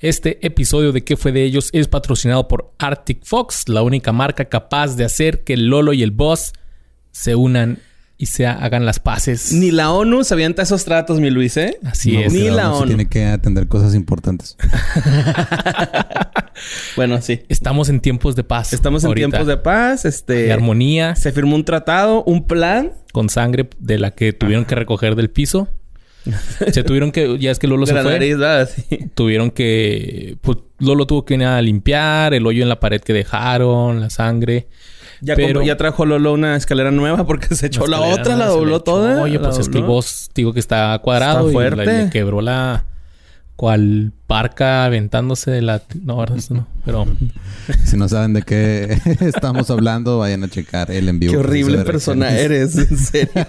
[0.00, 1.68] Este episodio de ¿Qué fue de ellos?
[1.72, 6.02] es patrocinado por Arctic Fox, la única marca capaz de hacer que el Lolo y
[6.02, 6.52] el Boss
[7.12, 7.78] se unan
[8.16, 9.52] y se hagan las paces.
[9.52, 11.78] Ni la ONU se avienta esos tratos, mi Luis, ¿eh?
[11.84, 12.32] Así No, es.
[12.32, 12.86] Ni porque la se ONU.
[12.86, 14.56] tiene que atender cosas importantes.
[16.94, 17.40] Bueno, sí.
[17.48, 18.74] Estamos en tiempos de paz.
[18.74, 20.52] Estamos en tiempos de paz, de este...
[20.52, 25.14] armonía, Se firmó un tratado, un plan con sangre de la que tuvieron que recoger
[25.14, 25.68] del piso.
[26.72, 28.12] Se tuvieron que, ya es que Lolo de se la fue.
[28.12, 28.68] nariz, ¿verdad?
[28.74, 29.10] Sí.
[29.14, 33.12] Tuvieron que, pues Lolo tuvo que ir a limpiar el hoyo en la pared que
[33.12, 34.68] dejaron, la sangre.
[35.22, 38.46] Ya, Pero- compró- ya trajo Lolo una escalera nueva porque se echó la, otra, la
[38.46, 39.20] dobló toda.
[39.22, 41.84] Oye, pues es que el boss digo que está cuadrado Está y fuerte.
[42.04, 42.84] le quebró la
[43.60, 46.38] cual parca aventándose de la no, ¿verdad?
[46.38, 47.06] Eso no, pero
[47.84, 51.30] Si no saben de qué estamos hablando, vayan a checar el envío.
[51.30, 53.34] Qué horrible persona eres, en serio.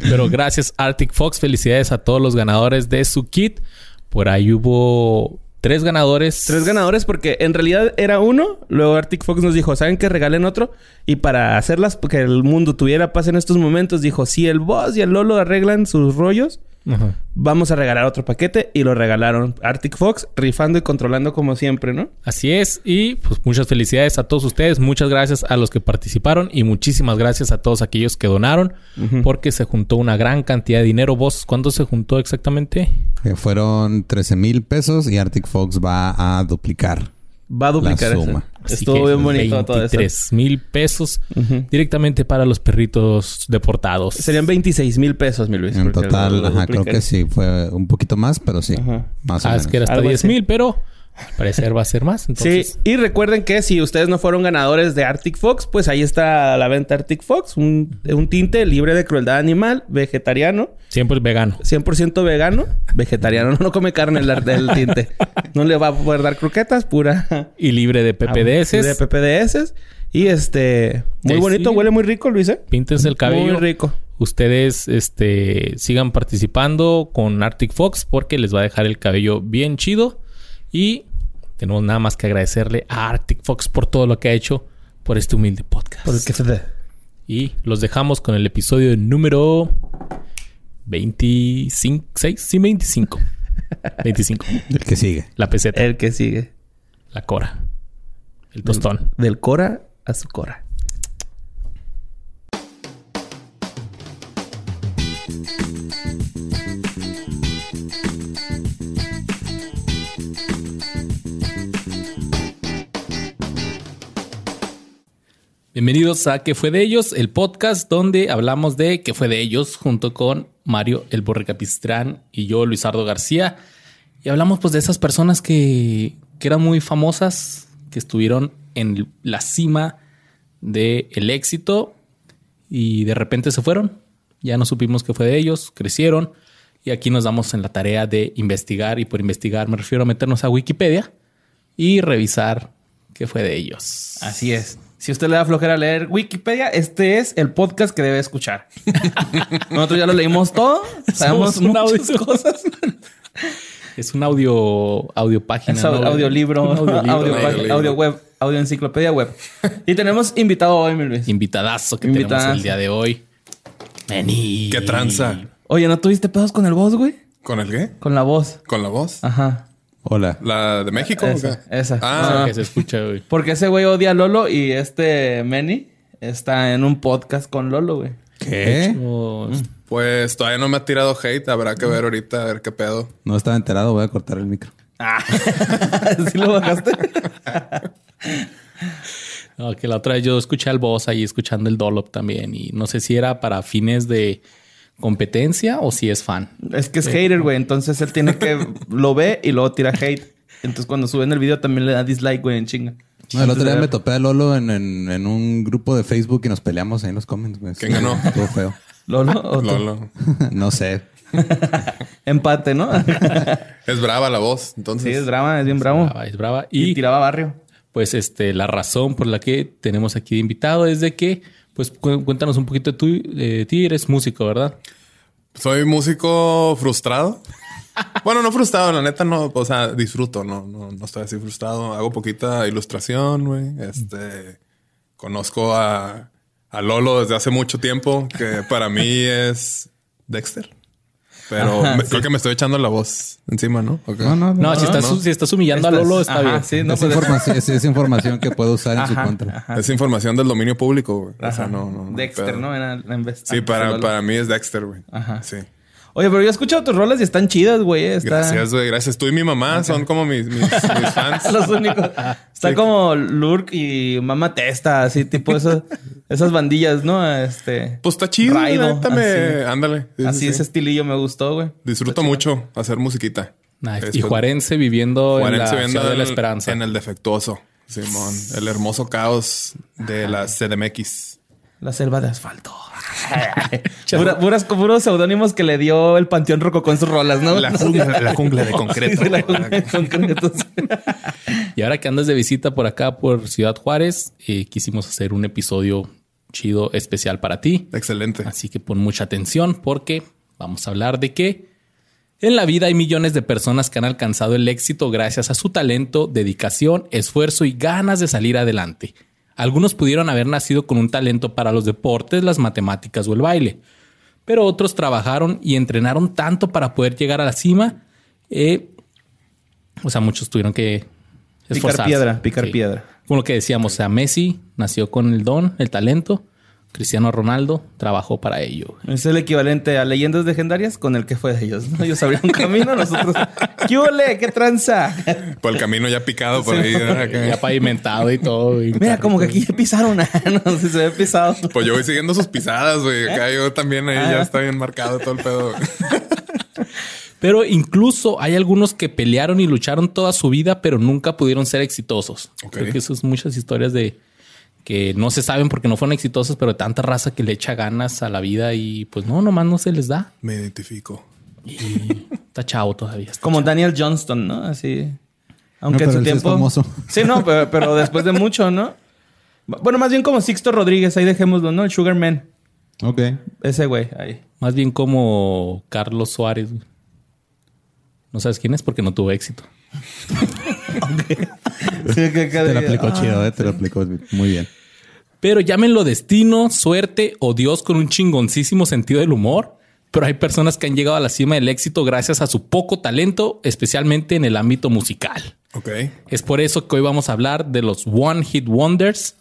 [0.00, 3.60] pero gracias Arctic Fox, felicidades a todos los ganadores de su kit.
[4.08, 6.44] Por ahí hubo tres ganadores.
[6.46, 8.60] Tres ganadores porque en realidad era uno.
[8.70, 10.08] Luego Arctic Fox nos dijo, ¿saben qué?
[10.08, 10.72] Regalen otro.
[11.04, 14.96] Y para hacerlas, que el mundo tuviera paz en estos momentos, dijo, si el boss
[14.96, 16.58] y el Lolo arreglan sus rollos,
[16.90, 17.14] Ajá.
[17.34, 18.70] vamos a regalar otro paquete.
[18.74, 22.10] Y lo regalaron Arctic Fox, rifando y controlando como siempre, ¿no?
[22.24, 22.80] Así es.
[22.84, 24.78] Y pues muchas felicidades a todos ustedes.
[24.78, 26.48] Muchas gracias a los que participaron.
[26.52, 28.74] Y muchísimas gracias a todos aquellos que donaron.
[29.22, 31.16] Porque se juntó una gran cantidad de dinero.
[31.16, 32.90] ¿Vos cuánto se juntó exactamente?
[33.22, 37.10] Que fueron 13 mil pesos y Arctic Fox va a duplicar.
[37.50, 38.24] Va a duplicar La eso.
[38.24, 38.44] suma.
[38.68, 39.96] Estuvo que bien bonito todo eso.
[39.96, 41.66] 23 mil pesos Ujú.
[41.70, 44.14] directamente para los perritos deportados.
[44.14, 45.76] Serían 26 mil pesos, mi Luis.
[45.76, 47.26] En total, lo- lo ajá, creo que sí.
[47.28, 48.74] Fue un poquito más, pero sí.
[48.80, 49.06] Ajá.
[49.24, 49.66] Más o Ah, menos.
[49.66, 50.28] es que era hasta Algo 10 así.
[50.28, 50.76] mil, pero
[51.14, 52.28] al parecer va a ser más.
[52.28, 56.02] Entonces, Sí, y recuerden que si ustedes no fueron ganadores de Arctic Fox, pues ahí
[56.02, 61.18] está a la venta Arctic Fox, un, un tinte libre de crueldad animal, vegetariano, siempre
[61.18, 61.58] es vegano.
[61.60, 65.08] 100% vegano, vegetariano, no come carne el, el tinte.
[65.54, 68.70] No le va a poder dar croquetas, pura Y libre de PPDS.
[68.72, 69.74] de PPDS.
[70.14, 71.76] Y este, muy Sí, bonito, sí.
[71.76, 72.60] huele muy rico, Luis, ¿eh?
[72.68, 73.52] Píntense el cabello.
[73.52, 73.92] Muy rico.
[74.18, 79.76] Ustedes este, sigan participando con Arctic Fox porque les va a dejar el cabello bien
[79.76, 80.20] chido.
[80.72, 81.04] Y
[81.58, 84.66] tenemos nada más que agradecerle a Arctic Fox por todo lo que ha hecho
[85.02, 86.04] por este humilde podcast.
[86.04, 86.62] Por el que se dé.
[87.28, 89.70] Y los dejamos con el episodio número
[90.86, 93.20] 25, 6, sí, 25.
[94.04, 94.46] 25.
[94.70, 95.26] El que sigue.
[95.36, 96.52] La peseta, El que sigue.
[97.10, 97.64] la cora,
[98.52, 99.10] el tostón.
[99.16, 100.64] Del Cora a su Cora.
[115.84, 117.12] Bienvenidos a ¿Qué fue de ellos?
[117.12, 119.74] El podcast donde hablamos de ¿Qué fue de ellos?
[119.74, 123.56] junto con Mario El Borre Capistrán y yo, Luisardo García.
[124.22, 129.40] Y hablamos pues de esas personas que, que eran muy famosas, que estuvieron en la
[129.40, 129.96] cima
[130.60, 131.96] del el éxito
[132.70, 133.98] y de repente se fueron.
[134.40, 136.30] Ya no supimos qué fue de ellos, crecieron
[136.84, 140.06] y aquí nos damos en la tarea de investigar y por investigar me refiero a
[140.06, 141.12] meternos a Wikipedia
[141.76, 142.72] y revisar
[143.14, 144.18] qué fue de ellos.
[144.20, 144.78] Así es.
[145.02, 148.68] Si usted le da flojera leer Wikipedia, este es el podcast que debe escuchar.
[149.70, 150.80] Nosotros ya lo leímos todo,
[151.12, 152.24] sabemos muchas audio.
[152.24, 152.62] cosas.
[153.96, 155.76] Es un audio, audio página.
[155.76, 155.90] Es ¿no?
[155.90, 157.42] audiolibro, audio, Audiolibro.
[157.42, 159.28] página, audio web, audio enciclopedia web.
[159.86, 161.26] Y tenemos invitado hoy, mi Luis.
[161.26, 162.44] Invitadazo que Invitadazo.
[162.44, 163.24] tenemos el día de hoy.
[164.08, 164.70] Vení.
[164.70, 165.40] ¿Qué tranza?
[165.66, 167.16] Oye, ¿no tuviste pedos con el voz, güey?
[167.42, 167.90] ¿Con el qué?
[167.98, 168.60] Con la voz.
[168.68, 169.22] ¿Con la voz?
[169.24, 169.66] Ajá.
[170.02, 170.38] Hola.
[170.42, 171.26] ¿La de México?
[171.26, 171.78] o Esa, qué?
[171.78, 171.98] esa.
[172.02, 173.22] Ah, Que se escucha, güey.
[173.28, 175.88] Porque ese güey odia a Lolo y este Manny
[176.20, 178.10] está en un podcast con Lolo, güey.
[178.38, 178.96] ¿Qué?
[179.86, 181.48] Pues todavía no me ha tirado hate.
[181.48, 183.08] Habrá que ver ahorita a ver qué pedo.
[183.24, 184.72] No estaba enterado, voy a cortar el micro.
[184.98, 185.18] Ah.
[186.32, 186.90] ¿Sí lo bajaste?
[189.58, 192.54] no, que la otra vez yo escuché al boss ahí escuchando el Dolop también.
[192.54, 194.42] Y no sé si era para fines de
[195.02, 196.48] competencia o si es fan.
[196.72, 197.56] Es que es hater, güey.
[197.58, 198.66] Entonces él tiene que...
[198.88, 200.32] Lo ve y luego tira hate.
[200.62, 202.94] Entonces cuando suben el video también le da dislike, güey, en chinga.
[203.34, 206.42] No, el otro día me topé a Lolo en, en- en un grupo de Facebook
[206.44, 207.74] y nos peleamos ahí en los comments, güey.
[207.74, 208.14] ¿Quién ganó?
[208.24, 208.72] Estuvo feo.
[209.06, 209.60] ¿Lolo o?
[209.62, 210.10] Lolo.
[210.52, 211.02] no sé.
[212.24, 212.90] Empate, ¿no?
[213.86, 214.74] Es brava la voz.
[214.76, 216.04] Entonces, sí, es drama, es bien bravo.
[216.04, 216.66] Brava, es brava.
[216.70, 217.54] Y, Y tiraba barrio.
[217.92, 221.42] pues este, la razón por la que tenemos aquí de invitado es de que,
[221.74, 224.76] pues cu- cuéntanos un poquito de de ti, eres músico, ¿verdad?
[225.54, 227.42] soy músico frustrado.
[228.24, 231.92] bueno, no frustrado, la neta no, o sea, disfruto, no, no, no estoy así frustrado.
[231.92, 233.64] Hago poquita ilustración, güey.
[233.80, 234.58] Este,
[235.16, 236.30] conozco a,
[236.70, 239.90] a Lolo desde hace mucho tiempo, que para mí es
[240.26, 240.74] Dexter.
[241.52, 242.08] Pero Ajá, me- sí.
[242.10, 244.00] creo que me estoy echando la voz encima, ¿no?
[244.06, 244.22] ¿O qué?
[244.24, 245.16] No, no, No, si, estás, no.
[245.20, 246.64] si estás humillando Estás- a Lolo, está ajá, bien.
[246.64, 249.58] Sí, no, es, pues, información, es, es información que puedo usar en su Ajá, contra.
[249.58, 251.34] ajá, Es información del dominio público, güey.
[251.34, 251.66] O sea, ajá.
[251.68, 252.10] no, no.
[252.10, 252.74] no, Dexter, pero- ¿no?
[252.74, 255.02] Era en vez- Sí, ah, para, para mí es Dexter, güey.
[255.12, 255.42] Ajá.
[255.42, 255.58] Sí.
[256.14, 258.04] Oye, pero yo he escuchado tus rolas y están chidas, güey.
[258.04, 258.28] Está...
[258.40, 258.86] Gracias, güey.
[258.88, 259.16] Gracias.
[259.18, 260.70] Tú y mi mamá son como mis, mis, mis
[261.14, 261.50] fans.
[261.52, 262.04] Los únicos.
[262.52, 262.74] Está Sí.
[262.74, 265.82] como Lurk y Mama Testa, así, tipo esas,
[266.28, 267.26] esas bandillas, ¿no?
[267.36, 267.98] Este.
[268.02, 268.54] Pues está chido.
[268.54, 269.64] Raido, me-.
[269.64, 270.02] Ándale.
[270.02, 270.48] Sí, sí, así sí.
[270.48, 271.72] ese estilillo me gustó, güey.
[271.84, 273.54] Disfruto mucho hacer musiquita.
[273.80, 273.94] Nice.
[273.96, 276.72] Después- Y Juarense viviendo en la ciudad de la en- esperanza.
[276.72, 277.58] En el defectuoso.
[277.86, 278.32] Simón.
[278.56, 281.40] El hermoso caos de la CDMX.
[281.82, 282.72] La selva de asfalto.
[284.10, 287.58] Pura- puras, puros seudónimos que le dio el Panteón Roco con sus rolas, ¿no?
[287.58, 289.16] La jungla, la jungla de concreto.
[289.16, 290.52] Sí, sí, la jungla de concreto.
[291.74, 295.44] Y ahora que andas de visita por acá, por Ciudad Juárez, eh, quisimos hacer un
[295.44, 296.08] episodio
[296.52, 297.88] chido, especial para ti.
[297.92, 298.44] Excelente.
[298.46, 300.22] Así que pon mucha atención porque
[300.58, 301.72] vamos a hablar de que
[302.40, 305.70] en la vida hay millones de personas que han alcanzado el éxito gracias a su
[305.70, 309.14] talento, dedicación, esfuerzo y ganas de salir adelante.
[309.56, 313.78] Algunos pudieron haber nacido con un talento para los deportes, las matemáticas o el baile,
[314.44, 318.02] pero otros trabajaron y entrenaron tanto para poder llegar a la cima.
[318.50, 318.88] eh,
[320.04, 321.04] o sea, muchos tuvieron que
[321.68, 322.10] Picar esforzarse.
[322.10, 322.70] piedra, picar Sí.
[322.72, 323.04] piedra.
[323.26, 326.42] Como lo que decíamos, o sea, Messi nació con el don, el talento.
[326.92, 328.96] Cristiano Ronaldo trabajó para ello.
[329.08, 332.04] Es el equivalente a leyendas legendarias con el que fue de ellos, ¿no?
[332.04, 333.34] Ellos abrieron camino, nosotros.
[333.88, 334.36] ¿Qué ole?
[334.38, 335.16] ¿Qué tranza?
[335.62, 336.94] Por el camino ya picado por ahí.
[336.94, 337.46] Acá.
[337.46, 338.82] Ya pavimentado y todo.
[338.84, 340.16] y Mira, como que aquí ya pisaron.
[340.64, 341.56] no sé si se ve pisado.
[341.72, 343.26] Pues yo voy siguiendo sus pisadas, güey.
[343.28, 344.30] Acá yo también ahí Ah.
[344.32, 345.72] ya está bien marcado todo el pedo.
[347.40, 351.80] Pero incluso hay algunos que pelearon y lucharon toda su vida, pero nunca pudieron ser
[351.80, 352.52] exitosos.
[352.70, 354.16] Creo que eso es muchas historias de
[354.84, 358.22] que no se saben porque no fueron exitosos, pero tanta raza que le echa ganas
[358.22, 360.32] a la vida y pues no, nomás no se les da.
[360.42, 361.24] Me identifico.
[361.64, 363.30] Y está chavo todavía.
[363.30, 363.66] está Como chavo.
[363.66, 364.64] Daniel Johnston, ¿no?
[364.64, 365.08] Así.
[365.80, 366.50] Aunque No, en su es tiempo.
[366.50, 366.84] famoso.
[367.08, 368.94] Sí, no, pero, pero después de mucho, ¿no?
[369.66, 371.84] Bueno, más bien como Sixto Rodríguez, ahí dejémoslo, ¿no?
[371.84, 372.44] El Sugar Man.
[373.02, 373.20] Ok.
[373.62, 374.42] Ese güey, ahí.
[374.60, 376.70] Más bien como Carlos Suárez.
[376.70, 376.82] güey.
[378.32, 379.62] No sabes quién es porque no tuvo éxito.
[382.14, 383.50] Te lo aplicó chido, ¿eh?
[383.52, 384.68] Te lo aplicó muy bien.
[385.40, 389.76] Pero llámenlo destino, suerte o Dios con un chingoncísimo sentido del humor.
[390.12, 392.98] Pero hay personas que han llegado a la cima del éxito gracias a su poco
[393.00, 395.56] talento, especialmente en el ámbito musical.
[395.72, 395.88] Ok.
[396.28, 399.36] Es por eso que hoy vamos a hablar de los One Hit Wonders.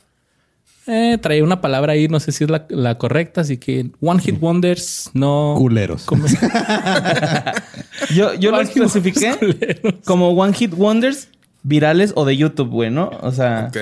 [0.87, 4.21] Eh, traía una palabra ahí, no sé si es la, la correcta, así que One
[4.21, 5.55] Hit Wonders no.
[5.57, 6.05] Culeros.
[6.05, 6.37] ¿Cómo se-
[8.15, 9.93] Yo, yo los clasifiqué culeros.
[10.05, 11.27] como One Hit Wonders
[11.63, 13.09] virales o de YouTube, güey, ¿no?
[13.21, 13.77] O sea, Ok.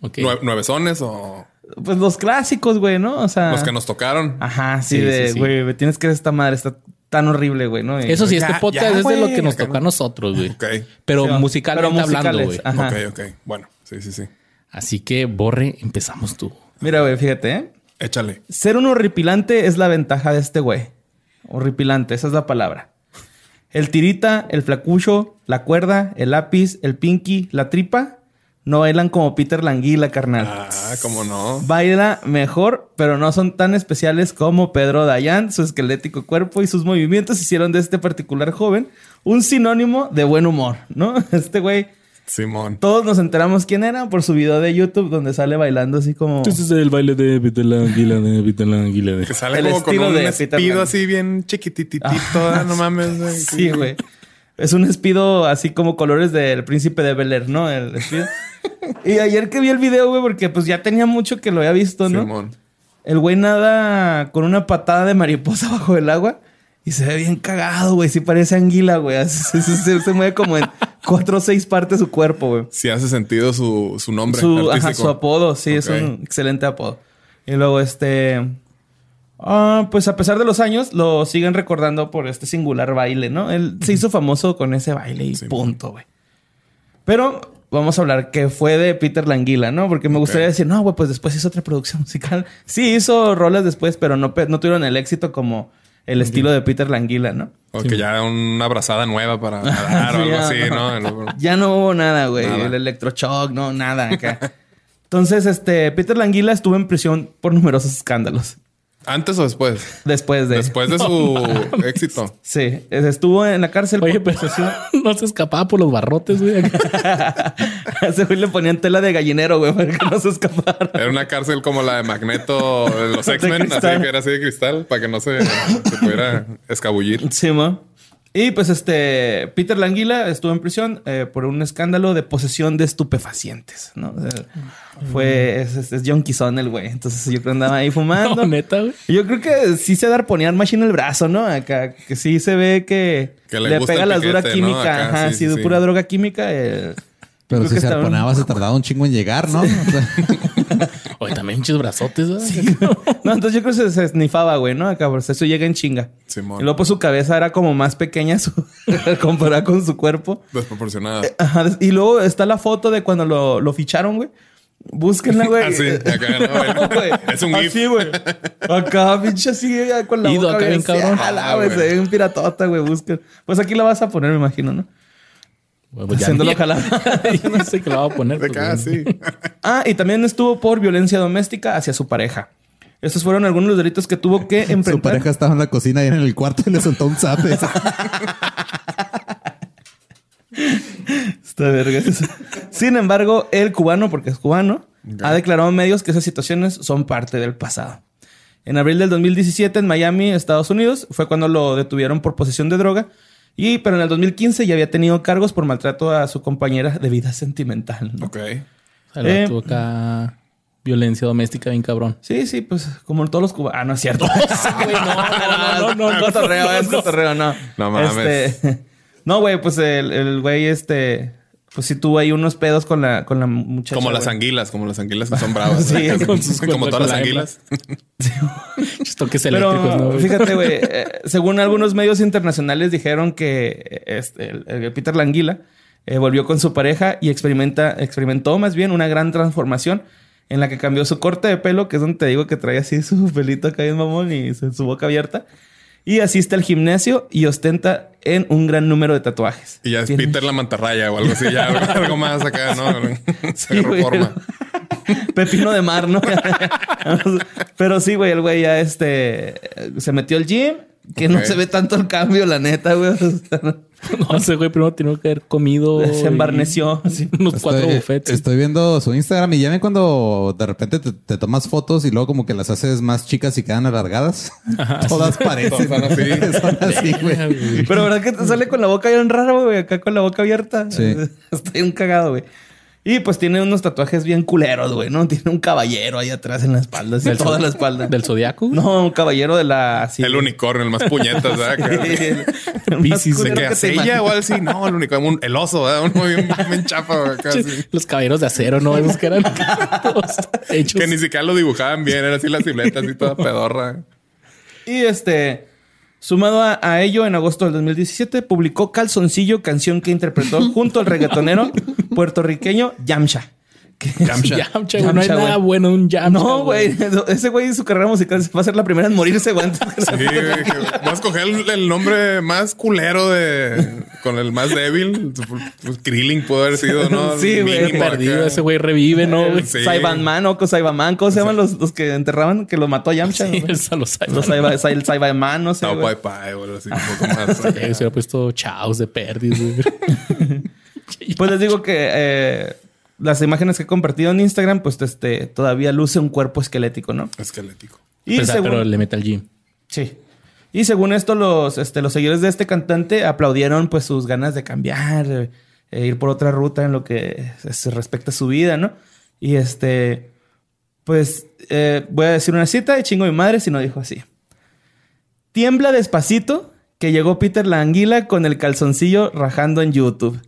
[0.00, 0.18] Ok.
[0.18, 1.46] Nue- ¿Nuevesones o
[1.84, 3.18] pues los clásicos, güey, ¿no?
[3.20, 3.50] O sea.
[3.50, 4.36] los que nos tocaron?
[4.40, 5.38] Ajá, sí, Sí, de, sí, sí.
[5.38, 6.76] güey, me tienes que ver esta madre, está
[7.10, 8.00] tan horrible, güey, ¿no?
[8.00, 9.84] Y- Eso sí, Ya, este podcast ya, es de lo que nos tocó a no.
[9.84, 10.50] nosotros, güey.
[10.50, 10.64] Ok.
[11.04, 12.60] Pero Sí, musicalmente pero hablando, güey.
[12.64, 12.88] ajá.
[12.88, 13.20] Ok, ok.
[13.44, 14.22] Bueno, sí, sí, sí.
[14.70, 16.52] Así que, Borre, empezamos tú.
[16.80, 17.72] Mira, güey, fíjate, ¿eh?
[17.98, 18.42] Échale.
[18.48, 20.88] Ser un horripilante es la ventaja de este güey.
[21.48, 22.90] Horripilante, esa es la palabra.
[23.70, 28.18] El tirita, el flacucho, la cuerda, el lápiz, el pinky, la tripa,
[28.68, 30.46] no bailan como Peter Languila, carnal.
[30.46, 31.60] Ah, cómo no.
[31.66, 35.50] Baila mejor, pero no son tan especiales como Pedro Dayan.
[35.50, 38.88] Su esquelético cuerpo y sus movimientos hicieron de este particular joven
[39.24, 41.14] un sinónimo de buen humor, ¿no?
[41.32, 41.88] Este güey,
[42.28, 42.76] Simón.
[42.78, 46.42] todos nos enteramos quién era por su video de YouTube donde sale bailando así como...
[46.46, 49.26] Este es el baile de Peter Languila, de Peter Languila.
[49.26, 52.06] Que sale El como con un de espido así bien chiquititito.
[52.34, 53.34] ah, no mames, güey.
[53.36, 53.96] Sí, güey.
[54.58, 57.70] Es un espido así como colores del príncipe de Bel Air, ¿no?
[57.70, 58.26] El espido.
[59.04, 61.72] y ayer que vi el video, güey, porque pues ya tenía mucho que lo había
[61.72, 62.20] visto, ¿no?
[62.22, 62.50] Simón.
[63.04, 66.40] El güey nada con una patada de mariposa bajo el agua
[66.84, 68.08] y se ve bien cagado, güey.
[68.08, 69.16] Sí parece anguila, güey.
[69.28, 70.64] Se- se- se mueve como en
[71.08, 72.64] cuatro o seis partes de su cuerpo, güey.
[72.70, 76.98] Sí hace sentido su, su nombre Su, ajá, su apodo, sí, es un excelente apodo.
[77.46, 78.46] Y luego, este.
[79.38, 83.50] ah, pues a pesar de los años, lo siguen recordando por este singular baile, ¿no?
[83.50, 85.46] Él se hizo famoso con ese baile y Sí.
[85.46, 86.04] punto, güey.
[87.04, 89.88] Pero vamos a hablar que fue de Peter Languila, ¿no?
[89.88, 92.44] Porque me gustaría decir, no, güey, pues después hizo otra producción musical.
[92.66, 95.70] Sí, hizo rolas después, pero no, no tuvieron el éxito como
[96.08, 97.50] el estilo de Peter Languila, ¿no?
[97.72, 101.00] O que ya una abrazada nueva para nadar o Sí, algo ya, así, no.
[101.00, 101.26] ¿no?
[101.36, 102.46] Ya no hubo nada, güey.
[102.46, 102.66] Nada.
[102.66, 104.52] El electroshock, no, nada acá.
[105.04, 108.56] Entonces, este, Peter Languila estuvo en prisión por numerosos escándalos.
[109.08, 110.02] ¿Antes o después?
[110.04, 110.56] Después de.
[110.56, 111.38] Después de su
[111.84, 112.38] éxito.
[112.42, 114.02] Sí, estuvo en la cárcel.
[114.02, 114.70] Oye, por pero posesión.
[115.04, 116.62] no se escapaba por los barrotes, güey.
[118.02, 120.90] Ese güey le ponían tela de gallinero, güey, para que no se escapara.
[120.94, 124.40] Era una cárcel como la de Magneto de los X-Men, así que era así de
[124.40, 127.26] cristal, para que no se, se pudiera escabullir.
[127.32, 127.82] Sí, mo.
[128.34, 132.84] Y pues este Peter Languila estuvo en prisión eh, por un escándalo de posesión de
[132.84, 134.14] estupefacientes, ¿no?
[134.16, 134.44] O sea,
[135.12, 136.86] fue es, es, es John Kizón el güey.
[136.88, 138.36] Entonces yo creo que andaba ahí fumando.
[138.36, 138.92] No, neta, güey.
[139.08, 141.46] Yo creo que sí se da poner machine el brazo, ¿no?
[141.46, 144.66] Acá que sí se ve que, Que le pega la dura piquete, ¿no?
[144.68, 146.44] química, Acá, ajá, sí, sí, pura droga química.
[146.52, 146.94] eh,
[147.48, 149.62] Pero si que se estaba- arponaba, se tardaba un chingo en llegar, ¿no?
[149.62, 150.08] O sea,
[151.18, 152.76] Oye, también muchos brazotes, güey.
[153.24, 154.88] No, entonces yo creo que se, se snifaba, güey, ¿no?
[154.88, 156.10] Acá, pues eso llega en chinga.
[156.26, 156.60] Simón.
[156.60, 158.52] Y luego pues su cabeza era como más pequeña su,
[159.20, 160.42] comparada con su cuerpo.
[160.52, 161.22] Desproporcionada.
[161.38, 164.30] Ajá, y luego está la foto de cuando lo, lo ficharon, güey.
[164.90, 165.64] Búsquenla, güey.
[165.64, 166.88] Así, acá, ¿no?
[166.88, 167.68] Güey, Es un GIF.
[167.70, 168.06] Así, güey.
[168.68, 170.92] Acá, pinche así, ya con la Ido boca acá bien abierta.
[171.16, 171.18] cabrón.
[171.20, 171.70] Ah, Ah, güey.
[171.70, 172.80] se ve un piratota, güey.
[172.82, 173.20] Busquen.
[173.44, 174.86] Pues aquí la vas a poner, me imagino, ¿no?
[175.90, 176.82] Güey, pues Haciéndolo jalar.
[177.42, 178.38] Yo no sé qué la va a poner.
[178.38, 179.04] De pues, acá, sí.
[179.62, 182.50] Ah, y también estuvo por violencia doméstica hacia su pareja.
[183.00, 184.94] Estos fueron algunos de los delitos que tuvo que enfrentar.
[184.94, 187.56] su pareja estaba en la cocina y en el cuarto y le soltó un zape.
[191.42, 192.00] Está verga.
[192.70, 194.86] Sin embargo, el cubano, porque es cubano,
[195.22, 198.02] ha declarado en medios que esas situaciones son parte del pasado.
[198.64, 202.76] En abril del 2017, en Miami, Estados Unidos, fue cuando lo detuvieron por posesión de
[202.76, 203.08] droga.
[203.60, 207.08] Y, pero en el 2015 ya había tenido cargos por maltrato a su compañera de
[207.08, 208.12] vida sentimental.
[208.16, 208.26] ¿no?
[208.26, 208.36] Ok.
[209.10, 209.44] O sea, la Eh.
[209.48, 210.38] tuvo acá
[210.84, 212.16] violencia doméstica bien cabrón.
[212.20, 213.80] Sí, sí, pues como todos los cubanos.
[213.80, 214.26] Ah, no es cierto.
[214.26, 216.96] no, no, no, no, cotorreo, no, es no.
[216.98, 217.54] cotorreo, no.
[217.76, 218.16] No mames.
[218.16, 218.84] Este,
[219.24, 221.34] no, güey, pues el, el güey, este,
[221.74, 223.94] pues sí tuvo ahí unos pedos con la, con la muchacha.
[223.94, 224.36] Como las güey.
[224.36, 225.84] anguilas, como las anguilas que son bravas.
[225.84, 227.60] Sí, con sus como todas las con la anguilas.
[229.16, 229.96] Toques eléctricos, ¿no?
[229.96, 230.20] Pero güey?
[230.20, 235.60] fíjate, güey, eh, según algunos medios internacionales dijeron que eh, este, el, el Peter Languila
[236.06, 240.02] eh, volvió con su pareja y experimenta, experimentó más bien una gran transformación
[240.48, 242.78] en la que cambió su corte de pelo, que es donde te digo que trae
[242.78, 245.44] así su pelito acá en mamón y su boca abierta.
[246.08, 249.80] Y asiste al gimnasio y ostenta en un gran número de tatuajes.
[249.84, 252.94] Y ya es Tiene- Peter la mantarraya o algo así, ya algo más acá, ¿no?
[253.54, 254.32] Se reforma.
[255.34, 256.22] Pepino de mar, ¿no?
[257.76, 259.54] Pero sí, güey, el güey ya este
[259.98, 260.76] se metió al gym,
[261.14, 263.10] que no se ve tanto el cambio, la neta, güey.
[263.18, 263.76] O sea, no-
[264.30, 266.04] No, ese güey primero tenía que haber comido.
[266.14, 267.28] Se y- embarneció, así.
[267.38, 268.30] Unos cuatro buffets.
[268.30, 272.12] estoy viendo su Instagram y ya ven cuando de repente te, te tomas fotos y
[272.12, 274.52] luego como que las haces más chicas y quedan alargadas.
[275.08, 275.88] Todas parecen.
[275.88, 276.22] Son así.
[276.60, 277.84] Son así, güey.
[277.86, 280.42] Pero verdad que te sale con la boca bien raro, güey, acá con la boca
[280.42, 280.88] abierta.
[280.92, 281.16] Sí.
[281.50, 282.44] Estoy un cagado, güey.
[283.10, 285.26] Y pues tiene unos tatuajes bien culeros, güey, ¿no?
[285.26, 288.06] Tiene un caballero ahí atrás en la espalda, así, Del toda la espalda.
[288.06, 288.68] ¿Del zodiaco?
[288.70, 290.02] No, un caballero de la...
[290.02, 291.70] así, El unicornio, el más puñetas, ¿verdad?
[291.72, 291.86] Acá.
[291.86, 292.44] El
[293.34, 294.60] culero ¿De ella o algo así?
[294.60, 296.10] No, el unicornio, un- el oso, ¿verdad?
[296.14, 297.48] Uno bien, bien chafa acá.
[297.48, 297.62] así.
[297.92, 298.98] Los caballeros de acero, ¿no?
[298.98, 299.42] Esos que eran
[300.02, 300.36] todos
[300.68, 301.00] hechos.
[301.00, 304.00] Que ni siquiera lo dibujaban bien, era así la silueta, así toda pedorra.
[304.84, 305.66] Y este,
[306.18, 311.06] sumado a, a ello, en agosto del 2017 publicó Calzoncillo, canción que interpretó junto al
[311.06, 311.72] reggaetonero
[312.18, 313.48] puertorriqueño Yamcha.
[314.20, 314.56] Yamcha.
[314.72, 315.12] Yamcha, güey.
[315.12, 315.66] No hay Yamcha, nada güey.
[315.66, 316.30] bueno en un Yamcha.
[316.30, 316.96] No, güey.
[317.28, 319.70] Ese güey en su carrera musical va a ser la primera en morirse, güey.
[319.98, 324.02] Sí, güey, Voy a escoger el, el nombre más culero de...
[324.24, 325.32] Con el más débil.
[325.82, 327.36] Pues, Krillin pudo haber sido, ¿no?
[327.40, 327.90] Sí, güey.
[327.98, 329.48] Perdido, ese güey revive, ¿no?
[329.50, 329.64] güey?
[329.64, 329.82] Sí.
[329.84, 333.46] Saibanman o Saibaman, ¿cómo se llaman los, los que enterraban que lo mató a Yamcha?
[333.46, 333.72] Sí, güey?
[333.72, 334.32] esa lo sabe.
[334.32, 335.86] Los Saiba- Sai- el Saibaman, no sé.
[335.86, 336.00] Güey.
[336.02, 337.64] Pai Pai o algo así, un poco más.
[337.78, 340.62] Eh, se hubiera puesto chaos de pérdidas, güey.
[341.36, 342.76] Pues les digo que eh,
[343.18, 347.28] las imágenes que he compartido en Instagram, pues este todavía luce un cuerpo esquelético, ¿no?
[347.38, 347.98] Esquelético.
[348.24, 349.42] Y según- Pero le mete al gym.
[349.88, 350.12] Sí.
[350.72, 354.64] Y según esto, los, este, los seguidores de este cantante aplaudieron pues sus ganas de
[354.64, 355.50] cambiar, eh,
[355.90, 358.92] e ir por otra ruta en lo que se respecta a su vida, ¿no?
[359.40, 360.30] Y este,
[361.04, 364.22] pues eh, voy a decir una cita de chingo mi madre si no dijo así.
[365.52, 370.40] Tiembla despacito que llegó Peter la anguila con el calzoncillo rajando en YouTube.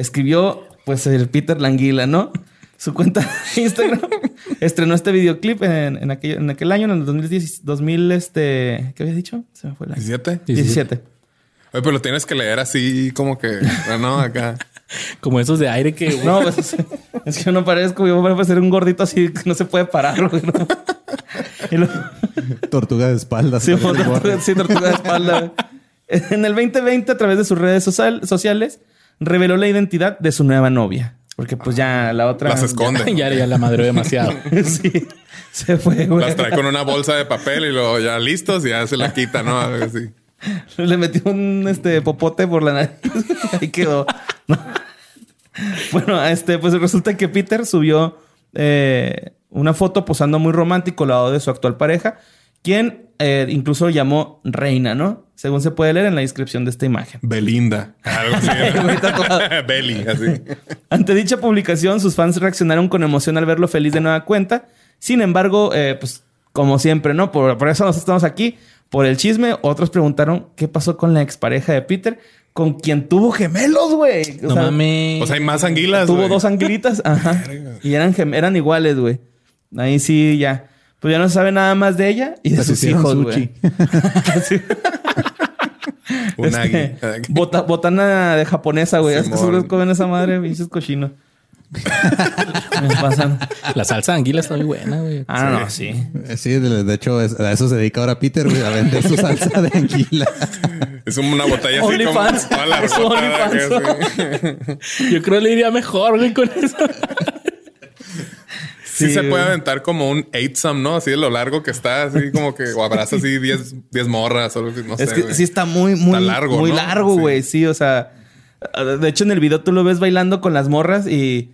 [0.00, 2.32] Escribió pues el Peter la anguila, ¿no?
[2.76, 3.20] Su cuenta
[3.54, 4.00] de Instagram
[4.60, 9.02] estrenó este videoclip en, en aquel, en aquel año, en el 2010, 2000, este, ¿qué
[9.02, 9.44] habías dicho?
[9.52, 10.02] Se me fue el año.
[10.02, 10.40] 17.
[10.46, 10.94] 17.
[11.72, 13.58] Oye, pero lo tienes que leer así como que,
[14.00, 14.56] no, acá.
[15.20, 16.76] Como esos de aire que, güey, No, pues es,
[17.24, 19.84] es que no parezco, yo voy a ser un gordito así que no se puede
[19.84, 20.42] parar, güey.
[20.42, 20.52] ¿no?
[21.70, 21.88] Y lo-
[22.70, 23.62] Tortuga de espaldas.
[23.62, 25.52] Sí, tortuga, sí, tortuga de espalda.
[26.08, 28.80] En el 2020, a través de sus redes social- sociales,
[29.20, 31.16] reveló la identidad de su nueva novia.
[31.36, 32.50] Porque pues ya la otra...
[32.50, 33.14] Las esconde.
[33.16, 34.32] ya, ya la madre demasiado.
[34.64, 35.06] sí.
[35.52, 36.26] Se fue, güey.
[36.26, 39.12] Las trae con una bolsa de papel y luego ya listos y ya se la
[39.12, 39.58] quita, ¿no?
[39.58, 40.10] Así.
[40.76, 42.90] Le metió un este popote por la nariz.
[43.60, 44.06] Ahí quedó.
[45.92, 48.18] bueno, este, pues resulta que Peter subió
[48.54, 52.18] eh, una foto posando muy romántico al lado de su actual pareja,
[52.62, 55.26] quien eh, incluso llamó reina, ¿no?
[55.40, 57.18] Según se puede leer en la descripción de esta imagen.
[57.22, 57.94] Belinda.
[58.02, 58.48] Algo así.
[59.66, 60.42] Belly, así.
[60.90, 64.66] Ante dicha publicación, sus fans reaccionaron con emoción al verlo feliz de nueva cuenta.
[64.98, 67.32] Sin embargo, eh, pues como siempre, ¿no?
[67.32, 68.58] Por, por eso nos estamos aquí,
[68.90, 69.56] por el chisme.
[69.62, 72.18] Otros preguntaron qué pasó con la expareja de Peter,
[72.52, 74.40] con quien tuvo gemelos, güey.
[74.42, 75.22] O No sea, mames.
[75.22, 76.06] O sea, hay más anguilas.
[76.06, 77.44] Tuvo dos anguilitas, ajá.
[77.82, 79.20] Y eran, eran iguales, güey.
[79.74, 80.66] Ahí sí, ya.
[81.00, 83.52] Pues ya no se sabe nada más de ella y de Les sus hijos, güey.
[86.44, 86.56] Sí.
[86.56, 86.96] Un Este,
[87.28, 89.16] bota- botana de japonesa, güey.
[89.16, 91.10] Es que seguro comen esa madre, pinches cochinos.
[92.82, 93.38] Me pasan.
[93.74, 95.24] La salsa de anguila está muy buena, güey.
[95.28, 95.88] Ah, no, sí.
[96.26, 99.02] Eh, Sí, de, de hecho, es- a eso se dedica ahora Peter, güey, a vender
[99.06, 100.26] su salsa de anguila.
[101.06, 102.48] Es una botella así como OnlyFans.
[102.50, 104.10] toda la Es su rota, OnlyFans.
[104.16, 106.76] que Yo creo que le iría mejor, güey, con eso.
[109.00, 110.96] Sí, Sí, se puede aventar como un eightsome, ¿no?
[110.96, 114.54] Así de lo largo que está, así como que o abraza así 10 10 morras
[114.56, 115.14] o algo así, no Es sé.
[115.16, 115.34] que güey.
[115.34, 116.76] sí está muy, muy largo, Muy ¿no?
[116.76, 117.42] largo, güey.
[117.42, 117.66] Sí.
[117.66, 118.12] o sea.
[119.00, 121.52] De hecho, en el video tú lo ves bailando con las morras y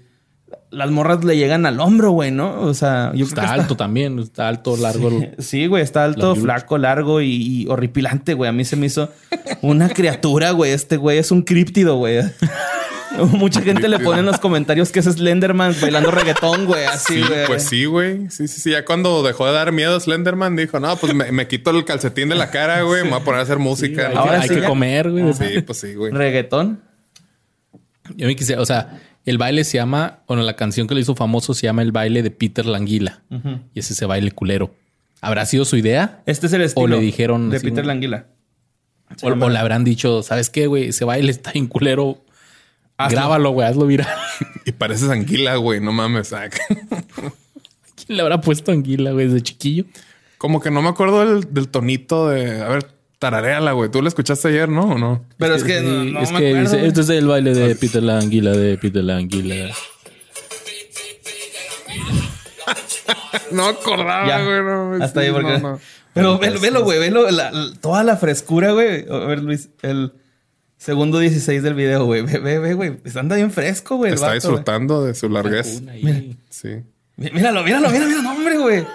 [0.71, 2.61] las morras le llegan al hombro, güey, ¿no?
[2.63, 4.19] O sea, yo creo Está que alto también.
[4.19, 5.11] Está alto, largo.
[5.39, 7.29] Sí, güey, está alto, La flaco, largo y,
[7.63, 8.49] y horripilante, güey.
[8.49, 9.09] A mí se me hizo
[9.63, 10.73] una criatura, güey.
[10.73, 12.19] Este güey es un críptido, güey.
[13.33, 16.85] Mucha gente le pone en los comentarios que es Slenderman bailando reggaetón, güey.
[16.93, 17.47] Así, Sí, güey.
[17.47, 18.31] pues sí, güey.
[18.31, 18.71] Sí, sí, sí.
[18.73, 22.29] Ya cuando dejó de dar miedo Slenderman, dijo, no, pues me, me quito el calcetín
[22.29, 23.05] de la cara, güey.
[23.05, 24.09] Me voy a poner a hacer música.
[24.09, 24.23] hay ¿no?
[24.23, 24.69] que, Ahora hay sí que ya.
[24.69, 25.33] comer, güey.
[25.35, 26.13] Sí, pues sí, güey.
[26.13, 26.83] Reggaetón.
[28.17, 31.17] Yo me quise, o sea, el baile se llama, bueno, la canción que le hizo
[31.17, 33.23] famoso se llama el baile de Peter Languila.
[33.75, 34.75] Y es ese baile culero.
[35.21, 36.23] ¿Habrá sido su idea?
[36.27, 36.85] Este es el estilo.
[36.85, 37.85] O le dijeron De así, Peter.
[37.85, 38.27] Languila.
[39.23, 40.89] O, o le habrán dicho, ¿sabes qué, güey?
[40.89, 42.23] Ese baile está bien culero.
[42.99, 43.19] Hazlo.
[43.19, 44.09] Grábalo, güey, hazlo viral.
[44.65, 45.81] Y pareces anguila, güey.
[45.81, 46.33] No mames.
[46.33, 49.85] ah, ¿Quién le habrá puesto anguila, güey, desde chiquillo?
[50.39, 52.63] Como que no me acuerdo del, del tonito de...
[52.63, 52.87] A ver,
[53.19, 53.91] tarareala, güey.
[53.91, 54.83] ¿Tú la escuchaste ayer, no?
[54.93, 55.25] ¿O no?
[55.39, 57.55] Pero es que no, Sí, no es me que acuerdo, dice, este es el baile
[57.55, 59.55] de Peter la anguila, de Peter la anguila.
[63.53, 64.43] No acordaba, Ya.
[64.45, 64.63] güey.
[64.63, 65.53] no, Hasta ahí sí, porque...
[65.59, 65.81] no, no.
[66.13, 66.99] Pero velo, velo, güey.
[66.99, 67.31] Velo.
[67.31, 69.07] la- la- toda la frescura, güey.
[69.09, 69.69] A ver, Luis.
[69.83, 70.13] El
[70.79, 72.23] segundo 16 del video, güey.
[72.23, 72.97] Ve, ve, ve, güey.
[73.19, 74.13] Anda bien fresco, güey.
[74.13, 75.83] Está vato, disfrutando de su larguez.
[75.91, 76.37] Ahí.
[76.51, 76.69] Sí.
[77.17, 78.87] Mí- Míralo, míralo, míralo, míralo, hombre, güey.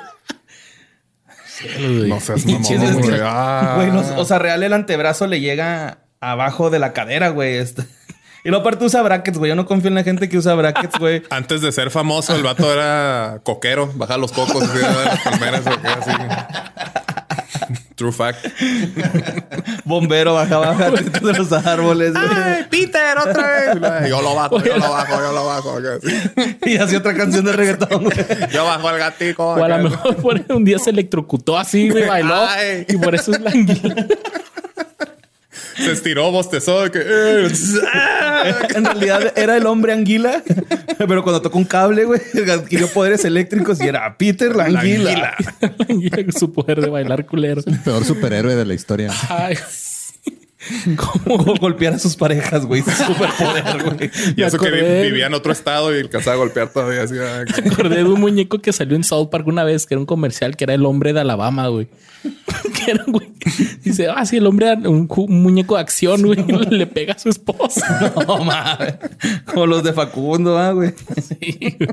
[2.08, 3.20] No seas mamón, es que- güey.
[3.24, 3.74] Ah.
[3.78, 7.56] Güey, no- o sea, real el antebrazo le llega abajo de la cadera, güey.
[7.58, 7.84] este.
[8.44, 9.50] Y luego aparte usa brackets, güey.
[9.50, 11.22] Yo no confío en la gente que usa brackets, güey.
[11.30, 15.62] Antes de ser famoso, el vato era coquero, bajaba los cocos así de las palmeras
[15.68, 16.12] así.
[18.02, 18.48] True fact.
[19.86, 22.68] Bombero bajaba baja de los árboles, güey.
[22.68, 24.10] Peter, otra vez!
[24.10, 25.78] Yo lo bajo, yo lo bajo, yo lo bajo.
[25.78, 26.60] así.
[26.66, 28.18] Y hacía otra canción de reggaetón, güey.
[28.52, 29.50] Yo bajo el gatico.
[29.50, 32.34] O a lo mejor por un día se electrocutó así, güey, bailó.
[32.34, 32.88] Ay.
[32.90, 34.08] Y por eso es la anguila.
[35.76, 36.90] Se estiró, bostezó.
[36.92, 37.48] que, eh,
[38.76, 40.44] En realidad era el hombre anguila,
[40.98, 45.36] pero cuando tocó un cable, güey, adquirió poderes eléctricos y era Peter la la anguila.
[45.60, 47.62] La su poder de bailar culero.
[47.84, 49.12] Peor superhéroe de la historia.
[49.30, 49.58] Ay,
[51.26, 52.82] Como golpear a sus parejas, güey.
[52.84, 54.12] Su superpoder, güey.
[54.36, 57.16] Y Me eso que acordé- vivía en otro estado y alcanzaba a golpear todavía así.
[57.20, 60.00] ah, me acordé de un muñeco que salió en South Park una vez, que era
[60.00, 61.88] un comercial, que era el hombre de Alabama, güey.
[62.86, 63.32] Que era, güey.
[63.84, 67.30] Dice, ah, sí, el hombre, un, un muñeco de acción, güey, le pega a su
[67.30, 68.12] esposa.
[68.28, 68.96] No mames.
[69.46, 70.94] Como los de Facundo, ah, güey.
[71.22, 71.90] Sí, güey.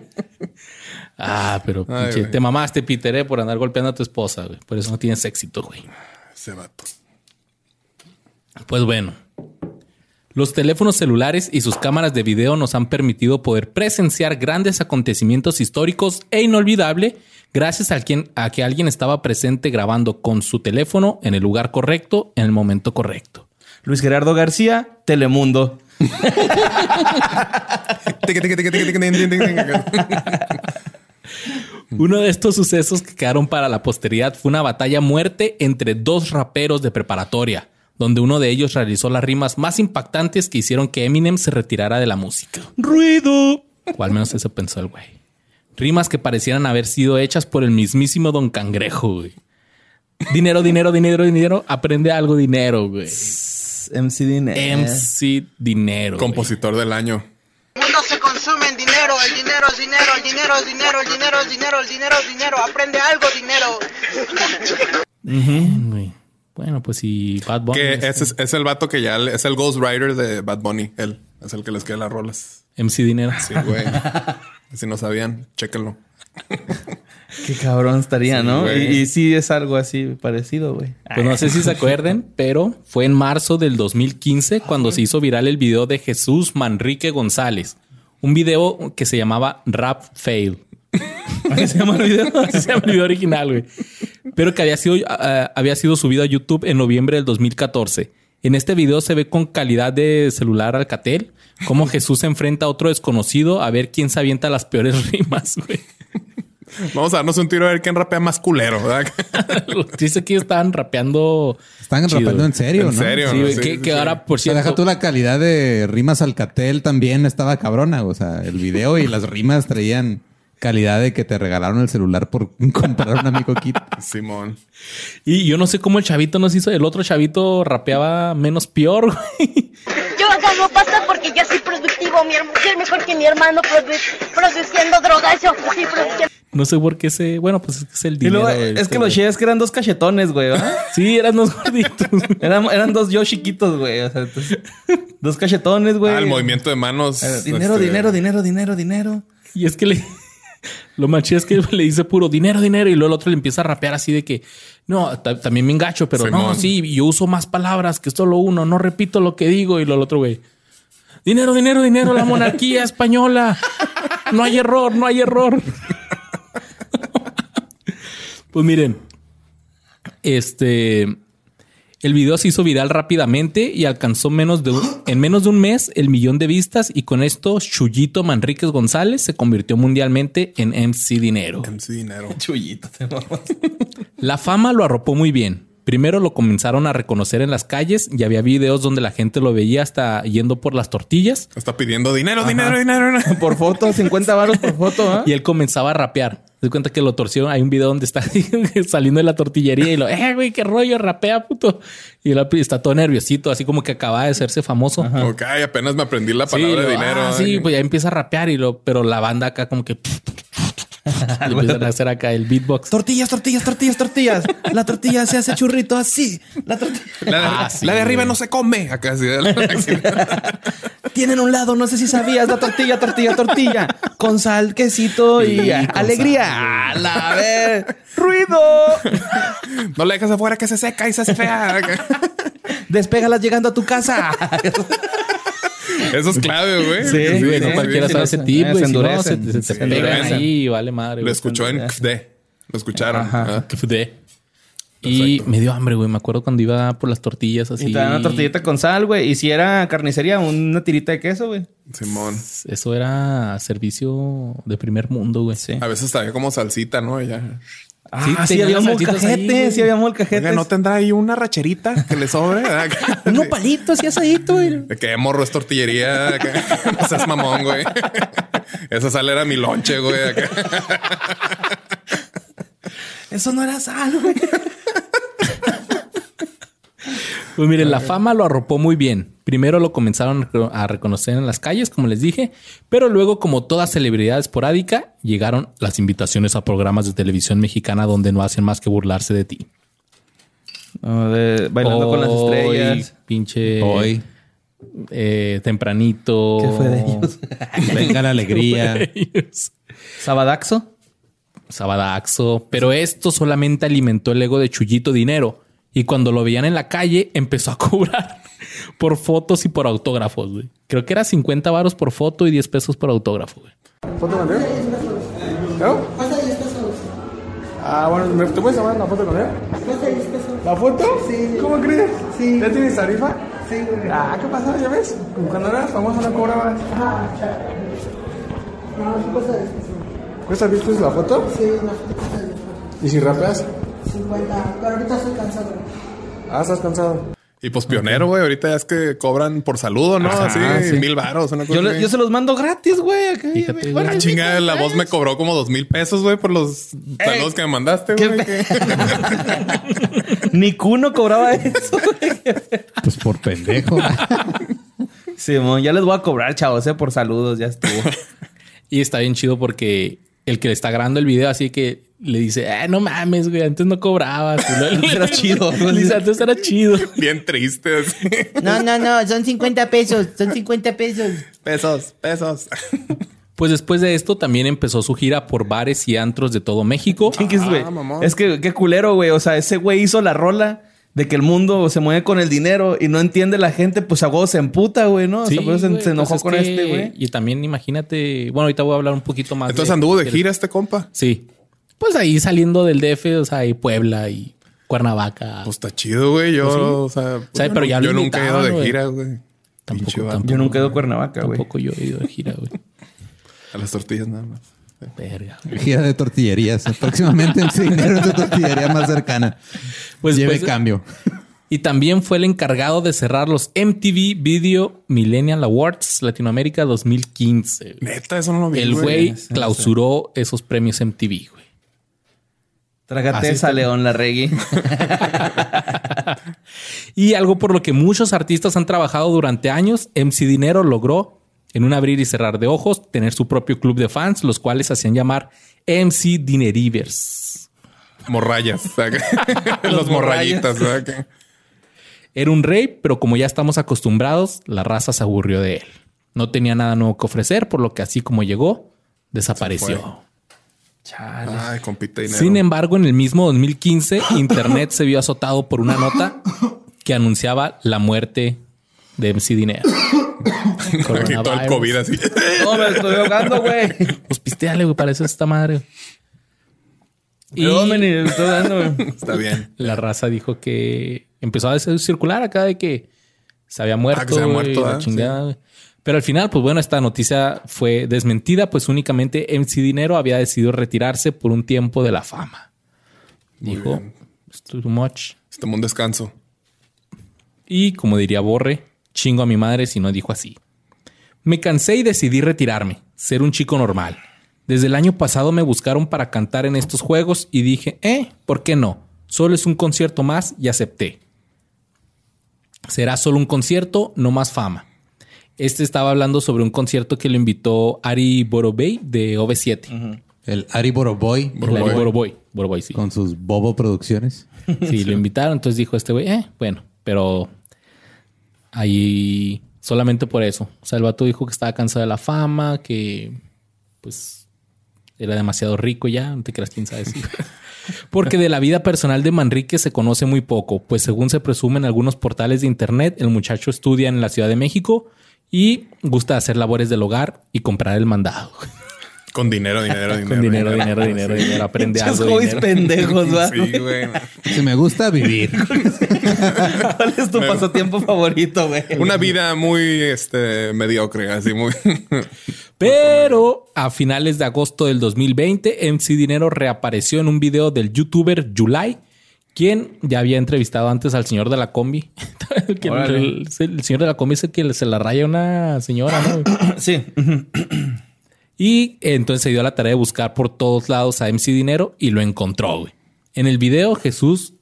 [1.18, 4.58] Ah, pero Ay, pinche, te mamaste, Peter, eh, por andar golpeando a tu esposa, güey.
[4.66, 5.84] Por eso no tienes éxito, güey.
[6.34, 6.84] Ese vato.
[8.66, 9.14] Pues bueno,
[10.32, 15.60] los teléfonos celulares y sus cámaras de video nos han permitido poder presenciar grandes acontecimientos
[15.60, 17.16] históricos e inolvidable
[17.52, 21.70] gracias a, quien, a que alguien estaba presente grabando con su teléfono en el lugar
[21.70, 23.48] correcto, en el momento correcto.
[23.82, 25.78] Luis Gerardo García, Telemundo.
[31.90, 36.30] Uno de estos sucesos que quedaron para la posteridad fue una batalla muerte entre dos
[36.30, 41.04] raperos de preparatoria, donde uno de ellos realizó las rimas más impactantes que hicieron que
[41.04, 42.60] Eminem se retirara de la música.
[42.76, 43.64] Ruido.
[43.96, 45.04] O al menos eso pensó el güey.
[45.76, 49.34] Rimas que parecieran haber sido hechas por el mismísimo Don Cangrejo, güey.
[50.32, 51.64] Dinero, dinero, dinero, dinero.
[51.68, 53.08] Aprende algo, dinero, güey.
[53.92, 54.78] MC Dinero.
[54.78, 56.16] MC Dinero.
[56.16, 56.28] güey.
[56.28, 57.24] Compositor del año.
[57.74, 61.08] El mundo se consume presumen dinero, el dinero es dinero, el dinero es dinero, el
[61.08, 63.78] dinero es dinero, el dinero es dinero, aprende algo, dinero.
[65.22, 65.87] Güey.
[66.58, 67.78] Bueno, pues si Bad Bunny.
[67.78, 70.40] Que este, ese es, es el vato que ya le- es el Ghost Rider de
[70.40, 70.90] Bad Bunny.
[70.96, 72.64] Él es el que les queda las rolas.
[72.76, 73.30] MC Dinero.
[73.46, 73.84] Sí, güey.
[74.74, 75.96] si no sabían, chéquenlo.
[77.46, 78.72] Qué cabrón estaría, Sí, ¿no?
[78.72, 80.94] Y, y sí es algo así parecido, güey.
[81.14, 85.20] Pues no sé si se acuerden, pero fue en marzo del 2015 cuando se hizo
[85.20, 87.76] viral el video de Jesús Manrique González.
[88.20, 90.58] Un video que se llamaba Rap Fail.
[91.54, 92.32] ¿Qué se llama el video?
[92.40, 93.64] Así se llama el video original, güey.
[94.34, 98.10] Pero que había sido, ah, había sido subido a YouTube en noviembre del 2014.
[98.42, 101.32] En este video se ve con calidad de celular Alcatel
[101.66, 105.56] cómo Jesús se enfrenta a otro desconocido a ver quién se avienta las peores rimas,
[105.66, 105.80] güey.
[106.94, 109.10] Vamos a darnos un tiro a ver quién rapea más culero, ¿verdad?
[109.98, 111.56] Dice que estaban rapeando.
[111.80, 112.20] Están chido.
[112.20, 112.92] rapeando en serio, En ¿no?
[112.92, 113.30] serio.
[113.30, 113.42] Sí, ¿no?
[113.42, 113.98] güey, Sí, que, sí, que sí.
[113.98, 118.04] ahora, por O sea, deja cierto, tú la calidad de rimas Alcatel también estaba cabrona.
[118.04, 120.20] O sea, el video y las rimas traían
[120.58, 123.76] calidad de que te regalaron el celular por comprar un amigo kit.
[124.00, 124.56] Simón.
[125.24, 126.70] Y yo no sé cómo el chavito nos hizo.
[126.70, 129.72] El otro chavito rapeaba menos peor, güey.
[130.18, 132.58] Yo gano pasta porque yo soy productivo, mi hermano.
[132.62, 135.40] Soy mejor que mi hermano produ- produciendo drogas.
[135.42, 136.34] Yo sí produciendo.
[136.50, 137.38] No sé por qué ese.
[137.38, 138.40] Bueno, pues es que es el Y dinero.
[138.42, 140.48] luego, este, es que los chidos que eran dos cachetones, güey.
[140.48, 140.76] ¿verdad?
[140.94, 142.08] Sí, eran dos gorditos.
[142.40, 144.00] Eran, eran dos yo chiquitos, güey.
[144.00, 144.58] O sea, entonces,
[145.20, 146.14] dos cachetones, güey.
[146.14, 147.22] Ah, el movimiento de manos.
[147.22, 149.22] Eh, Dinero, este, dinero, dinero, dinero, dinero.
[149.54, 150.04] Y es que le.
[150.96, 152.90] Lo más chido es que le dice puro dinero, dinero.
[152.90, 154.42] Y luego el otro le empieza a rapear así de que
[154.86, 158.64] no, ta- también me engacho, pero no, sí, yo uso más palabras que solo uno.
[158.66, 159.80] No repito lo que digo.
[159.80, 160.40] Y lo el otro, güey.
[161.24, 163.58] Dinero, dinero, dinero, la monarquía española.
[164.32, 165.60] No hay error, no hay error.
[168.50, 168.98] pues miren,
[170.22, 171.16] este.
[172.00, 175.60] El video se hizo viral rápidamente y alcanzó menos de un- en menos de un
[175.60, 180.72] mes el millón de vistas y con esto Chuyito Manríquez González se convirtió mundialmente en
[180.74, 181.62] MC Dinero.
[181.66, 182.28] MC dinero.
[182.38, 183.08] Chullito, te.
[184.18, 185.66] La fama lo arropó muy bien.
[185.88, 189.54] Primero lo comenzaron a reconocer en las calles y había videos donde la gente lo
[189.54, 193.06] veía hasta yendo por las tortillas Está pidiendo dinero, dinero, dinero.
[193.06, 193.24] dinero.
[193.40, 195.22] Por foto, 50 varos por foto, ¿ah?
[195.24, 196.44] y él comenzaba a rapear.
[196.60, 197.50] Se cuenta que lo torcieron.
[197.50, 198.20] Hay un video donde está
[198.86, 201.80] saliendo de la tortillería y lo, eh, güey, qué rollo, rapea, puto.
[202.22, 205.00] Y él está todo nerviosito, así como que acaba de hacerse famoso.
[205.22, 207.20] Ok, apenas me aprendí la Sí, palabra lo- de dinero.
[207.28, 207.60] ah, sí, ¿eh?
[207.62, 209.96] pues ya empieza a rapear y lo, pero la banda acá como que
[211.48, 212.90] y empiezan a hacer acá el beatbox.
[212.90, 214.44] Tortillas, tortillas, tortillas, tortillas.
[214.72, 216.40] La tortilla se hace churrito así.
[216.64, 217.04] La tortilla.
[217.20, 218.90] La de, Ah, sí, la de arriba no se come.
[218.90, 219.26] Acá sí.
[221.12, 223.88] Tienen un lado, no sé si sabías, la tortilla, tortilla, tortilla.
[224.16, 226.90] Con sal, quesito y alegría.
[226.90, 227.84] A la vez.
[228.16, 228.60] ¡Ruido!
[229.96, 231.80] no la dejas afuera que se seca y se hace fea.
[232.88, 234.30] Despégalas llegando a tu casa.
[236.14, 237.04] Eso es clave, güey.
[237.04, 238.52] Sí, Sí, güey, no sí, cualquiera sí, sabe sí, ese sí.
[238.52, 238.78] tip, güey.
[238.78, 239.44] se endurecen.
[239.44, 240.34] se te Se pegan endurecen.
[240.34, 241.22] ahí y vale madre.
[241.22, 242.06] Lo escuchó en KFD.
[242.70, 243.22] Lo escucharon.
[243.22, 243.66] Ajá.
[243.86, 244.14] De-
[245.00, 246.08] Y me dio hambre, güey.
[246.08, 247.86] Me acuerdo cuando iba por las tortillas así.
[247.86, 249.28] Y te dan una tortillita con sal, güey.
[249.30, 251.66] Y si era carnicería, una tirita de queso, güey.
[251.92, 252.34] Simón.
[252.66, 255.56] Eso era servicio de primer mundo, güey.
[255.56, 255.78] Sí.
[255.80, 257.22] A veces había como salsita, ¿no?
[257.22, 257.60] Y ya.
[258.10, 259.70] Ah, Sí, sí, había ahí, molcajete.
[259.70, 260.52] Sí, había molcajete.
[260.52, 262.62] ¿no tendrá ahí una racherita que le sobre?
[263.26, 264.86] Unos palitos y asadito, güey.
[264.86, 266.28] De que morro es tortillería.
[266.28, 266.52] acá.
[267.00, 267.84] No seas mamón, güey.
[268.90, 270.28] Esa sal era mi lonche, güey.
[270.30, 270.48] acá.
[273.30, 274.34] Eso no era sal, güey.
[277.58, 279.32] Pues miren, la fama lo arropó muy bien.
[279.42, 282.52] Primero lo comenzaron a reconocer en las calles, como les dije,
[282.88, 288.30] pero luego, como toda celebridad esporádica, llegaron las invitaciones a programas de televisión mexicana donde
[288.30, 289.66] no hacen más que burlarse de ti.
[291.02, 293.14] No, de- bailando con las estrellas.
[293.26, 293.82] Pinche.
[293.82, 294.22] Hoy.
[295.10, 296.58] eh, tempranito.
[296.62, 297.40] ¿Qué fue de ellos?
[297.92, 298.96] Venga la alegría.
[299.16, 299.72] ellos.
[300.20, 300.92] Sabadaxo.
[301.68, 302.68] Sabadaxo.
[302.70, 305.64] Pero esto solamente alimentó el ego de Chuyito Dinero.
[305.98, 308.42] Y cuando lo veían en la calle, empezó a cobrar
[308.98, 310.68] por fotos y por autógrafos, güey.
[310.86, 313.72] Creo que era 50 varos por foto y 10 pesos por autógrafo, güey.
[314.20, 314.62] ¿Foto con él?
[315.80, 315.96] ¿No?
[317.82, 319.46] Ah, bueno, ¿me- ¿te puedes tomar una foto con él?
[320.64, 321.04] ¿La foto?
[321.28, 321.56] Sí.
[321.60, 322.10] ¿Cómo crees?
[322.38, 322.60] Sí.
[322.60, 323.34] ¿Ya tienes tarifa?
[323.68, 323.76] Sí.
[324.08, 324.78] Ah, ¿qué pasa?
[324.80, 325.16] ¿Ya ves?
[325.48, 326.74] Cuando eras famoso no cobrabas.
[326.74, 327.44] No, ¿qué
[329.50, 330.46] es?
[330.46, 331.44] ¿Cuesta 10 pesos la foto?
[331.58, 333.02] Sí, la foto cuesta 10 pesos.
[333.02, 333.64] ¿Y si rapeas?
[334.12, 335.72] 50, pero ahorita estoy cansado.
[336.50, 337.36] Ah, estás cansado.
[337.60, 338.40] Y pues pionero, güey.
[338.42, 340.30] Ahorita ya es que cobran por saludo, ¿no?
[340.30, 340.96] Así, sí.
[341.00, 341.50] mil varos.
[341.50, 343.36] Una cosa Yo, le- yo se los mando gratis, güey.
[343.92, 346.90] Bueno, Ah, chinga, la voz me cobró como dos mil pesos, güey, por los
[347.24, 348.46] saludos que me mandaste, ¿Qué güey.
[348.46, 348.64] pe-
[350.52, 352.32] Ni Kuno cobraba eso, güey.
[353.02, 353.98] Pues por pendejo.
[355.36, 357.58] Simón, ya les voy a cobrar, chavos, eh, por saludos.
[357.58, 357.92] Ya estuvo.
[358.90, 362.38] Y está bien chido porque el que le está grabando el video así que le
[362.40, 364.64] dice, ah, no mames, güey, antes no cobrabas.
[364.68, 365.70] Y luego- Era chido.
[365.92, 366.98] Dice, antes era chido.
[367.16, 367.98] Bien triste.
[367.98, 368.28] así.
[368.62, 371.30] No, no, no, son 50 pesos, son 50 pesos.
[371.62, 372.68] Pesos, pesos.
[373.54, 377.30] Pues después de esto también empezó su gira por bares y antros de todo México.
[377.40, 378.20] Ah.
[378.22, 379.30] Es que qué culero, güey.
[379.30, 380.82] O sea, ese güey hizo la rola
[381.14, 384.22] de que el mundo se mueve con el dinero y no entiende la gente, pues
[384.22, 385.42] a huevo se emputa, güey, ¿no?
[385.42, 387.12] O sea, se, güey, se enojó pues es con que- este, güey.
[387.16, 389.70] Y también imagínate, bueno, ahorita voy a hablar un poquito más.
[389.70, 391.08] Entonces anduvo de gira este compa.
[391.12, 391.46] Sí.
[391.98, 394.54] Pues ahí saliendo del DF, o sea, y Puebla y
[394.86, 395.62] Cuernavaca.
[395.64, 396.54] Pues está chido, güey.
[396.54, 399.06] Yo, o sea, pues, sea, yo pero no- ya yo nunca he ido de gira,
[399.06, 399.38] güey.
[399.84, 400.50] Tampoco, tampoco.
[400.50, 401.58] Yo nunca he ido a Cuernavaca, güey.
[401.58, 402.70] Tampoco yo he ido de gira, güey.
[403.74, 404.60] A las tortillas nada más.
[405.16, 405.58] Verga.
[405.78, 406.84] Gira de tortillerías.
[406.98, 409.56] Próximamente el dinero en tu tortillería más cercana.
[410.20, 411.02] Pues Lleve después- cambio.
[411.70, 417.96] Y también fue el encargado de cerrar los MTV Video Millennial Awards Latinoamérica 2015.
[418.00, 418.14] güey.
[418.14, 418.80] Neta, eso no lo vi.
[418.80, 421.57] El güey clausuró esos premios MTV, güey.
[423.08, 423.72] Trágate Así esa.
[423.72, 424.50] León Larregui.
[427.14, 431.40] Y algo por lo que muchos artistas han trabajado durante años, MC Dinero logró,
[431.72, 434.88] en un abrir y cerrar de ojos, tener su propio club de fans, los cuales
[434.88, 435.48] se hacían llamar
[435.86, 437.70] MC Dinerivers.
[438.28, 438.82] Morrayas.
[439.82, 440.76] Los morrayitas.
[442.34, 445.86] Era un rey, pero como ya estamos acostumbrados, la raza se aburrió de él.
[446.34, 448.92] No tenía nada nuevo que ofrecer, por lo que así como llegó,
[449.32, 450.27] desapareció.
[451.16, 452.38] Ay, compite dinero.
[452.38, 456.42] Sin embargo, en el mismo 2015, Internet se vio azotado por una nota
[457.04, 458.58] que anunciaba la muerte
[459.16, 459.82] de MC Dinero.
[461.20, 461.66] Aquí todo el.
[461.66, 462.12] COVID así.
[462.62, 463.88] No, me estoy ahogando, güey.
[464.28, 465.82] Pues pisteale, güey, para eso es esta madre.
[467.54, 469.08] Y Perdón, me estoy dando, güey.
[469.08, 469.72] Está bien.
[469.76, 473.08] la raza dijo que empezó a circular acá de que
[473.66, 474.22] se había muerto.
[474.22, 475.56] Ah, que se había muerto, la ah, chingada, güey.
[476.08, 480.72] Pero al final, pues bueno, esta noticia fue desmentida, pues únicamente MC Dinero había decidido
[480.72, 482.72] retirarse por un tiempo de la fama.
[483.60, 484.14] Dijo, bien.
[484.46, 485.32] "It's too much.
[485.50, 486.32] Se tomó un descanso.
[487.66, 490.56] Y como diría Borre, chingo a mi madre si no dijo así.
[491.44, 494.16] Me cansé y decidí retirarme, ser un chico normal.
[494.66, 498.62] Desde el año pasado me buscaron para cantar en estos juegos y dije, eh, ¿por
[498.62, 499.00] qué no?
[499.26, 501.20] Solo es un concierto más y acepté.
[502.88, 504.87] Será solo un concierto, no más fama.
[505.58, 510.22] Este estaba hablando sobre un concierto que lo invitó Ari Borobey de OV7.
[510.46, 512.36] El Ari Boroboy El Ari Boroboy.
[512.52, 512.94] Boroboy, sí.
[512.94, 514.48] con sus Bobo Producciones.
[514.88, 515.54] Sí, lo invitaron.
[515.54, 517.48] Entonces dijo este güey, eh, bueno, pero
[518.70, 520.68] ahí solamente por eso.
[520.80, 523.32] O sea, el vato dijo que estaba cansado de la fama, que
[524.00, 524.48] pues
[525.18, 527.20] era demasiado rico ya, no te creas quién sabe si.
[528.10, 531.78] Porque de la vida personal de Manrique se conoce muy poco, pues según se presume
[531.78, 535.10] en algunos portales de internet, el muchacho estudia en la Ciudad de México
[535.50, 538.52] y gusta hacer labores del hogar y comprar el mandado.
[539.32, 540.28] Con dinero, dinero, dinero.
[540.34, 541.64] Con dinero, dinero, dinero, dinero.
[541.64, 542.34] Aprende Esos algo.
[542.34, 543.48] hobbies pendejos, va.
[543.48, 544.08] Sí, güey.
[544.42, 545.50] Si me gusta vivir.
[546.96, 548.82] ¿Cuál es tu Me- pasatiempo favorito, güey?
[548.98, 551.72] Una vida muy este, mediocre, así muy.
[552.78, 558.52] Pero a finales de agosto del 2020, MC Dinero reapareció en un video del youtuber
[558.54, 558.98] Yulai,
[559.58, 562.10] quien ya había entrevistado antes al señor de la combi.
[562.68, 563.18] El, Órale.
[563.18, 566.44] el- el señor de la combi es el que se la raya una señora, ¿no?
[566.78, 567.02] Sí.
[568.56, 571.94] Y entonces se dio a la tarea de buscar por todos lados a MC Dinero
[571.98, 572.92] y lo encontró, güey.
[573.34, 574.54] En el video, Jesús,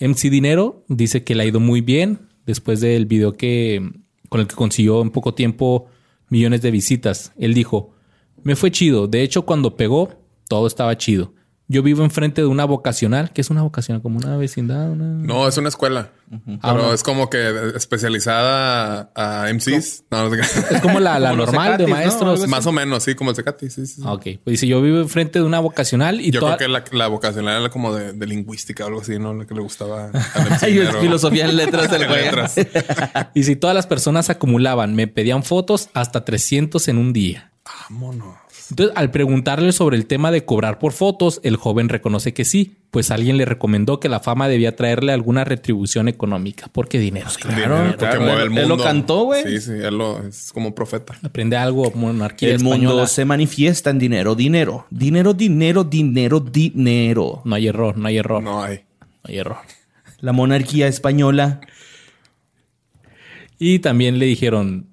[0.00, 3.88] MC Dinero, dice que le ha ido muy bien después del video que
[4.28, 5.86] con el que consiguió en poco tiempo
[6.28, 7.32] millones de visitas.
[7.38, 7.94] Él dijo,
[8.42, 9.06] me fue chido.
[9.06, 10.10] De hecho, cuando pegó,
[10.48, 11.32] todo estaba chido.
[11.68, 13.32] Yo vivo enfrente de una vocacional.
[13.32, 14.00] ¿Qué es una vocacional?
[14.00, 15.04] Como una vecindad, una...
[15.04, 16.10] No, es una escuela.
[16.62, 16.92] Ah, Pero no.
[16.92, 20.04] es como que especializada a MCs.
[20.10, 20.60] No, no sé.
[20.76, 22.46] Es como la, la Como normal de maestros.
[22.46, 23.68] Más o menos, sí, como el Tecati.
[23.70, 24.02] Sí, sí, sí.
[24.04, 24.22] Ah, ok.
[24.44, 27.08] Pues dice, yo vivo enfrente de una vocacional y Yo toda- creo que la, la
[27.08, 29.34] vocacional era como de, de lingüística o algo así, ¿no?
[29.34, 31.00] Lo que le gustaba al Dinero.
[31.00, 32.24] filosofía en letras del güey.
[32.24, 32.54] Letras.
[33.34, 37.50] Y si todas las personas acumulaban, me pedían fotos hasta 300 en un día.
[37.90, 38.34] Vámonos.
[38.68, 42.76] Entonces, al preguntarle sobre el tema de cobrar por fotos, el joven reconoce que sí,
[42.90, 47.28] pues alguien le recomendó que la fama debía traerle alguna retribución económica, porque dinero.
[47.40, 47.54] claro.
[47.56, 48.62] Dinero, porque claro, mueve él- el mundo.
[48.62, 49.44] él lo cantó, güey.
[49.44, 51.14] Sí, sí, él lo es como un profeta.
[51.22, 53.06] Aprende algo, monarquía El mundo española.
[53.06, 57.42] se manifiesta en dinero, dinero, dinero, dinero, dinero, dinero.
[57.44, 58.80] No hay error, no hay error, no, No hay.
[59.22, 59.58] hay error.
[60.20, 61.60] La monarquía española.
[63.58, 64.88] Y también le dijeron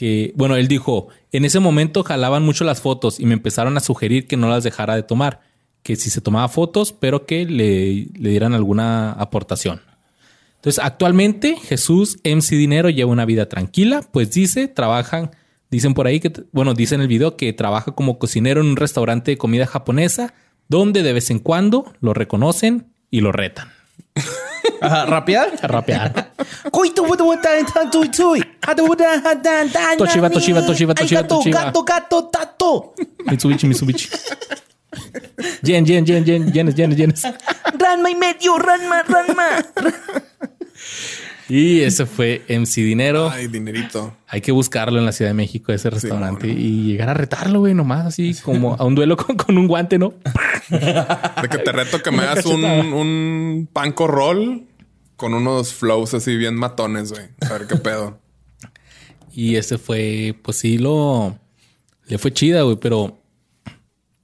[0.00, 3.80] que, bueno, él dijo, en ese momento jalaban mucho las fotos y me empezaron a
[3.80, 5.42] sugerir que no las dejara de tomar,
[5.82, 9.82] que si se tomaba fotos, pero que le, dieran alguna aportación.
[10.56, 15.32] Entonces, actualmente Jesús MC Dinero lleva una vida tranquila, pues dice, trabajan
[15.70, 18.76] Dicen por ahí que, bueno, dice en el video que trabaja como cocinero en un
[18.76, 20.32] restaurante de comida japonesa,
[20.66, 23.68] donde de vez en cuando lo reconocen y lo retan.
[24.80, 25.52] Ajá, ¿Rapear?
[25.62, 26.32] Rapear.
[29.98, 31.64] Toshiba, Toshiba, Toshiba, Toshiba, Toshiba.
[31.64, 32.94] Gato, gato, tato.
[33.26, 34.08] Mitsubishi, Mitsubishi.
[35.62, 37.22] Yen, yen, yen, yenes, yenes, yenes.
[37.78, 39.64] Ranma y medio, Ranma, Ranma.
[41.50, 43.28] Y ese fue MC Dinero.
[43.30, 44.16] Ay, dinerito.
[44.28, 47.74] Hay que buscarlo en la Ciudad de México, ese restaurante, y llegar a retarlo, güey,
[47.74, 50.14] nomás así como a un duelo con, con un guante, ¿no?
[50.70, 54.64] De que te reto que me hagas un, un panco roll
[55.16, 57.26] con unos flows así bien matones, güey.
[57.42, 58.18] A ver qué pedo.
[59.32, 61.36] Y ese fue, pues sí, lo
[62.06, 63.20] le fue chida, güey, pero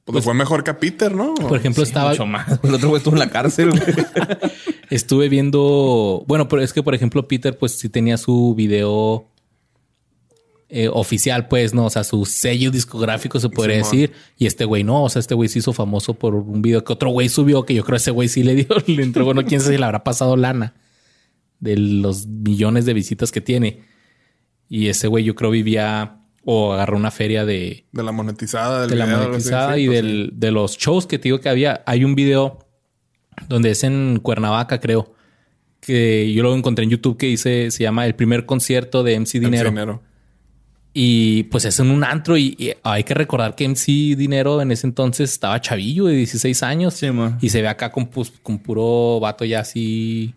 [0.05, 1.35] Pues, fue mejor que a Peter, ¿no?
[1.35, 2.59] por ejemplo, estaba Mucho más.
[2.63, 3.83] El otro güey estuvo en la cárcel, güey.
[4.91, 9.29] estuve viendo, bueno, pero es que por ejemplo Peter pues sí tenía su video
[10.69, 11.87] eh, oficial, pues, ¿no?
[11.87, 13.91] O sea, su sello discográfico se podría Simón.
[13.93, 14.13] decir.
[14.37, 16.93] Y este güey no, o sea, este güey se hizo famoso por un video que
[16.93, 19.61] otro güey subió, que yo creo ese güey sí le dio, le entró, bueno, quién
[19.61, 20.75] sabe si le habrá pasado lana
[21.61, 23.85] de los millones de visitas que tiene.
[24.69, 28.91] Y ese güey yo creo vivía o agarró una feria de, De la monetizada, del
[28.91, 31.85] de la video, monetizada y pues, del, de los shows que te digo que había.
[31.87, 32.66] Hay un video
[33.49, 35.15] donde es en Cuernavaca, creo,
[35.81, 39.39] que yo lo encontré en YouTube que dice, se llama El primer concierto de MC.
[39.41, 39.71] Dinero.
[39.71, 40.03] dinero.
[40.99, 44.71] Y pues es en un antro y, y hay que recordar que MC Dinero en
[44.73, 47.09] ese entonces estaba chavillo de 16 años Sí,
[47.43, 50.35] y se ve acá con, pues, con puro vato ya así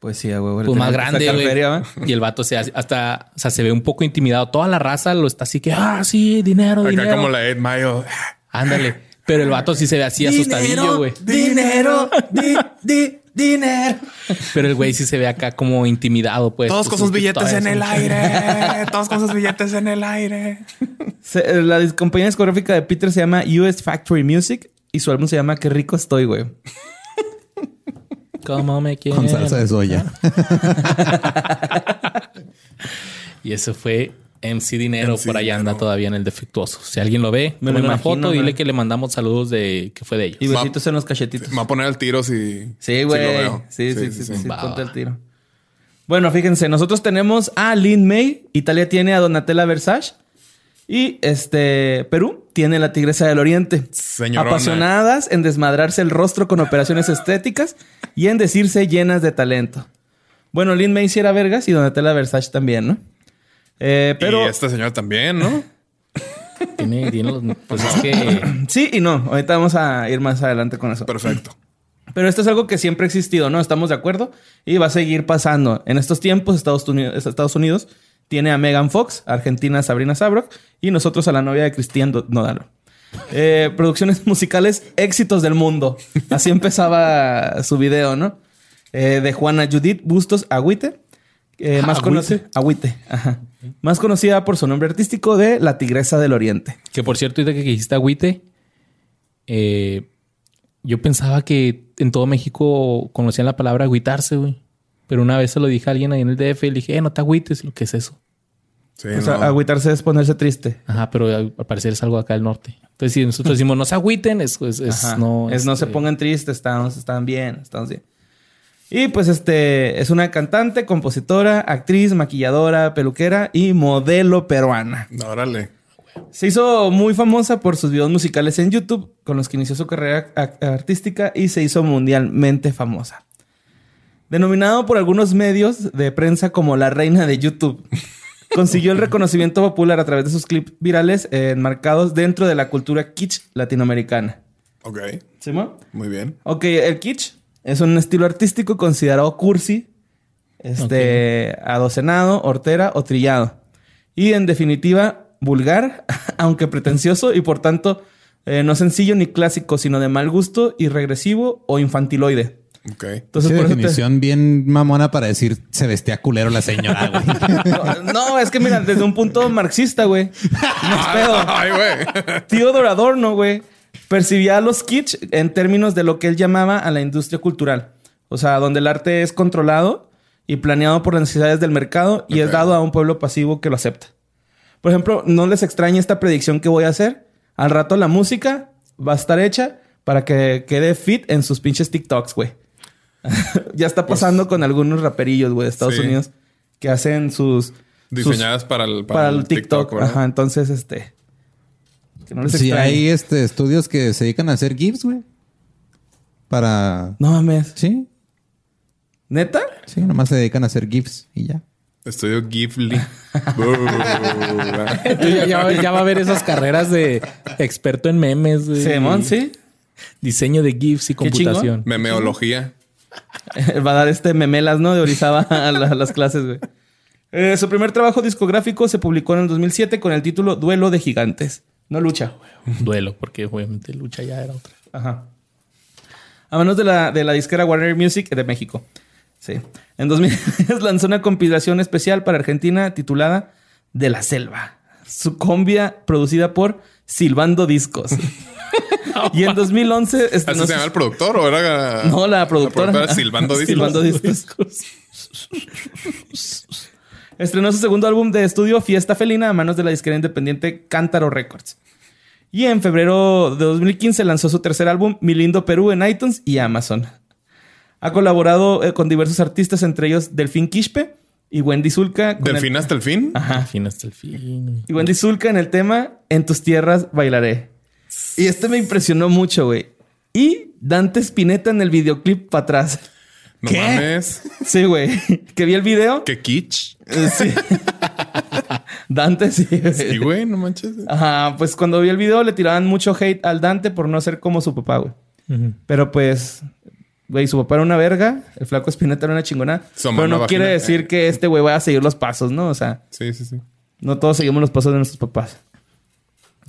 [0.00, 0.66] Pues sí, güey.
[0.66, 2.06] pues más grande, güey.
[2.06, 4.50] Y el vato se hace hasta, o sea, se ve un poco intimidado.
[4.50, 7.16] Toda la raza lo está así que, ah, sí, dinero, Acá dinero.
[7.16, 8.04] como la 8 Mayo.
[8.50, 8.96] Ándale.
[9.26, 11.12] Pero el vato sí se ve así asustadillo, güey.
[11.22, 13.98] Dinero, di, di, dinero.
[14.52, 16.68] Pero el güey sí se ve acá como intimidado, pues.
[16.68, 18.84] Todos Pues, con sus billetes en el aire.
[18.92, 20.58] Todos con sus billetes en el aire.
[21.22, 25.36] Se- La compañía discográfica de Peter se llama US Factory Music y su álbum se
[25.36, 26.44] llama Qué rico estoy, güey.
[28.44, 29.22] ¿Cómo me quieren?
[29.22, 30.04] Con salsa de soya.
[33.42, 34.12] Y eso fue
[34.44, 35.14] MC Dinero.
[35.14, 36.80] MC por allá anda todavía en el defectuoso.
[36.82, 40.04] Si alguien lo ve, Me una imagino, foto, dile que le mandamos saludos de que
[40.04, 40.38] fue de ellos.
[40.40, 41.48] Y besitos en los cachetitos.
[41.50, 42.66] Me va a poner el tiro si.
[42.78, 43.22] Sí, si güey.
[43.22, 43.64] lo veo.
[43.68, 44.88] sí, sí, sí, sí, sí, Va, ponte va.
[44.88, 45.18] el tiro.
[46.06, 50.12] Bueno, fíjense, nosotros tenemos a Lin May, Italia tiene a Donatella Versace
[50.86, 53.84] y este Perú tiene la Tigresa del Oriente.
[53.90, 54.50] Señorona.
[54.50, 57.74] Apasionadas en desmadrarse el rostro con operaciones estéticas
[58.14, 59.86] y en decirse llenas de talento.
[60.52, 62.98] Bueno, Lin May sí era vergas y Donatella Versace también, ¿no?
[63.80, 65.62] Eh, pero Y este señor también, ¿no?
[66.76, 69.24] Tiene, tiene los- pues es que sí y no.
[69.30, 71.04] Ahorita vamos a ir más adelante con eso.
[71.04, 71.56] Perfecto.
[72.14, 73.60] Pero esto es algo que siempre ha existido, ¿no?
[73.60, 74.30] Estamos de acuerdo
[74.64, 75.82] y va a seguir pasando.
[75.86, 77.88] En estos tiempos, Estados Unidos, Estados Unidos
[78.28, 82.12] tiene a Megan Fox, Argentina a Sabrina Sabrok y nosotros a la novia de Cristian
[82.12, 82.66] Do- Nodal.
[83.32, 85.96] Eh, producciones musicales, éxitos del mundo.
[86.30, 88.38] Así empezaba su video, ¿no?
[88.92, 91.00] Eh, de Juana Judith Bustos Agüite.
[91.58, 92.02] Eh, más Agüite.
[92.02, 93.40] conocida, Agüite, ajá.
[93.80, 96.76] Más conocida por su nombre artístico de La Tigresa del Oriente.
[96.92, 98.42] Que por cierto, ahorita que dijiste agüite,
[99.46, 100.10] eh,
[100.82, 104.62] yo pensaba que en todo México conocían la palabra agüitarse, güey.
[105.06, 106.96] Pero una vez se lo dije a alguien ahí en el DF y le dije,
[106.96, 107.64] eh, no te agüites.
[107.64, 108.18] Lo que es eso.
[108.96, 110.80] Sí, O sea, agüitarse es ponerse triste.
[110.86, 112.78] Ajá, pero al parecer es algo acá del norte.
[112.82, 115.16] Entonces, si nosotros decimos no se agüiten, es, es, es Ajá.
[115.16, 115.50] no.
[115.50, 118.02] es no se este, pongan tristes, estamos, están bien, estamos bien.
[118.90, 125.08] Y pues este es una cantante, compositora, actriz, maquilladora, peluquera y modelo peruana.
[125.26, 125.70] Órale.
[126.30, 129.86] Se hizo muy famosa por sus videos musicales en YouTube, con los que inició su
[129.86, 133.24] carrera artística y se hizo mundialmente famosa.
[134.28, 137.86] Denominado por algunos medios de prensa como la reina de YouTube,
[138.54, 142.68] consiguió el reconocimiento popular a través de sus clips virales eh, enmarcados dentro de la
[142.68, 144.40] cultura kitsch latinoamericana.
[144.82, 144.98] Ok.
[145.40, 145.74] ¿Simón?
[145.92, 146.36] Muy bien.
[146.44, 149.88] Ok, el kitsch es un estilo artístico considerado cursi,
[150.58, 153.56] este, adocenado, hortera o trillado.
[154.14, 156.04] Y en definitiva, vulgar,
[156.38, 158.02] aunque pretencioso y por tanto
[158.46, 162.60] eh, no sencillo ni clásico, sino de mal gusto y regresivo o infantiloide.
[162.92, 163.04] Ok.
[163.04, 167.08] Entonces, Qué por eso te- definición bien mamona para decir se vestía culero la señora,
[167.10, 167.24] güey.
[168.04, 170.24] No, no, es que mira, desde un punto marxista, güey.
[170.52, 171.34] No es pedo.
[171.46, 172.42] Ay, güey.
[172.46, 173.62] Theodor Adorno, güey,
[174.08, 177.92] percibía a los kitsch en términos de lo que él llamaba a la industria cultural.
[178.28, 180.10] O sea, donde el arte es controlado
[180.46, 183.70] y planeado por las necesidades del mercado y es dado a un pueblo pasivo que
[183.70, 184.08] lo acepta.
[184.80, 187.28] Por ejemplo, no les extraña esta predicción que voy a hacer.
[187.56, 191.90] Al rato la música va a estar hecha para que quede fit en sus pinches
[191.90, 192.52] TikToks, güey.
[193.74, 196.00] ya está pasando con algunos raperillos, güey, de Estados sí.
[196.00, 196.30] Unidos
[196.78, 197.72] que hacen sus,
[198.10, 199.92] Diseñadas para el, para, el TikTok.
[199.92, 200.10] ¿verdad?
[200.10, 201.13] Ajá, entonces este.
[202.26, 202.82] Que no les Sí, extrañe.
[202.88, 205.22] hay este, estudios que se dedican a hacer GIFs, güey.
[206.48, 207.16] Para.
[207.18, 207.72] No mames.
[207.74, 208.08] Sí,
[209.28, 209.60] ¿Neta?
[209.86, 211.62] sí, nomás se dedican a hacer GIFs y ya.
[212.04, 213.00] Estudio Ghibli.
[215.20, 217.22] Ya, ya va- ya va a haber esas carreras de
[217.58, 218.68] experto en memes.
[218.68, 218.82] güey.
[218.82, 219.52] Simón, sí.
[220.20, 221.82] Diseño de GIFs y computación.
[221.86, 222.74] Memeología.
[223.86, 224.94] Va a dar este memelas, ¿no?
[224.94, 226.58] De Orizaba a, la- a las clases, güey.
[227.32, 230.98] Eh, su primer trabajo discográfico se publicó en el 2007 con el título Duelo de
[230.98, 231.62] Gigantes.
[231.88, 232.32] No lucha.
[232.80, 234.74] Duelo, porque obviamente lucha ya era otra.
[234.92, 235.24] Ajá.
[236.50, 238.84] A manos de la, de la disquera Warner Music de México.
[239.40, 239.60] Sí.
[239.98, 243.52] En 2010 lanzó una compilación especial para Argentina titulada
[243.92, 244.78] De la Selva.
[245.06, 248.12] Su combia producida por Silbando Discos.
[249.34, 252.04] y en 2011 ¿Así estrenó se llama el productor o era...?
[252.04, 252.92] No, la productora.
[252.92, 253.66] productora Silbando Discos.
[253.66, 254.84] Silbando Discos.
[257.38, 261.30] Estrenó su segundo álbum de estudio, Fiesta Felina, a manos de la disquera independiente Cántaro
[261.30, 261.78] Records.
[262.52, 266.58] Y en febrero de 2015 lanzó su tercer álbum, Mi Lindo Perú, en iTunes y
[266.58, 267.06] Amazon.
[268.00, 271.16] Ha colaborado eh, con diversos artistas, entre ellos Delfín Quispe
[271.50, 272.36] y Wendy Zulka.
[272.36, 273.32] con ¿Del el- fin hasta el fin?
[273.34, 273.56] Ajá.
[273.60, 274.84] Al fin hasta el fin.
[274.86, 277.70] Y Wendy Zulka en el tema En tus tierras bailaré.
[278.36, 279.86] Y este me impresionó mucho, güey.
[280.32, 283.00] Y Dante Spinetta en el videoclip para atrás.
[283.64, 284.42] No mames.
[284.64, 285.20] Sí, güey.
[285.54, 286.24] Que vi el video.
[286.24, 286.96] Qué kitsch.
[287.06, 287.52] Eh, Sí.
[289.08, 289.66] Dante, sí.
[289.70, 289.94] güey.
[289.94, 290.92] Sí, güey, no manches.
[291.08, 294.40] Ajá, pues cuando vi el video le tiraban mucho hate al Dante por no ser
[294.40, 295.12] como su papá, güey.
[295.86, 296.62] Pero pues,
[297.28, 299.82] güey, su papá era una verga, el flaco Spinetta era una chingona.
[300.02, 300.46] Pero no vagina.
[300.46, 302.68] quiere decir que este güey vaya a seguir los pasos, ¿no?
[302.68, 303.60] O sea, Sí, sí, sí.
[304.00, 305.58] no todos seguimos los pasos de nuestros papás.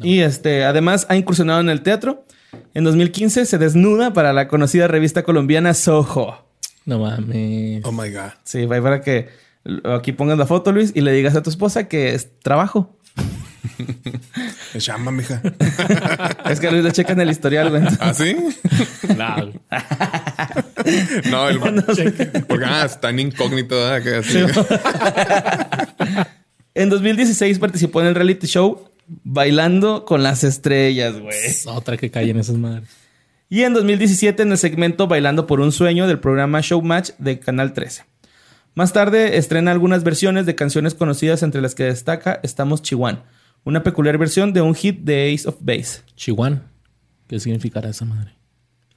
[0.02, 2.26] Y este, además ha incursionado en el teatro.
[2.74, 6.45] En 2015 se desnuda para la conocida revista colombiana Soho.
[6.86, 7.84] No mames.
[7.84, 8.32] Oh my God.
[8.44, 9.30] Sí, va para que
[9.84, 12.96] aquí pongas la foto, Luis, y le digas a tu esposa que es trabajo.
[14.74, 15.42] Es chamba, mija.
[16.50, 17.82] Es que Luis le checan el historial, güey.
[18.00, 18.36] ¿Ah, sí?
[18.36, 19.60] Güey.
[21.32, 21.60] No, el
[22.48, 23.76] Porque ah, está en incógnito.
[24.04, 24.40] Que así.
[26.76, 31.38] En 2016 participó en el reality show Bailando con las Estrellas, güey.
[31.46, 32.90] Es otra que cae en esas madres.
[33.56, 37.72] Y en 2017 en el segmento Bailando por un Sueño del programa Showmatch de Canal
[37.72, 38.04] 13.
[38.74, 43.24] Más tarde estrena algunas versiones de canciones conocidas entre las que destaca Estamos Chihuahua,
[43.64, 46.02] una peculiar versión de un hit de Ace of Base.
[46.18, 46.64] Chihuahua.
[47.28, 48.34] ¿Qué significará esa madre?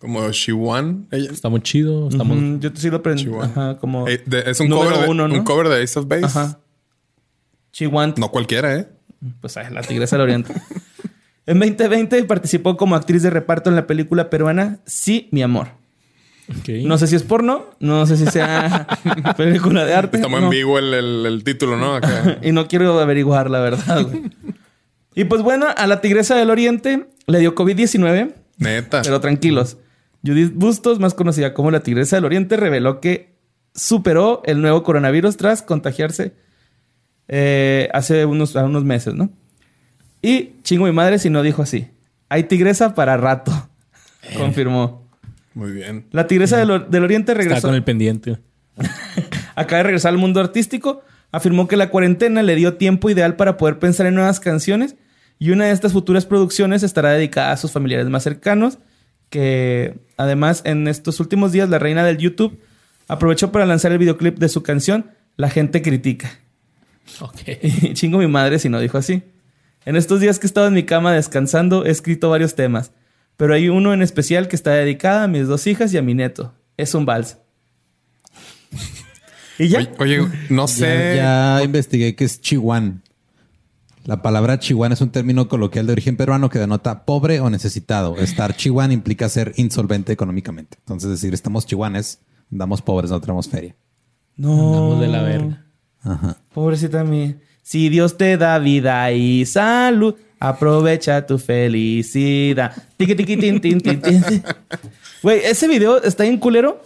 [0.01, 1.07] Como Shiwan.
[1.13, 1.31] Ella.
[1.31, 2.09] Está muy chido.
[2.09, 2.37] Estamos...
[2.37, 3.23] Mm, yo sí lo aprendí.
[3.23, 3.45] Chihuahua.
[3.47, 5.35] Ajá, como Eh, de- es un cover, de, uno, ¿no?
[5.37, 6.25] un cover de Ace of Base.
[6.25, 6.59] Ajá.
[7.71, 8.13] Chihuahua.
[8.17, 8.89] No cualquiera, ¿eh?
[9.41, 10.53] Pues ay, la Tigresa del Oriente.
[11.49, 15.69] En 2020 participó como actriz de reparto en la película peruana Sí, mi amor.
[16.85, 18.87] No sé si es porno, no sé si sea
[19.37, 20.17] película de arte.
[20.17, 20.47] Está muy no.
[20.47, 21.95] ambiguo el, el- el título, ¿no?
[21.97, 22.39] Acá.
[22.43, 24.23] Y no quiero averiguar la verdad, güey.
[25.15, 29.03] Y pues bueno, a la Tigresa del Oriente le dio COVID-19, Neta.
[29.03, 29.77] pero tranquilos.
[30.25, 33.35] Judith Bustos, más conocida como la Tigresa del Oriente, reveló que
[33.75, 36.33] superó el nuevo coronavirus tras contagiarse
[37.29, 39.31] eh, hace unos, unos meses, ¿no?
[40.23, 41.89] Y chingo mi madre si no dijo así.
[42.29, 43.53] Hay tigresa para rato.
[44.37, 45.07] Confirmó.
[45.55, 46.07] Muy bien.
[46.13, 47.69] La Tigresa del, Or- del Oriente Está regresó.
[47.69, 48.39] con el pendiente.
[49.57, 51.03] Acaba de regresar al mundo artístico.
[51.33, 54.97] Afirmó que la cuarentena le dio tiempo ideal para poder pensar en nuevas canciones
[55.39, 58.79] y una de estas futuras producciones estará dedicada a sus familiares más cercanos,
[59.31, 62.59] que además en estos últimos días la reina del YouTube
[63.09, 66.31] aprovechó para lanzar el videoclip de su canción La gente critica.
[67.21, 67.41] Ok.
[67.83, 69.23] Y chingo mi madre si no dijo así.
[69.89, 72.93] En estos días que he estado en mi cama descansando he escrito varios temas,
[73.39, 76.13] pero hay uno en especial que está dedicado a mis dos hijas y a mi
[76.13, 76.53] neto.
[76.77, 77.39] Es un vals.
[79.59, 79.79] y ya.
[79.79, 81.15] Oye, oye, no sé.
[81.17, 83.03] Ya, ya investigué que es chihuán.
[84.05, 88.19] La palabra chihuán es un término coloquial de origen peruano que denota pobre o necesitado.
[88.19, 90.77] Estar chihuán implica ser insolvente económicamente.
[90.81, 92.21] Entonces, decir estamos chihuanes,
[92.51, 93.75] damos pobres, no tenemos feria.
[94.37, 94.53] No.
[94.53, 95.65] Andamos de la verga.
[96.03, 96.37] Ajá.
[96.53, 97.39] Pobrecita mía.
[97.69, 102.73] Si Dios te da vida y salud, aprovecha tu felicidad.
[102.97, 104.25] Tiqui, tiqui, tin, tin, tin, tin.
[105.23, 106.83] Güey, ese video está bien culero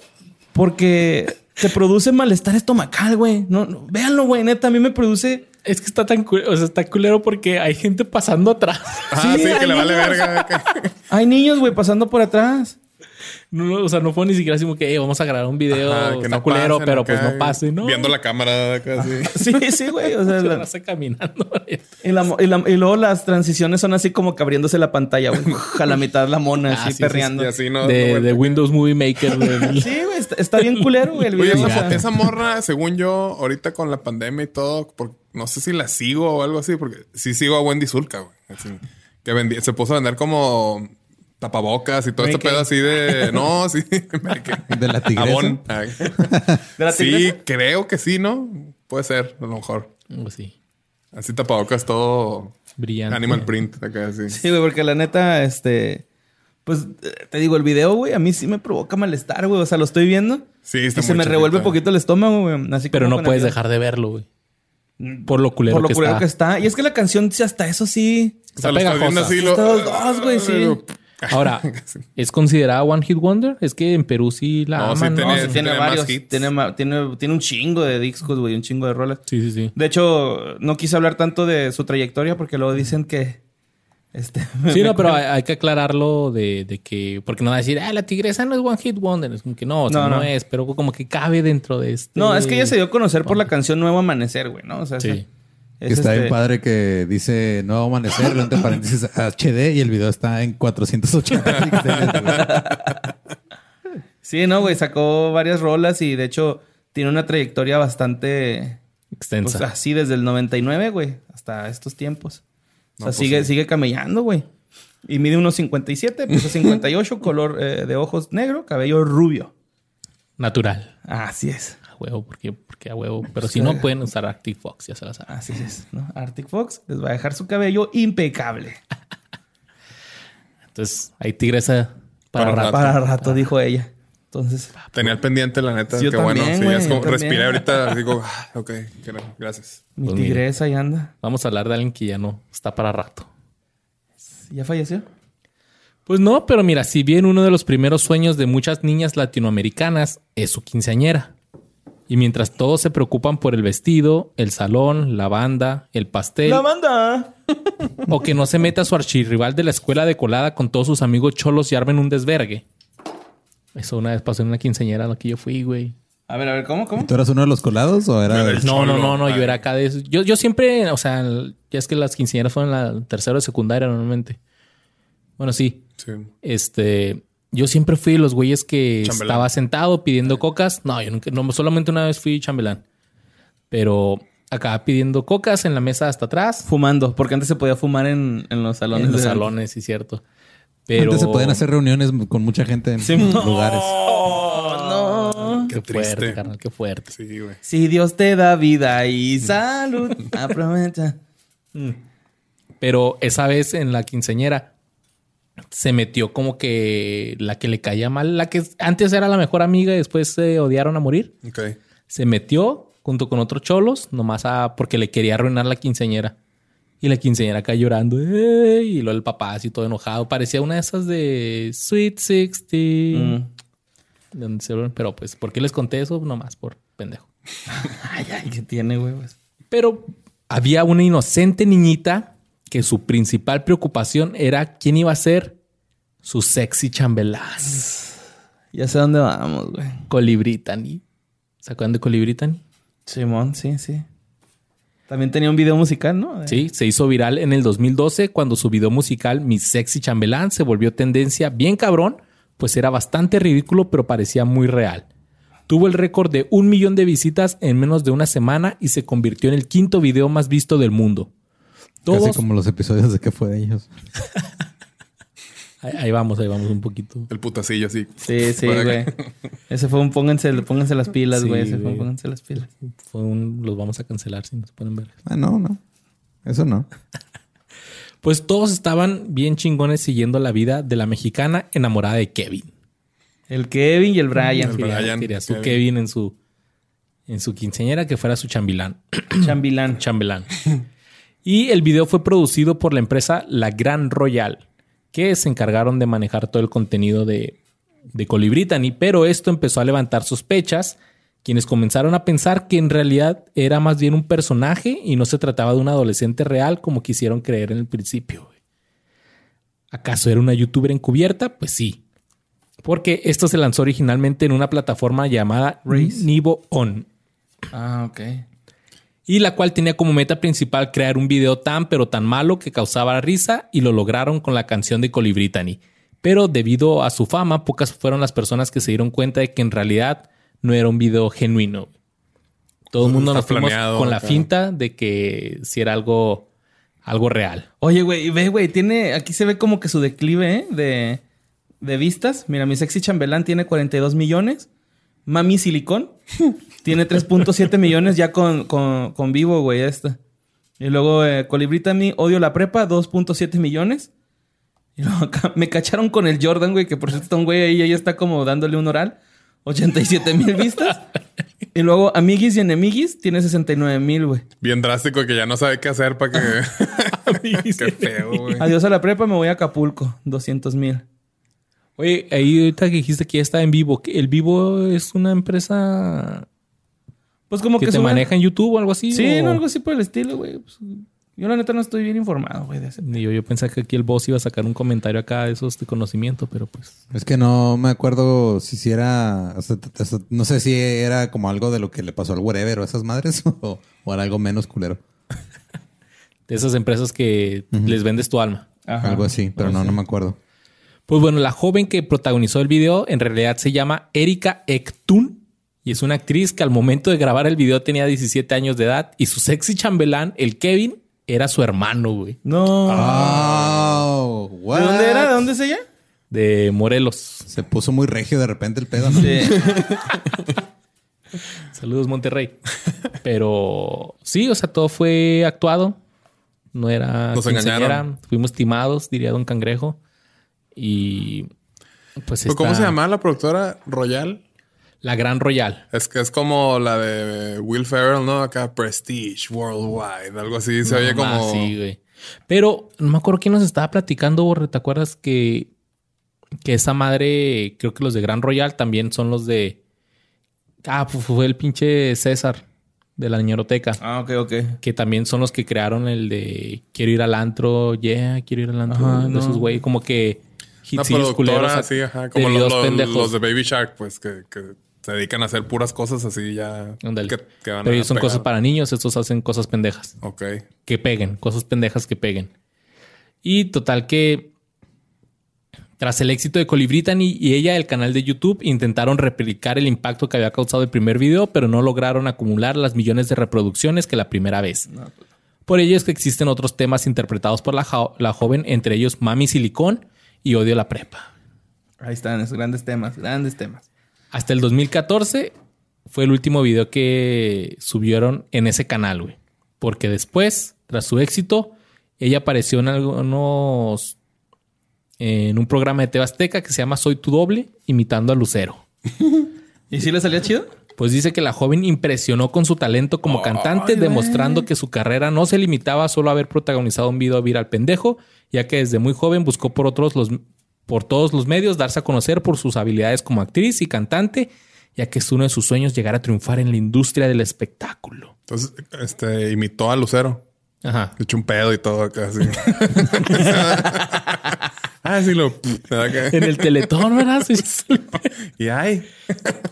[0.52, 3.46] porque te produce malestar estomacal, güey.
[3.48, 4.42] No, no, véanlo, güey.
[4.42, 5.46] Neta, a mí me produce.
[5.62, 8.80] Es que está tan culero, o sea, está culero porque hay gente pasando atrás.
[9.12, 10.46] Ah, sí, Sí, que le vale verga.
[11.10, 12.78] Hay niños, güey, pasando por atrás.
[13.50, 15.46] No, no, o sea, no fue ni siquiera así como que "Eh, vamos a grabar
[15.46, 15.92] un video.
[15.92, 17.86] Ajá, está culero, pasen pero pues no pase, ¿no?
[17.86, 19.10] Viendo la cámara acá, sí.
[19.60, 20.14] Sí, sí, güey.
[20.14, 21.50] O sea, Se la- caminando.
[22.04, 24.92] y, la mo- y la- y luego las transiciones son así como que abriéndose la
[24.92, 25.42] pantalla, güey.
[25.80, 27.42] A la mitad la mona, Ah, así sí, sí, perreando.
[27.44, 27.86] Y así, ¿no?
[27.86, 29.36] de, No, de Windows Movie Maker.
[29.36, 29.80] güey.
[29.80, 31.28] Sí, güey, está, está bien culero, güey.
[31.28, 31.66] El Oye, video.
[31.66, 31.96] esa, o sea.
[31.96, 35.88] esa morra, según yo, ahorita con la pandemia y todo, por- no sé si la
[35.88, 38.36] sigo o algo así, porque sí sigo a Wendy Zulka, güey.
[38.48, 38.68] Así,
[39.24, 40.88] que vendí- se puso a vender como
[41.42, 43.30] tapabocas y todo este pedo así de.
[43.34, 43.82] No, sí.
[43.90, 45.58] De la tigresa.
[46.78, 47.36] ¿De la Sí, tigresa?
[47.44, 48.48] creo que sí, ¿no?
[48.86, 49.94] Puede ser, a lo mejor.
[50.08, 50.62] Algo así.
[51.12, 53.16] Así tapabocas todo Brillante.
[53.16, 54.30] animal print acá así.
[54.30, 56.06] Sí, güey, porque la neta, este...
[56.64, 56.86] Pues,
[57.28, 59.60] te digo, el video, güey, a mí sí me provoca malestar, güey.
[59.60, 60.46] O sea, lo estoy viendo.
[60.62, 61.30] Sí, está y se me chiquita.
[61.32, 62.56] revuelve poquito el estómago, güey.
[62.72, 64.26] Así Pero no puedes dejar de verlo, güey.
[65.26, 66.18] Por lo culero, Por lo que, culero está.
[66.20, 66.58] que está.
[66.60, 68.40] Y es que la canción, sí, hasta eso sí...
[68.56, 69.20] O sea, Está pegajosa.
[69.22, 70.52] así, lo- Está los dos, güey, sí.
[71.30, 71.60] Ahora,
[72.16, 73.56] ¿es considerada One Hit Wonder?
[73.60, 75.16] Es que en Perú sí la No, aman, ¿no?
[75.16, 76.06] tiene- No, sí tiene varios.
[76.28, 78.54] Tiene, ma- tiene, tiene un chingo de discos, güey.
[78.54, 79.20] Un chingo de rolas.
[79.26, 79.72] Sí, sí, sí.
[79.74, 83.42] De hecho, no quise hablar tanto de su trayectoria porque luego dicen que...
[84.12, 87.22] Este, Sí, no, pero hay, hay que aclararlo de, de que...
[87.24, 89.32] Porque no va a decir, ah, la tigresa no es One Hit Wonder.
[89.32, 90.22] Es como que no, o sea, No, no, no.
[90.22, 90.44] es.
[90.44, 92.18] Pero como que cabe dentro de este...
[92.20, 94.80] No, es que ella se dio a conocer por la canción Nuevo Amanecer, güey, ¿no?
[94.80, 95.26] O sea, Sí.
[95.82, 99.80] Es- Que es está este- bien padre que dice Nuevo Amanecer, entre paréntesis HD y
[99.80, 102.22] el video está en 480 píxeles.
[102.22, 104.02] güey.
[104.20, 106.62] Sí, no, güey, sacó varias rolas y de hecho
[106.92, 108.78] tiene una trayectoria bastante...
[109.14, 109.58] Extensa.
[109.58, 112.44] Pues así desde el 99, güey, hasta estos tiempos.
[112.94, 113.48] O sea, pues sigue, sí.
[113.48, 114.44] sigue camellando, güey.
[115.06, 119.54] Y mide unos 57, peso 58, color eh, de ojos negro, cabello rubio.
[120.38, 120.98] Natural.
[121.04, 121.76] Así es.
[122.02, 123.22] Huevo, porque, porque a huevo.
[123.32, 125.36] Pero si no, pueden usar Arctic Fox, ya se las saben.
[125.36, 126.08] Así es, ¿no?
[126.14, 128.74] Arctic Fox les va a dejar su cabello impecable.
[130.68, 131.90] Entonces, hay tigresa
[132.30, 132.72] para, Para rato.
[132.72, 132.72] rato.
[132.72, 133.90] Para rato, dijo ella.
[134.24, 136.00] Entonces, Tenía el pendiente, la neta.
[136.00, 136.40] Yo Qué bueno.
[136.42, 137.20] también, Sí, es como también.
[137.20, 137.94] respiré ahorita.
[137.94, 138.70] Digo, ah, ok,
[139.04, 139.84] gra- gracias.
[139.94, 141.14] mi Pues tigresa ahí anda.
[141.20, 143.28] Vamos a hablar de alguien que ya no está para rato.
[144.50, 145.02] ¿Ya falleció?
[146.04, 150.20] Pues no, pero mira, si bien uno de los primeros sueños de muchas niñas latinoamericanas
[150.34, 151.31] es su quinceañera.
[152.12, 156.60] Y mientras todos se preocupan por el vestido, el salón, la banda, el pastel, ¡La
[156.60, 157.36] banda!
[158.06, 161.00] o que no se meta su archirrival de la escuela de colada con todos sus
[161.00, 162.66] amigos cholos y armen un desvergue.
[163.74, 165.94] Eso una vez pasó en una quinceañera a la que yo fui, güey.
[166.28, 166.86] A ver, a ver, ¿cómo?
[166.86, 167.06] ¿Cómo?
[167.06, 169.42] ¿Tú eras uno de los colados o era El No, no, no, no, yo Ay.
[169.44, 170.00] era acá de eso.
[170.00, 173.36] Yo, yo siempre, o sea, el- ya es que las quinceañeras fueron en la tercera
[173.36, 174.38] de secundaria normalmente.
[175.38, 175.84] Bueno, sí.
[175.96, 176.12] Sí.
[176.42, 177.22] Este,
[177.52, 179.28] yo siempre fui de los güeyes que Chambelán.
[179.28, 180.80] estaba sentado pidiendo cocas.
[180.84, 182.84] No, yo nunca, no, solamente una vez fui chambelán.
[183.68, 184.18] Pero
[184.50, 186.64] acá pidiendo cocas en la mesa hasta atrás.
[186.66, 189.06] Fumando, porque antes se podía fumar en, en los salones.
[189.06, 190.22] En los salones, sí, cierto.
[190.86, 193.80] Pero Antes se podían hacer reuniones con mucha gente en lugares.
[193.82, 194.76] Oh,
[195.30, 195.68] no.
[195.68, 196.34] Qué, Qué fuerte, triste.
[196.34, 197.12] carnal, qué fuerte.
[197.12, 197.54] Sí, güey.
[197.60, 201.16] Si Dios te da vida y salud, aprovecha.
[202.80, 204.71] Pero esa vez en la quinceñera
[205.72, 209.62] se metió como que la que le caía mal, la que antes era la mejor
[209.62, 211.34] amiga y después se odiaron a morir.
[211.48, 211.58] Ok.
[212.06, 216.36] se metió junto con otros cholos, nomás a, porque le quería arruinar la quinceañera.
[217.00, 220.28] Y la quinceañera acá llorando, "Ey", y luego el papá así todo enojado.
[220.28, 223.48] Parecía una de esas de Sweet Sixteen.
[224.32, 226.20] Donde se- Pero pues, ¿por qué les conté eso?
[226.24, 227.26] Nomás por pendejo.
[228.12, 228.98] Ay, ay, ¿qué tiene?
[229.00, 229.36] Pues,
[229.68, 230.06] Pero
[230.48, 232.36] había una inocente niñita
[232.70, 235.56] que su principal preocupación era quién iba a ser
[236.22, 237.42] su sexy chambelán.
[238.72, 239.86] Ya sé dónde vamos, güey.
[240.08, 241.02] Colibritani.
[241.60, 242.58] ¿Se acuerdan de Colibritani?
[243.04, 244.02] Simón, sí, sí.
[245.08, 246.38] También tenía un video musical, ¿no?
[246.40, 250.50] De- Sí, se hizo viral en el 2012 cuando su video musical Mi Sexy Chambelán
[250.52, 252.16] se volvió tendencia bien cabrón,
[252.56, 255.06] pues era bastante ridículo pero parecía muy real.
[255.66, 259.04] Tuvo el récord de un millón de visitas en menos de una semana y se
[259.04, 261.30] convirtió en el quinto video más visto del mundo.
[262.04, 263.90] Todos, Casi como los episodios de que fue de ellos.
[265.82, 267.26] ahí, ahí vamos, ahí vamos un poquito.
[267.30, 268.06] El putacillo así.
[268.16, 269.04] Sí, sí, güey.
[269.68, 271.62] Ese fue un pónganse, pónganse las pilas, Sí, güey.
[271.62, 272.68] Ese fue un pónganse las pilas.
[273.10, 275.08] Fue un- los vamos a cancelar si nos pueden ver.
[275.24, 275.76] Ah, no, no.
[276.44, 276.86] Eso no.
[278.20, 282.72] Pues todos estaban bien chingones siguiendo la vida de la mexicana enamorada de Kevin.
[283.48, 284.70] El Kevin y el Brian.
[284.70, 285.62] El Quería, Brian, quería su Kevin.
[285.64, 286.36] Kevin en su
[287.26, 289.00] en su quinceañera que fuera su chambilán.
[289.44, 289.98] Chambilán.
[289.98, 290.44] chambelán.
[291.42, 294.68] Y el video fue producido por la empresa La Gran Royal,
[295.12, 297.60] que se encargaron de manejar todo el contenido de,
[298.04, 300.98] de Colibritany, pero esto empezó a levantar sospechas,
[301.42, 305.38] quienes comenzaron a pensar que en realidad era más bien un personaje y no se
[305.38, 308.48] trataba de un adolescente real como quisieron creer en el principio.
[309.90, 311.58] ¿Acaso era una youtuber encubierta?
[311.58, 312.04] Pues sí.
[312.82, 315.82] Porque esto se lanzó originalmente en una plataforma llamada.
[316.24, 317.06] Nivo On
[317.72, 318.20] Ah, ok.
[319.32, 322.70] Y la cual tenía como meta principal crear un video tan pero tan malo que
[322.70, 325.80] causaba risa y lo lograron con la canción de Colibritany.
[326.20, 329.62] Pero debido a su fama, pocas fueron las personas que se dieron cuenta de que
[329.62, 330.28] en realidad
[330.60, 331.88] no era un video genuino.
[332.90, 336.50] Todo el mundo nos fuimos planeado, con la finta de que si era algo,
[337.00, 337.70] algo real.
[337.78, 339.14] Oye, güey, ve, güey, tiene...
[339.14, 340.66] Aquí se ve como que su declive, ¿eh?
[340.68, 341.20] De,
[341.80, 342.44] de vistas.
[342.48, 344.68] Mira, mi sexy chambelán tiene 42 millones.
[345.24, 346.10] Mami Silicón
[346.82, 350.18] tiene 3.7 millones ya con, con, con vivo, güey, esta.
[350.78, 354.12] Y luego eh, Colibrita mi Odio la Prepa, 2.7 millones.
[354.96, 357.82] Y luego me cacharon con el Jordan, güey, que por cierto está un güey ahí,
[357.82, 359.18] ahí está como dándole un oral.
[359.64, 361.00] 87 mil vistas.
[361.74, 364.42] Y luego Amiguis y Enemiguis tiene 69 mil, güey.
[364.60, 367.62] Bien drástico que ya no sabe qué hacer para que.
[367.78, 368.56] qué feo, güey.
[368.58, 371.02] Adiós a la prepa, me voy a Acapulco, 200 mil.
[372.02, 374.02] Oye, ahí ahorita que dijiste que ya está en vivo.
[374.06, 376.48] ¿El vivo es una empresa
[377.48, 379.12] Pues como que, que, te sube- maneja en YouTube o algo así?
[379.12, 380.58] Sí, o- no, algo así por el estilo, güey.
[380.58, 380.78] Pues,
[381.36, 382.80] yo la neta no estoy bien informado, güey.
[383.22, 385.78] Yo, yo pensaba que aquí el boss iba a sacar un comentario acá de esos
[385.78, 387.06] de conocimiento, pero pues...
[387.14, 389.54] Es que no me acuerdo si, si era.
[389.56, 389.76] o sea,
[390.28, 392.84] no sé si era como algo de lo que le pasó al wherever o a
[392.84, 394.98] esas madres o, o era algo menos culero.
[396.48, 398.68] De esas empresas que les vendes tu alma.
[398.86, 399.08] Ajá.
[399.10, 400.36] Algo así, pero no, no me acuerdo.
[401.06, 405.46] Pues bueno, la joven que protagonizó el video en realidad se llama Erika Ektun
[405.84, 408.84] y es una actriz que al momento de grabar el video tenía 17 años de
[408.84, 412.88] edad y su sexy chambelán, el Kevin, era su hermano, güey, No.
[412.90, 415.28] Oh, ¿De dónde era?
[415.28, 415.78] ¿De dónde es ella?
[416.32, 417.16] de Morelos.
[417.16, 419.10] Se puso muy regio de repente el pedo.
[419.10, 419.20] ¿no?
[419.20, 419.40] Sí.
[421.72, 422.58] Saludos, Monterrey.
[423.22, 425.94] Pero sí, o sea, todo fue actuado.
[426.72, 428.18] No era Nos engañaron.
[428.28, 429.98] Fuimos timados, diría Don Cangrejo.
[430.74, 431.48] Y
[432.26, 433.78] pues ¿Cómo está se llama la productora?
[433.86, 434.42] Royal.
[435.00, 435.88] La Gran Royal.
[435.92, 438.42] Es que es como la de Will Ferrell, ¿no?
[438.42, 440.84] Acá Prestige Worldwide, algo así.
[440.84, 441.52] Se oye No más, como.
[441.52, 442.00] Sí, güey.
[442.46, 444.68] Pero no me acuerdo quién nos estaba platicando, Borre.
[444.68, 445.72] ¿Te acuerdas que,
[446.62, 449.82] que esa madre, creo que los de Gran Royal también son los de.
[450.86, 452.66] Ah, pues fue el pinche César
[453.16, 453.92] de la niñeroteca.
[454.00, 454.52] Ah, ok, ok.
[454.80, 458.70] Que también son los que crearon el de quiero ir al antro, yeah, quiero ir
[458.70, 459.04] al antro.
[459.04, 459.40] Ajá, de no.
[459.40, 460.40] esos güey, como que
[460.92, 462.22] Hitsillos culeros así, ajá.
[462.24, 464.60] de Como los, de Baby Shark, pues que, que
[465.02, 466.96] se dedican a hacer puras cosas así ya.
[467.02, 467.28] Ándale.
[467.28, 468.22] Que, que van Pero a son pegar.
[468.28, 470.16] cosas para niños, estos hacen cosas pendejas.
[470.20, 470.42] Ok.
[470.84, 472.50] que peguen, cosas pendejas que peguen.
[473.42, 474.52] Y total que
[475.96, 480.28] tras el éxito de Colibritany y ella, el canal de YouTube, intentaron replicar el impacto
[480.28, 484.16] que había causado el primer video, pero no lograron acumular las millones de reproducciones que
[484.16, 484.88] la primera vez.
[485.64, 489.18] Por ello es que existen otros temas interpretados por la, jo- la joven, entre ellos
[489.20, 490.06] Mami Silicón
[490.42, 491.34] y Odio la Prepa.
[491.98, 493.90] Ahí están, esos grandes temas, grandes temas.
[494.30, 495.52] Hasta el 2014
[496.06, 499.36] fue el último video que subieron en ese canal, güey.
[499.78, 501.72] Porque después, tras su éxito,
[502.18, 504.18] ella apareció en algunos.
[505.18, 508.86] en un programa de TV Azteca que se llama Soy tu doble, imitando a Lucero.
[509.90, 510.66] ¿Y si le salía chido?
[510.96, 515.30] Pues dice que la joven impresionó con su talento como cantante, demostrando que su carrera
[515.30, 518.18] no se limitaba a solo haber protagonizado un video viral pendejo,
[518.50, 520.30] ya que desde muy joven buscó por otros los
[520.86, 524.50] por todos los medios darse a conocer por sus habilidades como actriz y cantante,
[524.96, 528.36] ya que es uno de sus sueños llegar a triunfar en la industria del espectáculo.
[528.40, 530.44] Entonces, este, imitó a Lucero.
[530.82, 531.14] Ajá.
[531.16, 532.40] Le echó un pedo y todo acá así.
[535.02, 535.54] ah, sí, lo.
[535.90, 537.44] En el teletón, ¿verdad?
[537.46, 537.54] Sí.
[538.58, 539.06] Y ay,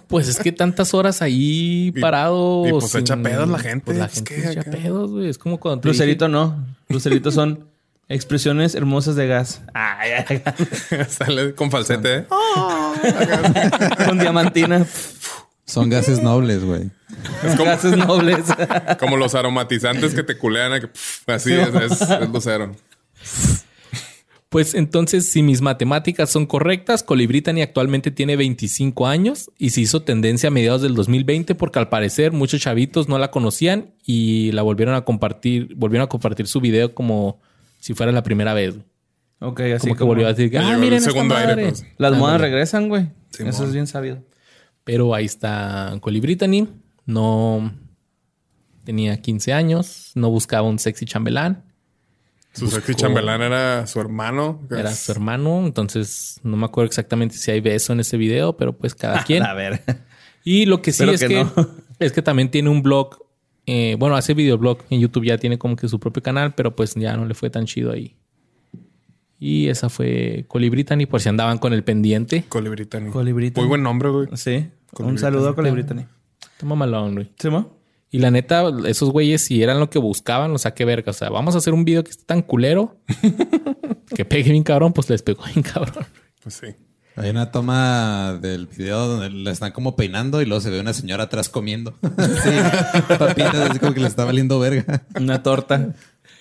[0.09, 2.67] Pues es que tantas horas ahí parado.
[2.67, 5.29] y pues echa pedos la gente, Pues la es gente que echa acá- pedos, güey.
[5.29, 6.67] Es como cuando te Lucerito dije- no.
[6.89, 7.69] Lucerito son
[8.09, 9.61] expresiones hermosas de gas.
[9.73, 11.05] Ay, ay, ay.
[11.09, 12.17] sale con falsete.
[12.19, 12.27] ¿eh?
[14.07, 14.85] Con diamantina.
[15.65, 16.91] Son gases nobles, güey.
[17.57, 18.45] Gases nobles.
[18.99, 20.81] Como los aromatizantes que te culean.
[20.81, 22.75] que, pff, así es, es, es Lucero.
[24.51, 30.03] Pues entonces, si mis matemáticas son correctas, Colibritany actualmente tiene 25 años y se hizo
[30.03, 34.63] tendencia a mediados del 2020 porque al parecer muchos chavitos no la conocían y la
[34.63, 37.39] volvieron a compartir, volvieron a compartir su video como
[37.79, 38.75] si fuera la primera vez.
[39.39, 41.69] ok, así como que volvió a decir, ah, el miren esta segundo aire, madre".
[41.69, 41.87] pues.
[41.97, 42.51] Las modas Ándale.
[42.51, 43.09] regresan, güey.
[43.39, 44.19] Eso es bien sabido.
[44.83, 46.67] Pero ahí está Colibritany.
[47.07, 47.73] No
[48.83, 51.70] tenía 15 años, no buscaba un sexy chambelán.
[52.53, 54.61] Su sexy chambelán era su hermano.
[54.71, 58.77] Era su hermano, entonces no me acuerdo exactamente si hay beso en ese video, pero
[58.77, 59.43] pues cada quien.
[59.45, 59.83] A ver.
[60.45, 61.69] Y lo que sí Espero es que que, no.
[61.99, 63.17] es que también tiene un blog.
[63.67, 66.95] eh, bueno, hace videoblog en YouTube, ya tiene como que su propio canal, pero pues
[66.95, 68.17] ya no le fue tan chido ahí.
[69.39, 72.45] Y esa fue Colibritany, por si andaban con el pendiente.
[72.49, 73.11] Colibritany.
[73.11, 73.63] Colibritany.
[73.63, 74.29] Muy buen nombre, güey.
[74.35, 74.69] Sí.
[74.99, 76.05] Un saludo a Colibritany.
[76.59, 77.31] Toma malón, güey.
[77.39, 77.80] ¿Sí, mo?
[78.13, 81.11] Y la neta, esos güeyes, si eran lo que buscaban, o sea, qué verga.
[81.11, 83.01] O sea, vamos a hacer un video que esté tan culero
[84.17, 86.05] que pegue bien cabrón, pues les pegó bien cabrón.
[86.43, 86.67] Pues sí.
[87.17, 90.93] Hay una toma del video donde la están como peinando y luego se ve una
[90.93, 91.95] señora atrás comiendo.
[92.03, 92.51] sí,
[93.19, 95.05] papitas, así como que le está valiendo verga.
[95.17, 95.95] Una torta.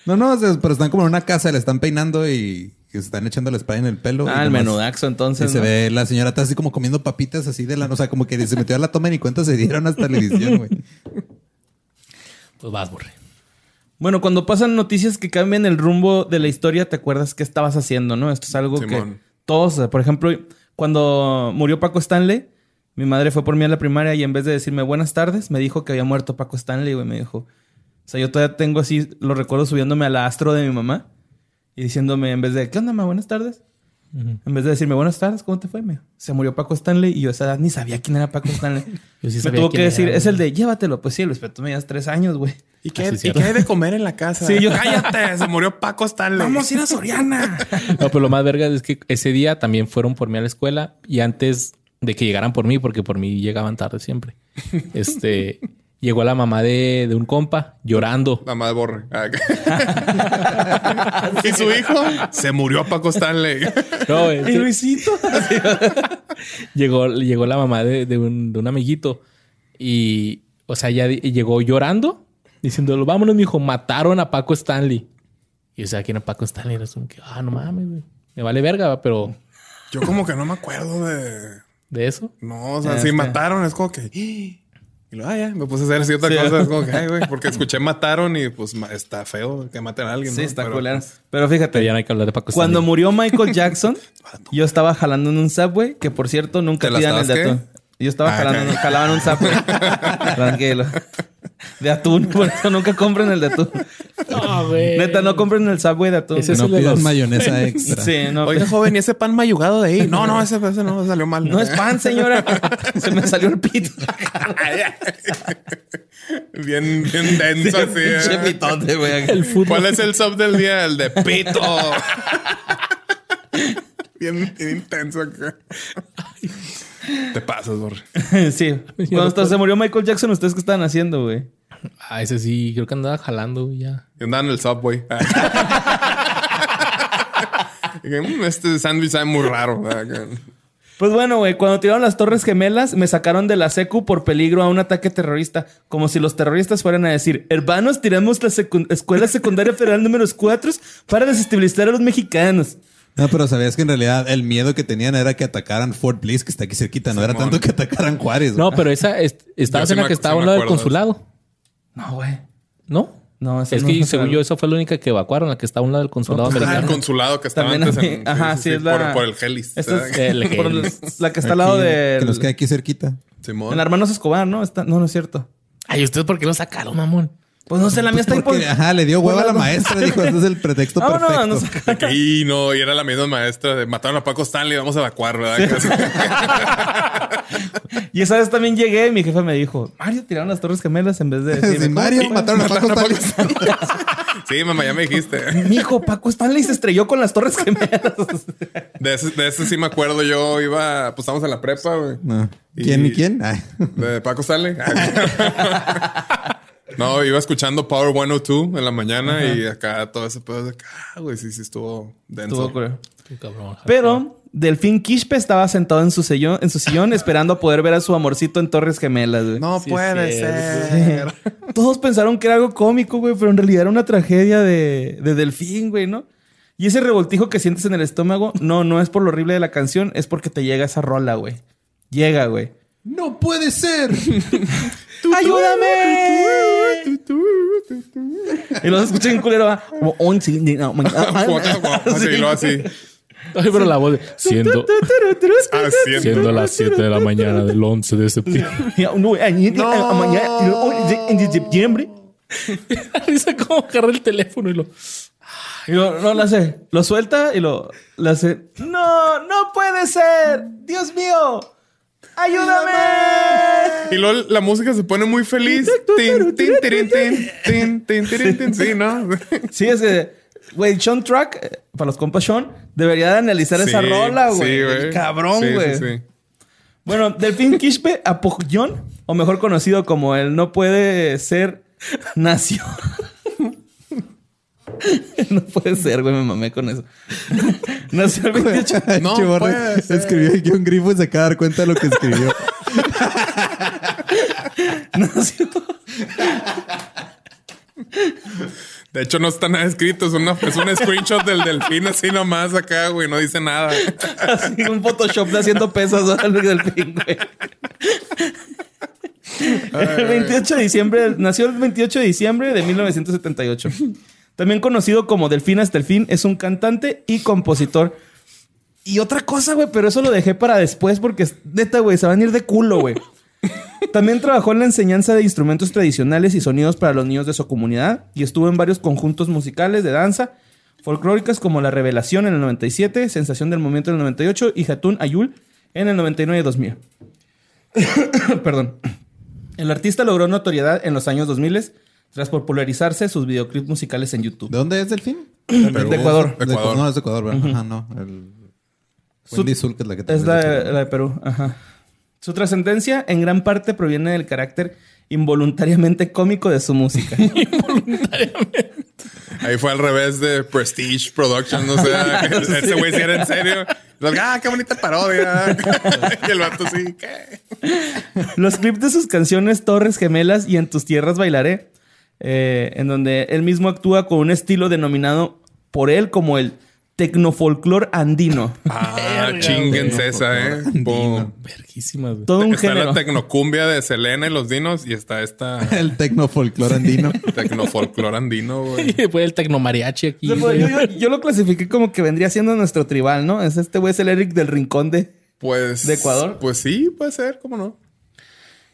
[0.06, 3.26] No, no, pero están como en una casa, le están peinando y, y se están
[3.26, 4.26] echando el spray en el pelo.
[4.28, 5.52] Ah, y el menudaxo Y entonces.
[5.52, 5.64] se ¿no?
[5.64, 7.86] ve la señora atrás así como comiendo papitas así de la...
[7.86, 10.08] O sea, como que se metió a la toma y ni cuenta se dieron hasta
[10.08, 10.70] televisión, güey.
[12.60, 13.12] Pues vas, Borre.
[13.98, 17.76] Bueno, cuando pasan noticias que cambian el rumbo de la historia, te acuerdas qué estabas
[17.76, 18.30] haciendo, ¿no?
[18.30, 20.30] Esto es algo que todos, por ejemplo,
[20.76, 22.48] cuando murió Paco Stanley,
[22.94, 25.50] mi madre fue por mí a la primaria y en vez de decirme buenas tardes,
[25.50, 27.06] me dijo que había muerto Paco Stanley, güey.
[27.06, 27.46] Me dijo, o
[28.04, 31.08] sea, yo todavía tengo así, lo recuerdo subiéndome a la astro de mi mamá
[31.76, 33.04] y diciéndome en vez de, ¿qué onda, ma?
[33.04, 33.62] Buenas tardes.
[34.12, 35.82] En vez de decirme buenas tardes, ¿cómo te fue?
[35.82, 38.48] Me se murió Paco Stanley y yo a esa edad ni sabía quién era Paco
[38.48, 38.82] Stanley.
[39.22, 41.00] Yo sí me sabía tuvo que decir, era, es el de llévatelo.
[41.00, 42.54] Pues sí, Luis, pero tú me llevas tres años, güey.
[42.82, 44.46] ¿Y qué, ¿y qué hay de comer en la casa?
[44.46, 46.38] Sí, yo- cállate, se murió Paco Stanley.
[46.40, 47.58] Vamos a ir a Soriana.
[48.00, 50.46] No, pero lo más verga es que ese día también fueron por mí a la
[50.48, 54.34] escuela y antes de que llegaran por mí, porque por mí llegaban tarde siempre,
[54.94, 55.60] este,
[56.00, 58.42] llegó la mamá de, de un compa llorando.
[58.46, 59.04] La madre borre.
[59.10, 59.28] Ah,
[61.44, 61.94] y su hijo
[62.30, 63.60] se murió Paco Stanley.
[64.08, 65.12] No, es ¿Y Luisito?
[66.74, 69.22] llegó, llegó la mamá de, de un, de un amiguito
[69.78, 72.26] y, o sea, ya di- llegó llorando,
[72.62, 75.08] diciéndolo, vámonos, mi hijo, mataron a Paco Stanley.
[75.76, 76.76] Y o sea, ¿quién es Paco Stanley?
[76.76, 78.02] Era como que, ah, no mames, güey.
[78.34, 79.34] Me vale verga, pero
[79.92, 81.58] Yo como que no me acuerdo de...
[81.88, 82.32] de eso.
[82.40, 84.60] No, o sea, Es si mataron es como que...
[85.12, 86.60] Y lo, ah, ya, me puse a hacer cierta cosa.
[86.60, 90.12] Es como que, ay, güey, porque escuché mataron y pues está feo que maten a
[90.12, 90.32] alguien.
[90.32, 90.46] Sí, ¿no?
[90.46, 91.00] está Pero, culero.
[91.00, 92.86] Pero Pero fíjate, ya no hay que hablar de Paco cuando Stanley.
[92.86, 93.96] murió Michael Jackson,
[94.52, 97.64] yo estaba jalando en un subway, que por cierto nunca ¿Te la tiran el atún.
[97.98, 98.78] Yo estaba Ah, jalando, ok.
[98.78, 99.52] jalaba en un subway.
[100.36, 100.86] Tranquilo.
[101.78, 103.70] De atún, por eso nunca compren el de atún.
[104.30, 104.98] No, güey.
[104.98, 106.38] Neta, no compren el subway de atún.
[106.38, 108.04] Ese es no el de los- mayonesa extra.
[108.04, 108.44] Sí, no.
[108.44, 110.06] Oiga, joven, ¿y ese pan mayugado de ahí?
[110.10, 111.48] No, no, ese, ese no salió mal.
[111.48, 112.44] No es pan, señora.
[113.00, 113.90] Se me salió el pito.
[116.52, 117.86] bien, bien denso así.
[117.94, 118.38] Pinche ¿eh?
[118.44, 119.30] pitote, güey.
[119.30, 119.68] El fútbol.
[119.68, 120.84] ¿Cuál es el sub del día?
[120.84, 121.60] El de pito.
[124.20, 125.56] bien, bien intenso acá.
[127.34, 128.02] Te pasas, Borre.
[128.52, 128.80] Sí.
[128.96, 131.44] Cuando hasta se murió Michael Jackson, ¿ustedes qué estaban haciendo, güey?
[132.08, 134.06] Ah, ese sí, creo que andaba jalando güey, ya.
[134.20, 135.02] Y andaban en el subway.
[138.04, 139.82] "Mm, este sándwich sabe muy raro.
[140.98, 144.62] Pues bueno, güey, cuando tiraron las Torres Gemelas, me sacaron de la secu por peligro
[144.62, 145.66] a un ataque terrorista.
[145.88, 150.24] Como si los terroristas fueran a decir, hermanos, tiramos la secu- Escuela Secundaria Federal número
[150.36, 150.72] 4
[151.06, 152.76] para desestabilizar a los mexicanos.
[153.16, 156.44] No, pero sabías que en realidad el miedo que tenían era que atacaran Fort Bliss,
[156.44, 157.12] que está aquí cerquita.
[157.12, 158.54] No era tanto que atacaran Juárez.
[158.56, 160.42] No, pero esa es- estaba Yo sí en la me que estaba sí a un
[160.42, 161.26] me lado del consulado.
[161.94, 162.38] No, güey.
[162.86, 163.12] ¿No?
[163.40, 165.64] No, esa Es no que según yo, esa fue la única que evacuaron, la que
[165.66, 168.56] estaba a un lado del consulado No, el consulado que estaba También antes en, ajá,
[168.58, 169.56] sí, es la- por, por el.
[169.58, 172.16] Esta es- El por el- la que está al lado de...
[172.20, 173.14] Que nos queda aquí cerquita.
[173.42, 173.72] Simón.
[173.72, 174.62] En Hermanos Escobar, ¿no?
[174.62, 174.84] Está...
[174.84, 175.48] No, no es cierto.
[175.88, 177.30] Ay, ¿ustedes por qué lo sacaron, mamón?
[177.70, 178.54] Pues no sé, la mía está ahí por...
[178.54, 179.98] Porque, ajá, le dio hueva a la maestra.
[180.00, 181.92] Dijo, este es el pretexto No, no, perfecto.
[181.92, 184.96] no que, y no, y era la misma maestra de mataron a Paco Stanley, vamos
[184.96, 185.58] a evacuar, ¿verdad?
[188.12, 191.20] Y esa vez también llegué y mi jefa me dijo, Mario, tiraron las Torres Gemelas
[191.20, 191.76] en vez de decirme...
[191.78, 192.34] Sí, "¿Cómo Mario, se fue?".
[192.34, 193.56] mataron a Paco Mataron a Stanley.
[194.48, 195.52] sí, mamá, ya me dijiste.
[195.68, 198.00] Mijo, Paco Stanley se estrelló con las Torres Gemelas.
[198.98, 200.22] De ese, de ese sí me acuerdo.
[200.24, 202.16] Yo iba, pues estábamos en la prepa, güey.
[202.24, 202.48] No.
[202.74, 203.40] ¿Quién Y- y quién?
[203.44, 203.62] Ay.
[203.96, 204.76] De Paco Stanley.
[206.98, 210.86] No, iba escuchando Power 102 en la mañana y acá todo ese pedo de acá,
[211.18, 212.54] güey, sí, sí estuvo denso.
[212.56, 212.92] Estuvo cruel.
[213.26, 213.76] Qué cabrón.
[213.86, 217.94] Pero Delfín Quispe estaba sentado en su sillón, en su sillón esperando a poder ver
[217.94, 219.60] a su amorcito en Torres Gemelas, güey.
[219.60, 221.32] No Sí, puede es ser.
[221.74, 225.34] Todos pensaron que era algo cómico, güey, pero en realidad era una tragedia de, de
[225.34, 226.26] Delfín, güey, ¿no?
[226.76, 229.60] Y ese revoltijo que sientes en el estómago, no, no es por lo horrible de
[229.60, 231.56] la canción, es porque te llega esa rola, güey.
[232.10, 232.72] Llega, güey.
[233.04, 234.10] ¡No puede ser!
[235.36, 237.02] ¡Ayúdame!
[238.82, 239.82] Y los escuché en culero, va.
[239.88, 242.02] Como once la mañana.
[242.04, 242.82] Así, lo así.
[243.54, 244.84] Ay, pero la voz de, siendo,
[245.72, 246.20] Haciendo.
[246.20, 248.70] siendo las 7 de la mañana del 11 de septiembre.
[249.16, 250.48] No, a mañana,
[251.28, 252.10] en septiembre.
[253.26, 254.86] Risa como agarra el teléfono y lo...
[255.86, 256.80] Y lo, no lo hace.
[256.90, 258.66] Lo suelta y lo, lo hace.
[258.78, 260.64] No, no puede ser.
[260.84, 261.60] Dios mío.
[262.42, 262.92] Ayúdame.
[264.10, 265.88] Y luego la música se pone muy feliz.
[266.16, 268.74] Tin, tin, tirin, tin, tin, tin, tirin, tin.
[268.74, 269.28] Sí, ¿no?
[269.70, 270.32] Sí, es que,
[270.74, 274.60] güey, Sean Track, eh, para los compas Sean, debería de analizar esa rola, güey.
[274.68, 275.94] sí, El Cabrón, güey.
[275.96, 276.22] sí, sí.
[277.04, 281.82] Bueno, Delfín Quispe Apollón, o mejor conocido como el no puede ser
[282.36, 282.86] nación.
[285.50, 286.34] no puede ser, güey.
[286.34, 287.04] Me mamé con eso.
[288.12, 289.20] Nació el 28.
[289.20, 292.06] No puede escribió aquí un grifo y se acaba de dar cuenta de lo que
[292.06, 292.54] escribió.
[295.18, 295.70] nació-
[299.12, 300.26] De hecho, no está nada escrito.
[300.26, 303.28] Es, una, es un screenshot del delfín así nomás acá, güey.
[303.28, 303.90] No dice nada.
[304.40, 307.38] Así un Photoshop de haciendo pesos al delfín, güey.
[309.92, 313.88] El 28 de diciembre, nació el 28 de diciembre de 1978.
[314.56, 318.16] También conocido como Delfín hasta el fin, es un cantante y compositor.
[319.04, 322.40] Y otra cosa, güey, pero eso lo dejé para después porque neta, güey, se van
[322.40, 323.14] a ir de culo, güey.
[324.12, 327.66] También trabajó en la enseñanza de instrumentos tradicionales y sonidos para los niños de su
[327.66, 330.52] comunidad y estuvo en varios conjuntos musicales de danza
[331.02, 335.16] folclóricas como La Revelación en el 97, Sensación del Momento en el 98 y Hatun
[335.20, 335.54] Ayul
[335.94, 336.96] en el 99 y 2000.
[338.62, 338.96] Perdón.
[339.76, 341.92] El artista logró notoriedad en los años 2000
[342.32, 344.70] tras popularizarse sus videoclips musicales en YouTube.
[344.70, 345.48] ¿De dónde es Delfín?
[345.66, 346.10] Perú.
[346.10, 346.56] De Ecuador.
[346.58, 346.96] De Ecuador.
[346.96, 347.70] No, es de Ecuador, ¿verdad?
[347.70, 348.08] Ajá, no.
[348.16, 348.52] El...
[349.52, 351.76] Wendy Zulka es la que te Es la, la de Perú, ajá.
[352.40, 354.96] Su trascendencia en gran parte proviene del carácter
[355.28, 357.36] involuntariamente cómico de su música.
[359.60, 361.86] Ahí fue al revés de Prestige Productions.
[361.86, 362.10] No sé,
[362.78, 363.86] ese güey si era en serio.
[364.40, 365.76] Ah, qué bonita parodia.
[366.48, 367.60] y el vato sí, ¿qué?
[368.56, 371.90] Los clips de sus canciones Torres Gemelas y En tus tierras bailaré,
[372.40, 375.60] eh, en donde él mismo actúa con un estilo denominado
[375.90, 376.72] por él como el
[377.16, 378.72] tecnofolclor andino.
[378.88, 380.82] Ah, chinguense esa, eh.
[380.94, 381.52] Boom.
[381.62, 382.46] Verguísimas, güey.
[382.46, 383.06] Todo un Está género.
[383.06, 387.30] la tecnocumbia de Selena y los dinos y está esta El tecno folclor andino.
[387.54, 389.10] tecnofolclor andino, güey.
[389.10, 390.46] Y después el tecnomariachi aquí.
[390.48, 390.80] Yo, güey.
[390.80, 393.62] yo- yo lo clasifiqué como que vendría siendo nuestro tribal, ¿no?
[393.62, 395.30] Es este güey, es el Eric del Rincón de...
[395.58, 396.06] Pues.
[396.06, 396.56] ¿De Ecuador?
[396.58, 397.98] Pues sí, puede ser, ¿cómo no?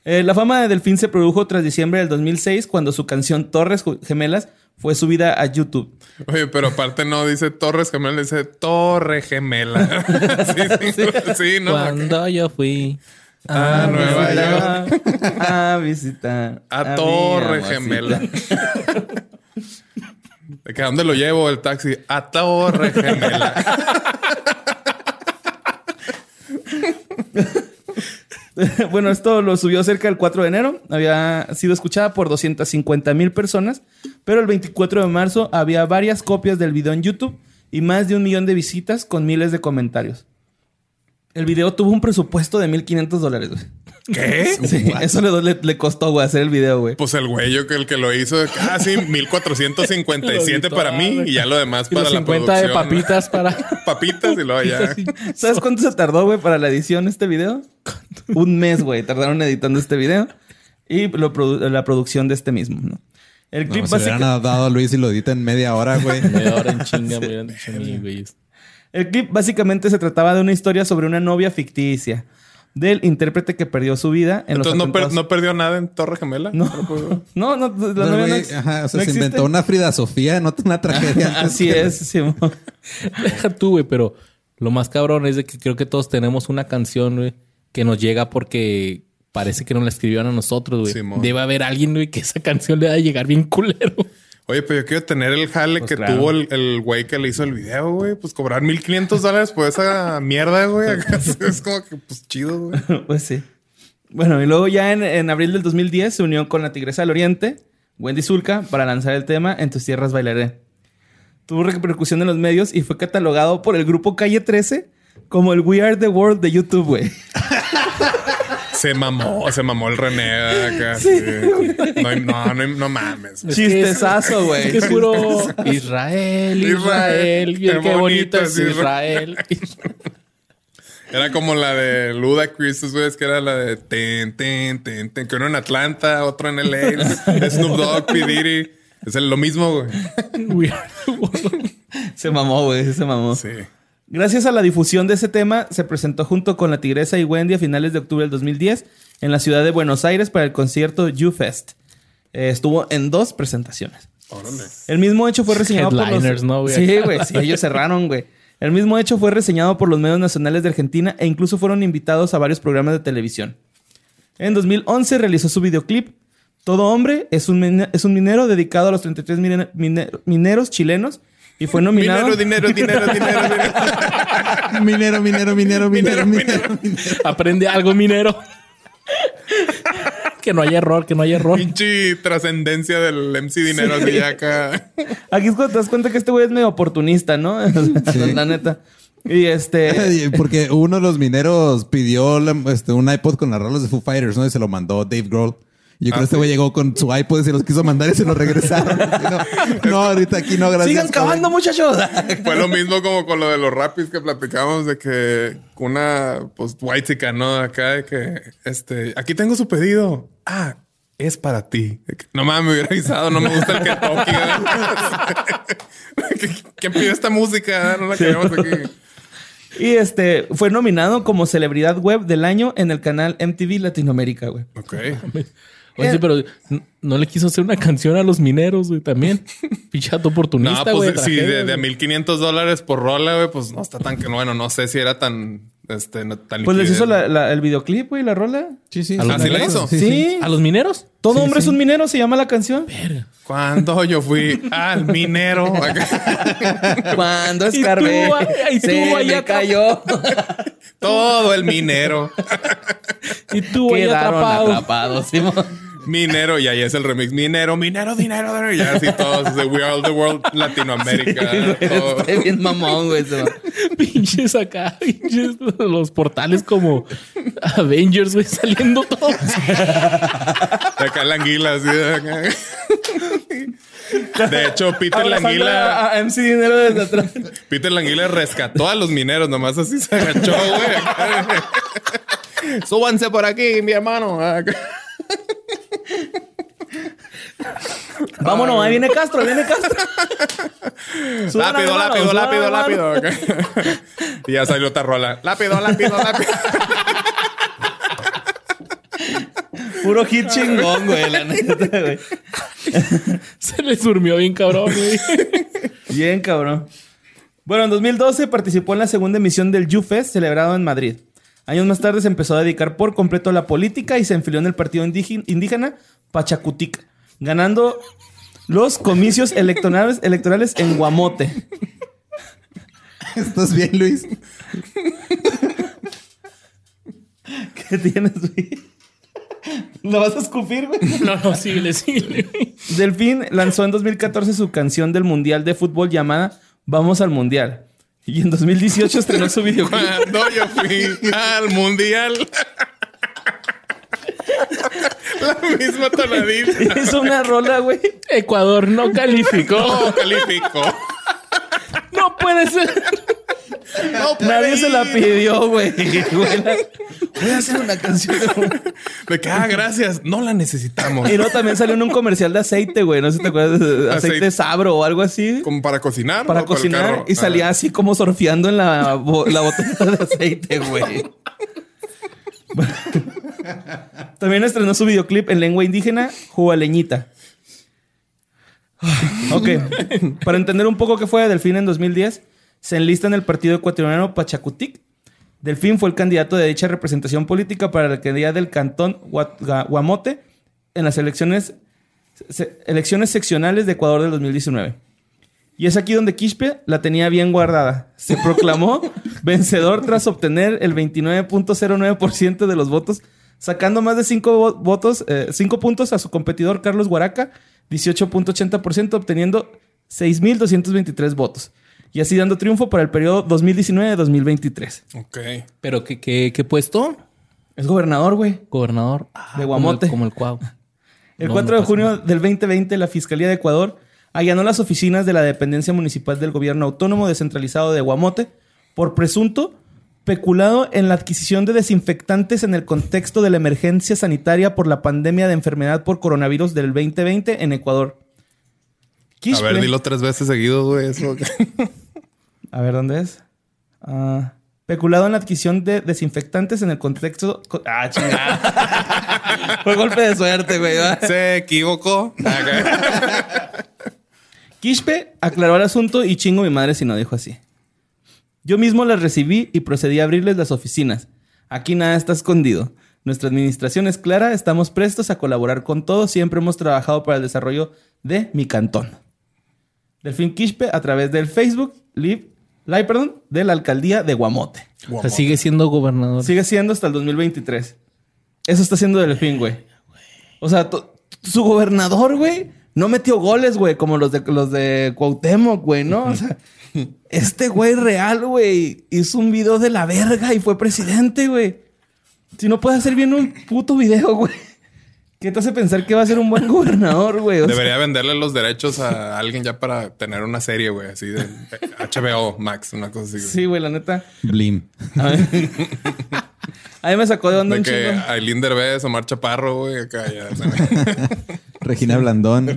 [0.09, 3.83] Eh, la fama de Delfín se produjo tras diciembre del 2006 cuando su canción Torres
[4.07, 4.49] Gemelas
[4.79, 5.93] fue subida a YouTube.
[6.29, 10.05] Oye, pero aparte no dice Torres Gemela, dice Torre Gemela.
[10.55, 10.63] sí,
[10.95, 11.03] sí,
[11.37, 11.73] sí, no.
[11.73, 13.01] Cuando yo fui
[13.49, 15.03] A Nueva York.
[15.41, 16.63] A visitar.
[16.71, 17.65] A Torre.
[17.65, 18.21] Gemela.
[20.65, 21.97] ¿De que a dónde lo llevo el taxi?
[22.07, 23.55] A Torre Gemela.
[28.91, 30.81] bueno, esto lo subió cerca del 4 de enero.
[30.89, 33.83] Había sido escuchada por 250 mil personas,
[34.25, 37.39] pero el 24 de marzo había varias copias del video en YouTube
[37.71, 40.27] y más de un millón de visitas con miles de comentarios.
[41.35, 43.69] El video tuvo un presupuesto de 1.500 dólares.
[44.13, 44.57] ¿Qué?
[44.67, 46.95] Sí, eso le, le- le costó, güey, hacer el video, güey.
[46.97, 51.33] Pues el güey yo que el que lo hizo, ah, sí, 1457 para mí y
[51.35, 52.73] ya lo demás y para los la 50 de producción.
[52.85, 53.57] papitas para...
[53.87, 54.95] Papitas y luego ya.
[55.35, 57.63] ¿Sabes cuánto se tardó, güey, para la edición de este video?
[58.35, 59.03] Un mes, güey.
[59.03, 60.29] Tardaron editando este video
[60.89, 63.01] y lo produ- la producción de este mismo, ¿no?
[63.51, 65.99] El clip No, se hubieran básica- dado a Luis y lo edita en media hora,
[65.99, 66.21] güey.
[66.31, 68.25] Media hora en chinga güey.
[68.93, 72.25] El clip básicamente se trataba de una historia sobre una novia ficticia
[72.77, 75.89] del intérprete que perdió su vida en los Entonces no, per- no perdió nada en
[75.89, 76.51] Torre Gemela.
[76.53, 76.67] No,
[77.35, 80.55] no, no, la no ex- ajá, o sea, no se inventó una Frida Sofía, no
[80.63, 81.41] una tragedia.
[81.41, 82.37] Así que- es, Simón.
[83.23, 84.15] Deja tú, güey, pero
[84.59, 87.33] lo más cabrón es de que creo que todos tenemos una canción, güey,
[87.73, 91.21] que nos llega porque parece que nos la escribieron a nosotros, güey.
[91.23, 93.95] Debe haber alguien, güey, que esa canción le va a llegar bien culero.
[94.49, 96.17] Oye, pero yo quiero tener el jale Pues que claro.
[96.17, 98.15] tuvo el el güey que le hizo el video, güey.
[98.15, 100.89] Pues cobrar 1500 dólares por esa mierda, güey.
[101.41, 102.81] Es como que, pues chido, güey.
[103.07, 103.43] Pues sí.
[104.11, 107.11] Bueno, y luego ya en, en abril del 2010 se unió con la Tigresa del
[107.11, 107.57] Oriente,
[107.99, 110.61] Wendy Zulka, para lanzar el tema En tus tierras bailaré.
[111.45, 114.89] Tuvo repercusión en los medios y fue catalogado por el grupo Calle 13
[115.29, 117.11] como el We Are the World de YouTube, güey.
[118.77, 120.33] Se mamó, se mamó el René
[120.67, 120.97] acá.
[121.01, 121.09] sí.
[122.25, 123.43] No, no, no, mames.
[123.45, 124.63] Es que Chistezazo, es- güey.
[124.67, 125.15] Es que es puro
[125.65, 127.51] Israel, Israel.
[127.51, 127.59] Israel.
[127.59, 129.37] Qué qué bonito es Israel.
[131.13, 135.29] Era como la de Ludacris, güey, es que era la de ten, ten, ten, ten,
[135.29, 138.27] que uno en Atlanta, otro en LA, Snoop Dogg, P.
[138.27, 138.73] Diddy.
[139.07, 140.71] Es el- lo mismo, güey.
[142.17, 142.93] Se mamó, güey.
[142.93, 143.37] Se mamó.
[143.37, 143.49] Sí.
[144.09, 147.55] Gracias a la difusión de ese tema, se presentó junto con la Tigresa y Wendy
[147.55, 148.85] a finales de octubre del 2010
[149.21, 151.73] en la ciudad de Buenos Aires para el concierto U-Fest.
[152.33, 154.09] Eh, estuvo en dos presentaciones.
[154.29, 154.63] Órale.
[154.89, 156.43] El mismo hecho fue reseñado por los...
[156.45, 156.75] ¿no, güey?
[156.75, 157.19] Sí, güey.
[157.25, 158.27] Sí, ellos cerraron, güey.
[158.61, 162.33] El mismo hecho fue reseñado por los medios nacionales de Argentina e incluso fueron invitados
[162.33, 163.57] a varios programas de televisión.
[164.39, 166.17] En 2011 realizó su videoclip.
[166.65, 171.21] Todo hombre es un, es un minero dedicado a los 33 mine- mine- mineros chilenos
[171.59, 172.37] y fue nominado...
[172.37, 173.43] Dinero, dinero, dinero, dinero,
[174.83, 174.83] dinero.
[174.83, 177.15] Minero, minero, minero, minero, minero, minero.
[177.25, 178.39] Aprende algo, minero.
[180.43, 181.59] que no haya error, que no haya error.
[181.59, 184.93] Pinche trascendencia del MC Dinero así ya acá.
[185.31, 187.59] Aquí es cuando te das cuenta que este güey es medio oportunista, ¿no?
[188.35, 188.81] La neta.
[189.25, 190.31] Y este...
[190.37, 192.39] Porque uno de los mineros pidió
[192.71, 194.45] este, un iPod con las rolas de Foo Fighters, ¿no?
[194.45, 195.57] Y se lo mandó Dave Grohl.
[195.99, 198.11] Y yo creo que este güey llegó con su iPod y se los quiso mandar
[198.11, 198.99] y se los regresaron.
[199.85, 200.89] No, no, ahorita aquí no, gracias.
[200.89, 201.97] Sigan cavando, muchachos.
[202.45, 206.77] Fue lo mismo como con lo de los rapis que platicamos de que una pues
[206.81, 207.57] white chica, ¿no?
[207.57, 210.29] Acá de que este aquí tengo su pedido.
[210.45, 210.77] Ah,
[211.19, 212.01] es para ti.
[212.07, 214.33] Que, No mames, me hubiera avisado, no me gusta el Kentucky.
[216.41, 217.97] ¿Qué- ¿Quién pide esta música?
[217.99, 218.91] No la queremos aquí.
[219.79, 224.65] Y este fue nominado como celebridad web del año en el canal MTV Latinoamérica, güey.
[224.75, 224.95] Ok.
[225.99, 226.37] Oye, sí, pero
[226.71, 229.45] n- no le quiso hacer una canción a los mineros, güey, también.
[229.91, 231.13] Pichato No, oportunista, güey.
[231.13, 231.91] pues sí, tragedia, de, de a güey.
[231.91, 234.55] 1500 dólares por rola, güey, pues no está tan que bueno.
[234.55, 238.09] No sé si era tan, este, no- tan Pues les hizo la- la- el videoclip,
[238.11, 238.69] güey, la rola.
[238.91, 239.15] Sí, sí.
[239.19, 239.75] ¿A los Ah, ¿sí la mineros?
[239.75, 239.87] hizo?
[239.89, 240.39] Sí.
[240.43, 241.07] ¿A los mineros?
[241.21, 242.87] Todo hombre es un minero, se llama la canción.
[243.45, 245.73] Cuando yo fui al minero.
[247.15, 247.89] Cuando Y tú,
[248.35, 250.03] ay, y tú se allá me cayó.
[250.99, 252.31] Todo el minero.
[253.53, 254.67] Y tú ahí Quedaron atrapado.
[254.73, 255.86] atrapados, Simón.
[256.07, 257.33] Minero, y ahí es el remix.
[257.33, 258.73] Minero, minero, dinero, dinero.
[258.73, 261.51] Y así todos de We Are the World Latinoamérica.
[261.89, 262.21] todo.
[262.21, 263.25] Está bien mamón, güey.
[263.97, 267.07] Pinches acá, pinches los portales como
[267.77, 269.37] Avengers, güey, saliendo todos.
[269.37, 272.43] De acá la anguila, así de acá.
[274.49, 277.33] De hecho, Peter Abrazando Languila, a MC Dinero desde atrás.
[277.69, 281.61] Peter Languila rescató a los mineros, nomás así se agachó, güey.
[282.87, 284.39] Súbanse por aquí, mi hermano.
[288.41, 289.91] Vámonos, ahí viene Castro, ahí viene Castro.
[291.55, 293.15] Lápido, lápido, lápido, lápido.
[294.47, 295.41] y ya salió otra rola.
[295.43, 296.51] Lápido, lápido, lápido.
[300.03, 302.19] Puro hit chingón, güey, la neta, güey.
[303.59, 305.19] Se les durmió bien cabrón, güey.
[306.09, 306.87] Bien, cabrón.
[307.65, 311.17] Bueno, en 2012 participó en la segunda emisión del U-Fest celebrado en Madrid.
[311.67, 314.61] Años más tarde se empezó a dedicar por completo a la política y se enfilió
[314.61, 315.97] en el partido indígena,
[316.31, 317.05] Pachacutic,
[317.41, 318.01] ganando
[318.69, 321.69] los comicios electorales, electorales en Guamote.
[323.37, 324.27] ¿Estás bien, Luis?
[327.89, 328.71] ¿Qué tienes, güey?
[330.03, 331.01] ¿Lo vas a escupir, güey?
[331.25, 332.49] No, no, síguele, síguele.
[332.97, 337.87] Delfín lanzó en 2014 su canción del Mundial de Fútbol llamada Vamos al Mundial.
[338.27, 340.01] Y en 2018 estrenó su videoclip.
[340.17, 342.49] Cuando yo fui al mundial.
[345.41, 346.99] La misma tonadita.
[347.01, 348.01] Hizo una rola, güey.
[348.29, 349.79] Ecuador no calificó.
[349.79, 350.83] No calificó.
[352.13, 353.05] No puede ser.
[354.13, 355.93] No puede Nadie se la pidió, güey.
[357.41, 358.37] Voy a hacer una canción.
[359.29, 360.23] De que, ah, gracias.
[360.25, 361.31] No la necesitamos.
[361.31, 363.21] Y luego también salió en un comercial de aceite, güey.
[363.23, 364.51] No sé si te acuerdas de aceite, Aceite.
[364.51, 365.61] Sabro o algo así.
[365.63, 366.47] Como para cocinar.
[366.47, 366.67] Para ¿no?
[366.67, 367.25] cocinar.
[367.29, 367.71] Y salía Ah.
[367.71, 371.25] así como surfeando en la, bo- la botella de aceite, güey.
[374.39, 377.29] También estrenó su videoclip en lengua indígena, Jualeñita.
[379.53, 379.69] Ok.
[380.45, 382.43] Para entender un poco qué fue Delfín en 2010,
[382.81, 385.01] se enlista en el partido ecuatoriano Pachacutic.
[385.61, 390.41] Delfín fue el candidato de dicha representación política para la alcaldía del cantón Guamote
[390.95, 391.75] en las elecciones,
[392.87, 394.95] elecciones seccionales de Ecuador del 2019.
[395.79, 398.13] Y es aquí donde Quispe la tenía bien guardada.
[398.17, 399.03] Se proclamó
[399.43, 403.23] vencedor tras obtener el 29.09% de los votos,
[403.59, 407.53] sacando más de 5 votos, 5 puntos a su competidor Carlos Guaraca,
[407.91, 409.71] 18.80%, obteniendo
[410.11, 411.73] 6.223 votos.
[412.17, 415.03] Y así dando triunfo para el periodo 2019-2023.
[415.17, 415.39] Ok.
[415.83, 417.15] ¿Pero qué, qué, qué puesto?
[417.77, 418.61] Es gobernador, güey.
[418.71, 419.29] Gobernador.
[419.35, 420.09] Ah, De Guamote.
[420.09, 420.59] Como el, como el Cuau.
[421.39, 423.99] El No, 4 no de junio del 2020, la Fiscalía de Ecuador
[424.33, 428.49] allanó las oficinas de la dependencia municipal del gobierno autónomo descentralizado de Guamote
[428.95, 429.75] por presunto
[430.25, 435.03] peculado en la adquisición de desinfectantes en el contexto de la emergencia sanitaria por la
[435.03, 438.19] pandemia de enfermedad por coronavirus del 2020 en Ecuador.
[439.55, 441.09] A ver, dilo tres veces seguido, güey.
[441.09, 441.37] Eso.
[442.77, 443.43] A ver, ¿dónde es?
[444.03, 444.53] Ah,
[444.85, 447.63] peculado en la adquisición de desinfectantes en el contexto...
[447.69, 449.81] co- Ah, chingada.
[449.85, 450.97] Fue golpe de suerte, güey.
[451.27, 452.35] Se equivocó.
[454.81, 457.57] Quispe aclaró el asunto y chingo mi madre si no dijo así.
[458.63, 461.29] Yo mismo las recibí y procedí a abrirles las oficinas.
[461.71, 462.93] Aquí nada está escondido.
[463.25, 467.43] Nuestra administración es clara, estamos prestos a colaborar con todos, siempre hemos trabajado para el
[467.43, 469.11] desarrollo de mi cantón.
[470.23, 472.51] Delfín Quispe a través del Facebook Live,
[472.87, 474.81] live perdón, de la alcaldía de Guamote.
[475.11, 476.43] O sea, sigue siendo gobernador.
[476.43, 477.97] Sigue siendo hasta el 2023.
[478.67, 479.85] Eso está haciendo Delfín, güey.
[480.61, 480.89] O sea,
[481.43, 486.25] su gobernador, güey, no metió goles, güey, como los de los de Cuauhtémoc, güey, ¿no?
[486.25, 486.57] O sea,
[487.29, 491.81] este güey real, güey, hizo un video de la verga y fue presidente, güey.
[492.59, 494.55] Si no puede hacer bien un puto video, güey.
[495.47, 497.61] ¿Qué te hace pensar que va a ser un buen gobernador, güey?
[497.61, 501.27] O sea, Debería venderle los derechos a alguien ya para tener una serie, güey, así
[501.29, 501.47] de
[502.01, 503.37] HBO Max, una cosa así.
[503.37, 503.49] güey.
[503.49, 504.25] sí, güey, la neta.
[504.43, 504.89] Blim.
[505.15, 505.39] A mí,
[507.03, 508.25] a mí me sacó de onda De un que chingo.
[508.27, 510.49] Aileen Derbez, Omar Chaparro, güey, acá ya.
[511.81, 512.77] Regina Blandón,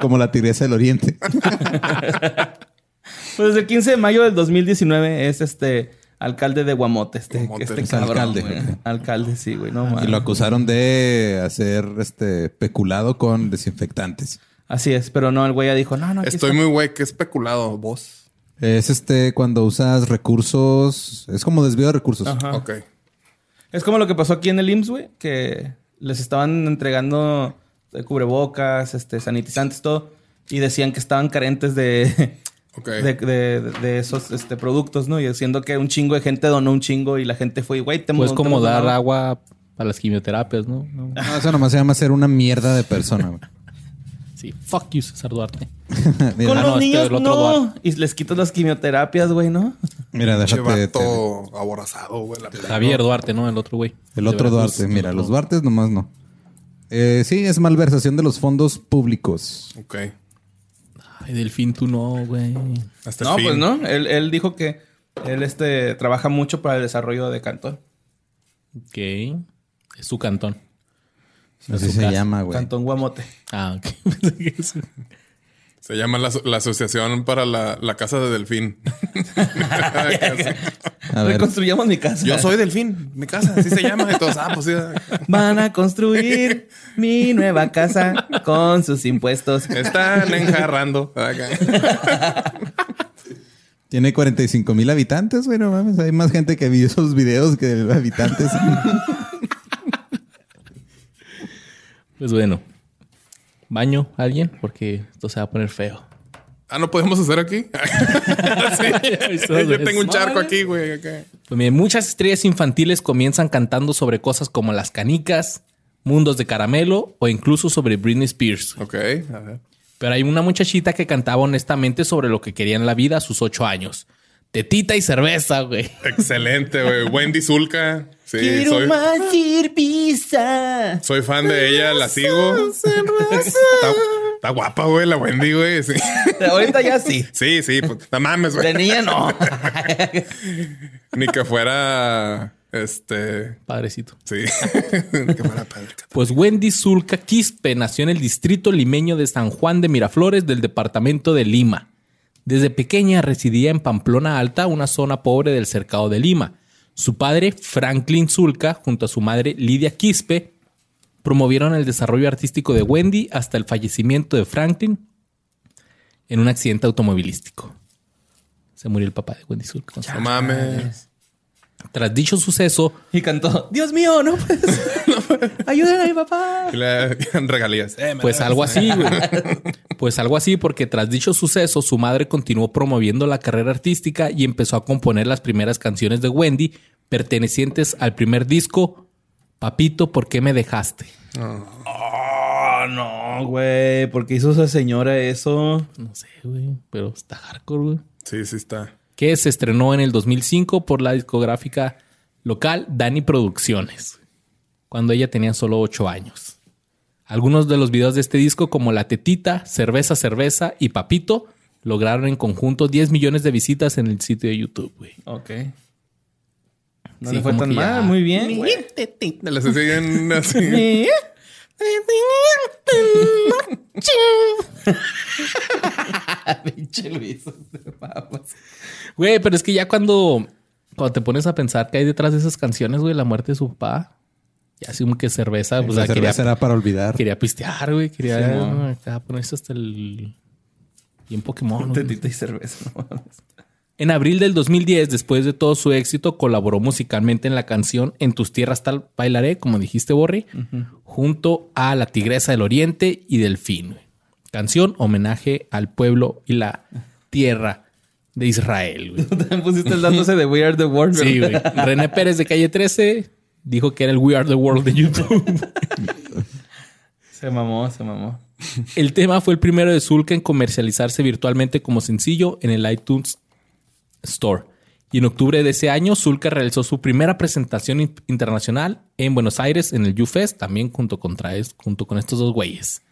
[0.00, 1.18] como la tigresa del oriente.
[3.36, 7.64] Pues desde el 15 de mayo del 2019 es este alcalde de Guamote, este, Guamote.
[7.64, 8.62] este Es cabrón, alcalde, güey.
[8.84, 10.10] Alcalde, sí, güey, no Y mames.
[10.10, 14.40] lo acusaron de hacer este peculado con desinfectantes.
[14.66, 16.52] Así es, pero no, el güey ya dijo, no, no, Estoy está.
[16.62, 18.30] muy güey, qué especulado, vos.
[18.60, 22.26] Es este cuando usas recursos, es como desvío de recursos.
[22.26, 22.54] Ajá.
[22.56, 22.70] Ok.
[23.70, 27.56] Es como lo que pasó aquí en el IMSS, güey, que les estaban entregando
[27.92, 30.10] eh, cubrebocas, este, sanitizantes, todo,
[30.50, 32.40] y decían que estaban carentes de,
[32.84, 35.20] De, de- de esos este, productos, ¿no?
[35.20, 38.04] Y diciendo que un chingo de gente donó un chingo y la gente fue, güey,
[38.04, 38.94] te Pues como dar donado".
[38.96, 39.40] agua
[39.76, 40.86] para las quimioterapias, ¿no?
[40.92, 41.08] No.
[41.14, 43.28] No, eso nomás se llama ser una mierda de persona.
[43.28, 43.40] güey.
[44.34, 45.68] Sí, fuck you, César Duarte.
[46.36, 47.36] mira, Con Ah, los no, este, niños no.
[47.36, 47.80] Duarte.
[47.82, 49.74] Y les quitas las quimioterapias, güey, ¿no?
[50.12, 50.62] mira, déjate.
[50.62, 52.40] te- vato aborazado, güey.
[52.68, 53.48] Javier Duarte, ¿no?
[53.48, 53.94] El otro güey.
[54.14, 55.18] el otro Duarte, mira, otro.
[55.22, 56.08] los Duartes nomás no.
[56.90, 59.70] Eh, sí, es malversación de los fondos públicos.
[59.78, 59.96] Ok.
[61.28, 62.54] Ay, Delfín, tú no, güey.
[63.04, 63.44] Hasta el No, fin.
[63.44, 63.86] pues no.
[63.86, 64.80] Él, él dijo que
[65.26, 67.78] él este, trabaja mucho para el desarrollo de Cantón.
[68.76, 68.96] Ok.
[69.98, 70.56] Es su cantón.
[71.72, 72.10] Así se casa.
[72.12, 72.56] llama, güey.
[72.56, 73.22] Cantón Guamote.
[73.52, 73.86] Ah, ok.
[75.88, 78.76] Se llama la, la Asociación para la, la Casa de Delfín.
[81.14, 82.26] A ver, Reconstruyamos mi casa.
[82.26, 84.06] Yo soy Delfín, mi casa, así se llama.
[84.12, 84.74] Y todos, ah, pues sí.
[85.28, 86.68] Van a construir
[86.98, 89.70] mi nueva casa con sus impuestos.
[89.70, 91.14] Están enjarrando.
[91.16, 91.48] Acá.
[93.88, 95.98] tiene 45 mil habitantes, güey, no mames.
[96.00, 98.50] Hay más gente que vio esos videos que habitantes.
[102.18, 102.60] Pues bueno.
[103.68, 106.02] Baño, alguien, porque esto se va a poner feo.
[106.70, 107.66] Ah, ¿no podemos hacer aquí?
[108.76, 109.48] sí.
[109.48, 110.92] Yo tengo un charco aquí, güey.
[110.92, 111.24] acá.
[111.48, 115.62] Pues muchas estrellas infantiles comienzan cantando sobre cosas como las canicas,
[116.04, 118.76] mundos de caramelo o incluso sobre Britney Spears.
[118.78, 119.60] Ok, a ver.
[119.98, 123.20] Pero hay una muchachita que cantaba honestamente sobre lo que quería en la vida a
[123.20, 124.06] sus ocho años.
[124.50, 125.90] Tetita y cerveza, güey.
[126.04, 127.04] Excelente, güey.
[127.04, 128.06] Wendy Zulka.
[128.24, 131.00] Sí, Quiero soy, más cerveza.
[131.02, 132.56] soy fan de ella, la sigo.
[132.74, 132.90] Está,
[134.34, 135.82] está guapa, güey, la Wendy, güey.
[135.82, 135.94] Sí,
[136.50, 137.26] Ahorita ya sí.
[137.32, 138.74] sí, sí pues, no mames, De güey.
[138.74, 139.32] niña no.
[141.16, 144.16] Ni que fuera, este, Padrecito.
[144.24, 144.36] sí.
[145.26, 145.88] Ni que fuera padre.
[146.10, 150.60] Pues Wendy Zulka Quispe nació en el distrito limeño de San Juan de Miraflores del
[150.60, 151.88] departamento de Lima.
[152.48, 156.54] Desde pequeña residía en Pamplona Alta, una zona pobre del cercado de Lima.
[156.94, 160.54] Su padre, Franklin Zulka, junto a su madre, Lidia Quispe,
[161.22, 165.10] promovieron el desarrollo artístico de Wendy hasta el fallecimiento de Franklin
[166.26, 167.74] en un accidente automovilístico.
[168.74, 170.00] Se murió el papá de Wendy Zulka.
[170.14, 171.07] No mames.
[171.92, 174.80] Tras dicho suceso, Y cantó, Dios mío, no puedes.
[175.66, 176.68] Ayuden a mi papá.
[176.72, 177.96] Y le dan regalías.
[177.98, 179.08] Eh, Pues algo así, güey.
[179.98, 184.44] Pues algo así, porque tras dicho suceso, su madre continuó promoviendo la carrera artística y
[184.44, 186.72] empezó a componer las primeras canciones de Wendy,
[187.08, 189.08] pertenecientes al primer disco,
[189.58, 191.06] Papito, ¿por qué me dejaste?
[191.84, 194.06] Oh, no, güey.
[194.10, 195.84] ¿Por qué hizo esa señora eso?
[195.96, 197.98] No sé, güey, pero está hardcore, güey.
[198.24, 198.94] Sí, sí está.
[199.18, 201.98] Que se estrenó en el 2005 por la discográfica
[202.44, 204.20] local Dani Producciones,
[204.88, 206.60] cuando ella tenía solo 8 años.
[207.24, 211.46] Algunos de los videos de este disco, como La Tetita, Cerveza, Cerveza y Papito,
[211.82, 215.14] lograron en conjunto 10 millones de visitas en el sitio de YouTube, güey.
[215.24, 215.50] Ok.
[217.18, 218.70] No Sí, le fue tan ya- mal, muy bien, güey.
[219.42, 220.58] Les siguen así.
[226.64, 227.44] Pinche Luis.
[229.18, 230.46] Güey, pero es que ya cuando,
[230.96, 233.56] cuando te pones a pensar que hay detrás de esas canciones, güey, la muerte de
[233.56, 234.16] su papá,
[234.80, 237.14] ya así como que cerveza, pues la ya quería, cerveza era para olvidar.
[237.16, 238.84] quería pistear, güey, quería Sí, mo.
[238.84, 240.34] acá ponerse hasta el...
[241.28, 241.90] Y en Pokémon.
[241.90, 241.92] güey.
[242.06, 242.90] Tetita y cerveza.
[242.96, 243.06] no.
[243.98, 248.32] En abril del 2010, después de todo su éxito, colaboró musicalmente en la canción En
[248.32, 250.46] tus tierras tal bailaré, como dijiste, Borri,
[251.02, 253.88] junto a La Tigresa del Oriente y Delfín.
[253.94, 254.02] güey.
[254.52, 256.84] Canción homenaje al pueblo y la
[257.28, 257.86] tierra
[258.38, 259.10] de Israel.
[259.12, 259.24] güey.
[259.28, 261.14] También pusiste el dándose de We Are the World.
[261.16, 261.52] Sí, güey.
[261.84, 263.30] René Pérez de Calle 13
[263.64, 265.68] dijo que era el We Are the World de YouTube.
[267.32, 268.38] Se mamó, se mamó.
[268.96, 273.38] El tema fue el primero de Zulka en comercializarse virtualmente como sencillo en el iTunes
[274.22, 274.64] Store.
[275.12, 279.58] Y en octubre de ese año, Zulka realizó su primera presentación in- internacional en Buenos
[279.60, 283.02] Aires en el UFest, también junto con, Traes- junto con estos dos güeyes.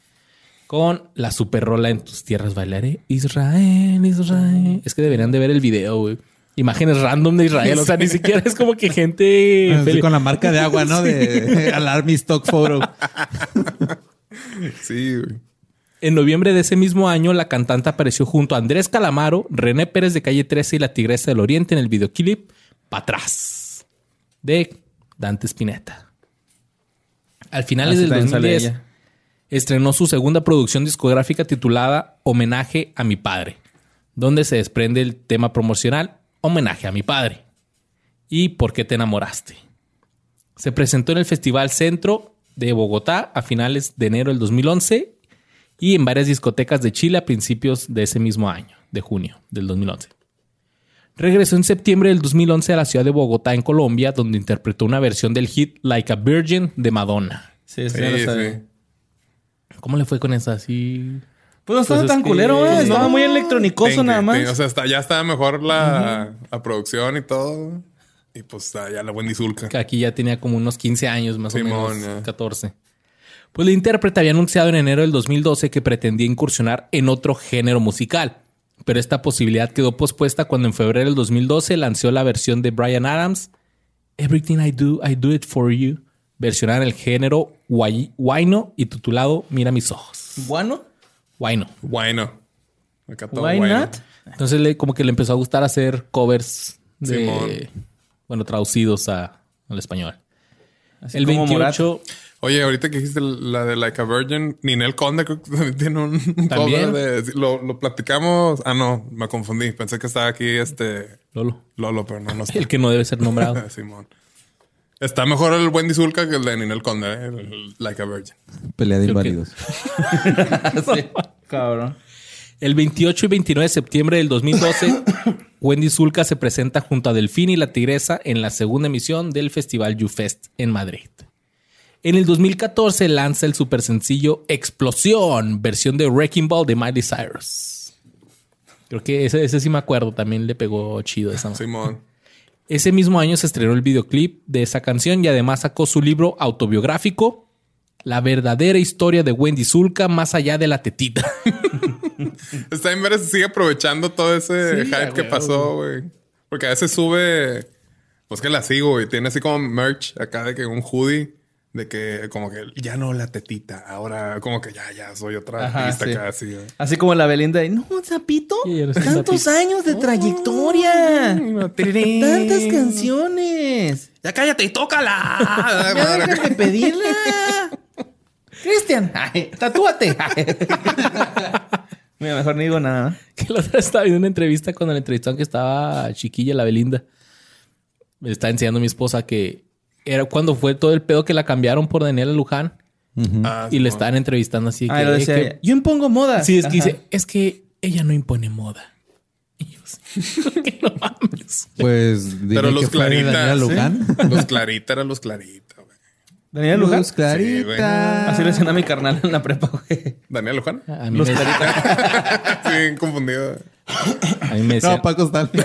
[0.67, 3.01] Con la super rola en tus tierras bailaré.
[3.09, 4.83] Israel, Israel.
[4.85, 6.19] Es que deberían de ver el video, güey.
[6.57, 7.79] Imágenes random de Israel.
[7.79, 9.99] O sea, ni siquiera es como que gente...
[10.01, 11.03] Con la marca de agua, ¿no?
[11.03, 12.81] De Alarm Stock Photo.
[14.83, 15.39] Sí, güey.
[16.01, 20.15] En noviembre de ese mismo año, la cantante apareció junto a Andrés Calamaro, René Pérez
[20.15, 22.51] de Calle 13 y la Tigresa del Oriente en el videoclip
[22.89, 23.87] Pa' atrás
[24.43, 24.77] de
[25.19, 26.13] Dante Spinetta.
[27.51, 28.86] Al finales Así del también sale 2010 ella.
[29.51, 33.57] Estrenó su segunda producción discográfica titulada Homenaje a mi padre,
[34.15, 37.47] donde se desprende el tema promocional Homenaje a mi padre
[38.29, 39.57] y ¿Por qué te enamoraste?
[40.57, 45.15] Se presentó en el Festival Centro de Bogotá a finales de enero del 2011
[45.79, 49.67] y en varias discotecas de Chile a principios de ese mismo año, de junio del
[49.67, 50.09] 2011.
[51.17, 55.01] Regresó en septiembre del 2011 a la ciudad de Bogotá, en Colombia, donde interpretó una
[55.01, 57.55] versión del hit Like a Virgin de Madonna.
[57.65, 58.25] Sí, sí, Sí, ya lo sí.
[58.25, 58.63] sabía.
[59.81, 60.53] ¿Cómo le fue con esa?
[60.53, 61.21] Así.
[61.65, 62.71] Pues no estaba Pues es tan que- culero, güey.
[62.71, 63.09] pues Estaba no.
[63.11, 64.49] muy electronicoso Ting, nada más.
[64.49, 67.83] O sea, está, ya está mejor la, la producción y todo.
[68.35, 69.69] Y pues está ya la Wendy Zulka.
[69.69, 72.23] que aquí ya tenía como unos 15 años, más Simón, o menos, ya.
[72.23, 72.75] 14.
[73.53, 77.81] Pues la intérprete había anunciado en enero del 2012 que pretendía incursionar en otro género
[77.81, 78.37] musical,
[78.85, 83.07] pero esta posibilidad quedó pospuesta cuando en febrero del 2012 lanzó la versión de Brian
[83.07, 83.51] Adams,
[84.19, 86.01] Everything I Do, I Do It For You,
[86.39, 90.35] versionada en el género guay- guayno y titulado Mira mis ojos.
[90.47, 90.85] Bueno,
[91.39, 91.67] Guayno.
[91.83, 92.33] Bueno.
[93.09, 93.79] Acá todo why bueno.
[93.81, 93.97] not?
[94.27, 97.51] Entonces le, como que le empezó a gustar hacer covers de, Simón.
[98.29, 100.15] bueno, traducidos a- al español.
[101.01, 102.01] Así el como 28...
[102.41, 105.99] Oye, ahorita que dijiste la de Like a Virgin, Ninel Conde creo que también tiene
[106.05, 106.87] un un ¿También?
[106.91, 107.33] cover de...
[107.35, 108.61] Lo, lo platicamos...
[108.67, 109.07] Ah, no.
[109.11, 109.73] Me confundí.
[109.73, 111.19] Pensé que estaba aquí este...
[111.33, 111.63] Lolo.
[111.77, 112.59] Lolo, pero no, no está.
[112.59, 113.69] El que no debe ser nombrado.
[113.71, 114.07] Simón.
[114.99, 117.27] Está mejor el Wendy Zulka que el de Ninel Conde, ¿eh?
[117.27, 118.35] el Like a Virgin.
[118.77, 119.51] Pelea de inválidos.
[120.95, 121.05] Sí,
[121.49, 121.97] cabrón.
[122.61, 125.03] El 28 y 29 de septiembre del 2012,
[125.61, 129.51] Wendy Zulka se presenta junto a Delfín y la Tigresa en la segunda emisión del
[129.51, 131.09] Festival YouFest en Madrid.
[132.03, 137.95] En el 2014 lanza el super sencillo Explosión, versión de Wrecking Ball de Miley Cyrus.
[138.89, 141.55] Creo que ese, ese sí me acuerdo, también le pegó chido esa.
[141.55, 141.99] Simón.
[142.69, 146.37] Ese mismo año se estrenó el videoclip de esa canción y además sacó su libro
[146.41, 147.49] autobiográfico,
[148.03, 151.25] La verdadera historia de Wendy Zulka más allá de la tetita.
[152.71, 156.05] Está en ver si sigue aprovechando todo ese Sí, hype que pasó, güey.
[156.49, 157.67] Porque a veces sube...
[158.29, 159.09] Pues que la sigo, güey.
[159.09, 161.36] Tiene así como merch acá de que un hoodie...
[161.77, 163.85] De que como que ya no la tetita.
[163.87, 166.55] Ahora como que ya, ya soy otra Ajá, artista sí.
[166.55, 168.57] acá así, como la Belinda de, no, Zapito,
[168.95, 174.11] tantos años de trayectoria, tantas canciones.
[174.23, 175.93] Ya cállate y tócala.
[175.97, 177.05] Ya déjame pedirla.
[178.63, 179.13] Cristian,
[179.59, 180.17] tatúate.
[182.19, 183.19] Mira, mejor no digo nada.
[183.35, 186.65] Que la otra vez estaba viendo una entrevista cuando le entrevistaron que estaba chiquilla la
[186.65, 187.05] Belinda.
[188.21, 189.66] Me está enseñando mi esposa que
[190.07, 192.79] era cuando fue todo el pedo que la cambiaron por Daniela Luján
[193.45, 194.89] Ah, y le estaban entrevistando así.
[194.91, 195.59] Ah, que, decía.
[195.63, 196.45] Yo impongo moda.
[196.45, 196.75] sí, es que Ajá.
[196.75, 198.93] dice, es que ella no impone moda.
[199.57, 200.21] Y yo, sí,
[200.63, 201.69] que no mames.
[201.79, 203.59] Pues Pero los Daniela claritas.
[203.59, 204.07] Luján.
[204.07, 204.29] ¿sí?
[204.29, 205.97] Los clarita eran los clarita, güey.
[206.53, 206.99] Daniela Luján.
[206.99, 208.31] Luz clarita.
[208.31, 210.17] Así le decían a mi carnal en la prepa, güey.
[210.29, 210.83] ¿Daniel Luján?
[210.87, 213.57] A mí, Los me, sí, confundido.
[214.43, 215.65] a mí me decían, No, Paco Stanley.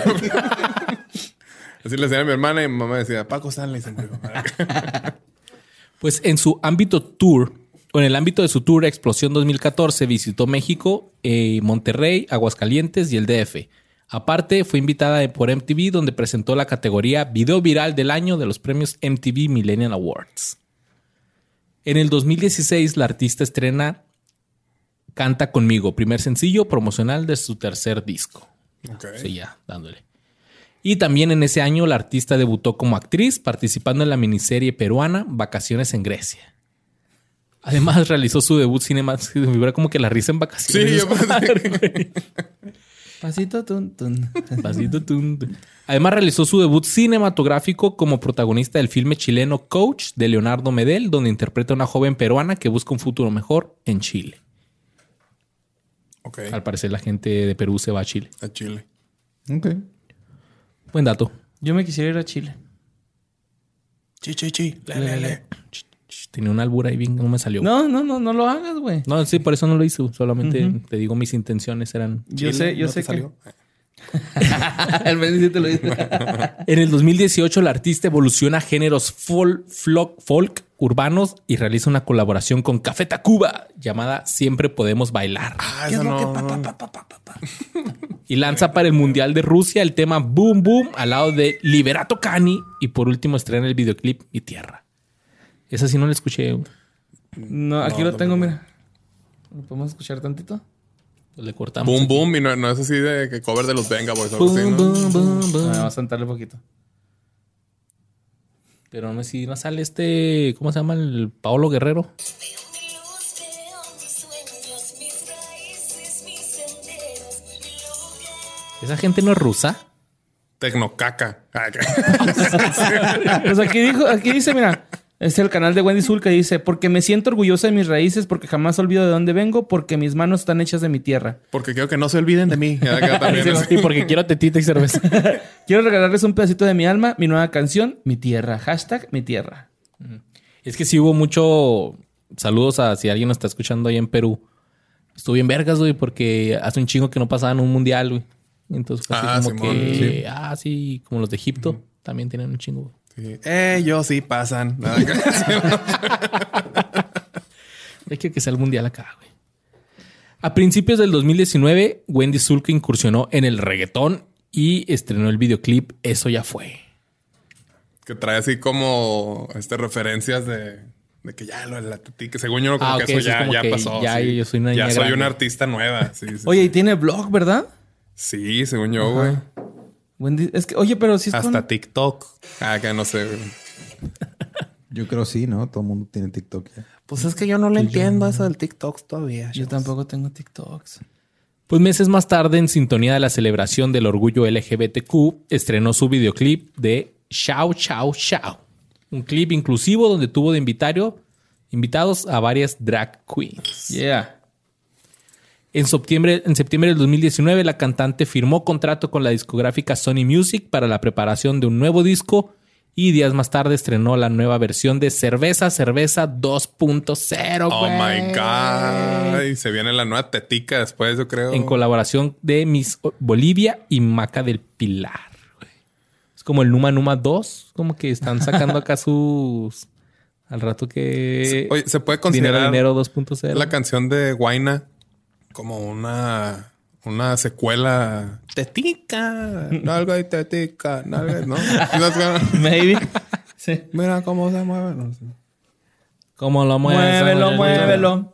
[1.84, 3.82] Así le decía a mi hermana y mi mamá decía, Paco Stanley.
[5.98, 7.52] Pues en su ámbito tour,
[7.92, 13.16] o en el ámbito de su tour Explosión 2014, visitó México, eh, Monterrey, Aguascalientes y
[13.16, 13.68] el DF.
[14.08, 18.58] Aparte, fue invitada por MTV, donde presentó la categoría Video Viral del Año de los
[18.58, 20.58] premios MTV Millennial Awards.
[21.84, 24.02] En el 2016, la artista estrena
[25.14, 28.48] Canta conmigo, primer sencillo promocional de su tercer disco.
[28.88, 29.06] Ok.
[29.16, 30.04] Sí, ya, dándole.
[30.82, 35.24] Y también en ese año la artista debutó como actriz participando en la miniserie peruana
[35.28, 36.54] Vacaciones en Grecia.
[37.62, 39.50] Además realizó su debut cinematográfico.
[39.50, 40.90] Me como que la risa en vacaciones.
[40.90, 41.26] Sí, yo Esa pensé.
[41.26, 42.10] madre, güey.
[43.20, 44.30] Pasito tun, tun.
[44.62, 45.56] Pasito, tun, tun.
[45.86, 51.30] Además realizó su debut cinematográfico como protagonista del filme chileno Coach de Leonardo Medel, donde
[51.30, 54.40] interpreta a una joven peruana que busca un futuro mejor en Chile.
[56.52, 58.30] Al parecer la gente de Perú se va a Chile.
[58.40, 58.86] A Chile.
[59.48, 59.68] Ok.
[60.92, 61.32] Buen dato.
[61.60, 62.54] Yo me quisiera ir a Chile.
[64.20, 64.74] Chi, chi, chi.
[64.86, 65.42] Le, le, le.
[66.30, 67.62] Tenía una albura ahí bien, no me salió.
[67.62, 69.02] No, no, no, no lo hagas, güey.
[69.06, 70.02] No, sí, por eso no lo hice.
[70.12, 72.24] Solamente te digo, mis intenciones eran.
[72.28, 73.32] Yo sé, yo ¿No sé te salió?
[73.42, 75.10] que.
[75.10, 75.90] El sí te lo dice.
[76.66, 82.04] En el 2018, el artista evoluciona a géneros folk, folk, folk urbanos y realiza una
[82.04, 85.54] colaboración con Café Tacuba llamada Siempre Podemos Bailar.
[85.60, 86.32] Ah, eso no.
[86.34, 86.62] no.
[88.26, 92.18] Y lanza para el Mundial de Rusia el tema Boom Boom al lado de Liberato
[92.18, 92.60] Cani.
[92.80, 94.84] Y por último estrena el videoclip Mi Tierra.
[95.68, 96.58] Esa sí no la escuché.
[97.36, 98.44] No, aquí No, lo tengo, no.
[98.44, 98.66] mira.
[99.54, 100.60] ¿Lo podemos escuchar tantito?
[101.36, 101.86] Pues le cortamos.
[101.86, 102.14] Boom, aquí.
[102.14, 102.36] boom.
[102.36, 104.36] Y no, no es así de que cover de los Venga Boys.
[104.36, 105.40] boom, boom, boom.
[105.66, 106.56] Ah, vamos a sentarle un poquito.
[108.92, 110.54] Pero no sé si no sale este.
[110.58, 110.92] ¿Cómo se llama?
[110.92, 112.12] El Paolo Guerrero.
[118.82, 119.78] Esa gente no es rusa.
[120.58, 121.44] Tecnocaca.
[121.54, 121.68] Ah,
[123.42, 124.81] Pues aquí dijo, aquí dice, mira,
[125.24, 128.26] es el canal de Wendy Zulka y dice, porque me siento orgullosa de mis raíces,
[128.26, 131.38] porque jamás olvido de dónde vengo, porque mis manos están hechas de mi tierra.
[131.50, 132.78] Porque quiero que no se olviden de mí.
[132.82, 135.00] Acá también es- Sí, porque quiero tetita y cerveza.
[135.66, 138.58] Quiero regalarles un pedacito de mi alma, mi nueva canción, mi tierra.
[138.58, 139.70] Hashtag mi tierra.
[140.64, 141.96] Es que sí hubo mucho.
[142.36, 144.40] Saludos a si alguien nos está escuchando ahí en Perú.
[145.16, 148.22] Estuvo bien vergas, güey, porque hace un chingo que no pasaban un mundial, güey.
[148.70, 150.26] Entonces fue así Ah, como Simón, que.
[150.28, 152.92] Ah, sí, como los de Egipto también tienen un chingo.
[153.14, 153.38] Sí.
[153.44, 154.78] Ellos sí pasan.
[158.10, 159.30] Hay que que sea el mundial acá, güey.
[160.40, 166.28] A principios del 2019, Wendy Zulka incursionó en el reggaetón y estrenó el videoclip Eso
[166.28, 166.80] ya fue.
[168.04, 170.80] que trae así como este referencias de,
[171.22, 173.52] de que ya lo de la que según yo como Ah, que eso ya, como
[173.52, 174.02] ya que pasó.
[174.02, 174.34] ya sí.
[174.36, 176.12] yo soy una Ya soy una artista nueva.
[176.12, 177.66] Sí, Oye, y tiene blog, ¿verdad?
[178.14, 179.36] Sí, según yo, güey.
[180.18, 182.24] Wendy, es que, oye, pero si es Hasta con- TikTok.
[182.60, 183.26] Ah, que no sé.
[184.90, 185.68] Yo creo sí, ¿no?
[185.68, 186.86] Todo el mundo tiene TikTok ya.
[187.06, 189.50] Pues es que yo no le entiendo eso del TikTok todavía.
[189.52, 191.00] Yo tampoco tengo TikToks.
[191.66, 196.76] Pues meses más tarde, en sintonía de la celebración del orgullo LGBTQ, estrenó su videoclip
[196.76, 198.60] de Chao Chao Chao.
[199.10, 201.18] Un clip inclusivo donde tuvo de invitario,
[201.70, 203.88] invitados a varias drag queens.
[203.88, 204.41] Yeah.
[205.74, 210.68] En septiembre, en septiembre del 2019, la cantante firmó contrato con la discográfica Sony Music
[210.68, 212.54] para la preparación de un nuevo disco
[212.94, 217.68] y días más tarde estrenó la nueva versión de Cerveza Cerveza 2.0.
[217.72, 219.44] Oh my God.
[219.50, 221.54] Y se viene la nueva tetica después, yo creo.
[221.54, 225.30] En colaboración de Miss Bolivia y Maca del Pilar.
[226.36, 229.88] Es como el Numa Numa 2, como que están sacando acá sus...
[230.48, 231.66] Al rato que...
[231.70, 233.54] Oye, ¿se puede Dinero, considerar dinero 2.0.
[233.54, 234.84] la canción de Guaina
[235.52, 236.72] como una
[237.04, 241.56] una secuela tetica, algo de tetica, nalga, ¿no?
[242.60, 242.98] Maybe.
[243.56, 243.84] sí.
[243.92, 244.94] Mira cómo se mueve.
[244.94, 245.24] No sé.
[246.36, 248.32] Como lo Muévelo, muévelo.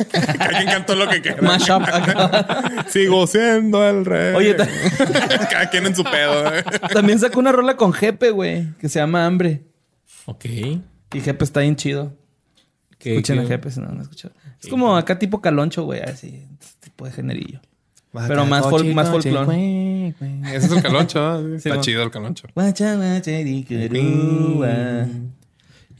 [0.10, 1.42] Cada quien cantó lo que quiera.
[1.42, 2.86] Mashup acá.
[2.88, 4.34] Sigo siendo el rey.
[4.34, 6.54] Oye, cada quien en su pedo.
[6.54, 6.64] ¿eh?
[6.94, 9.62] También sacó una rola con Jepe, güey, que se llama Hambre.
[10.24, 10.46] Ok.
[10.46, 12.16] Y Jepe está bien chido.
[13.00, 14.34] ¿Qué- Escuchen qué- a Jepe si no lo han escuchado.
[14.62, 16.46] Es como acá tipo caloncho, güey, así,
[16.80, 17.60] tipo de generillo.
[18.28, 19.52] Pero más folk, más folclor.
[19.52, 21.40] Ese es el caloncho.
[21.54, 21.56] ¿eh?
[21.56, 22.46] Está chido el caloncho.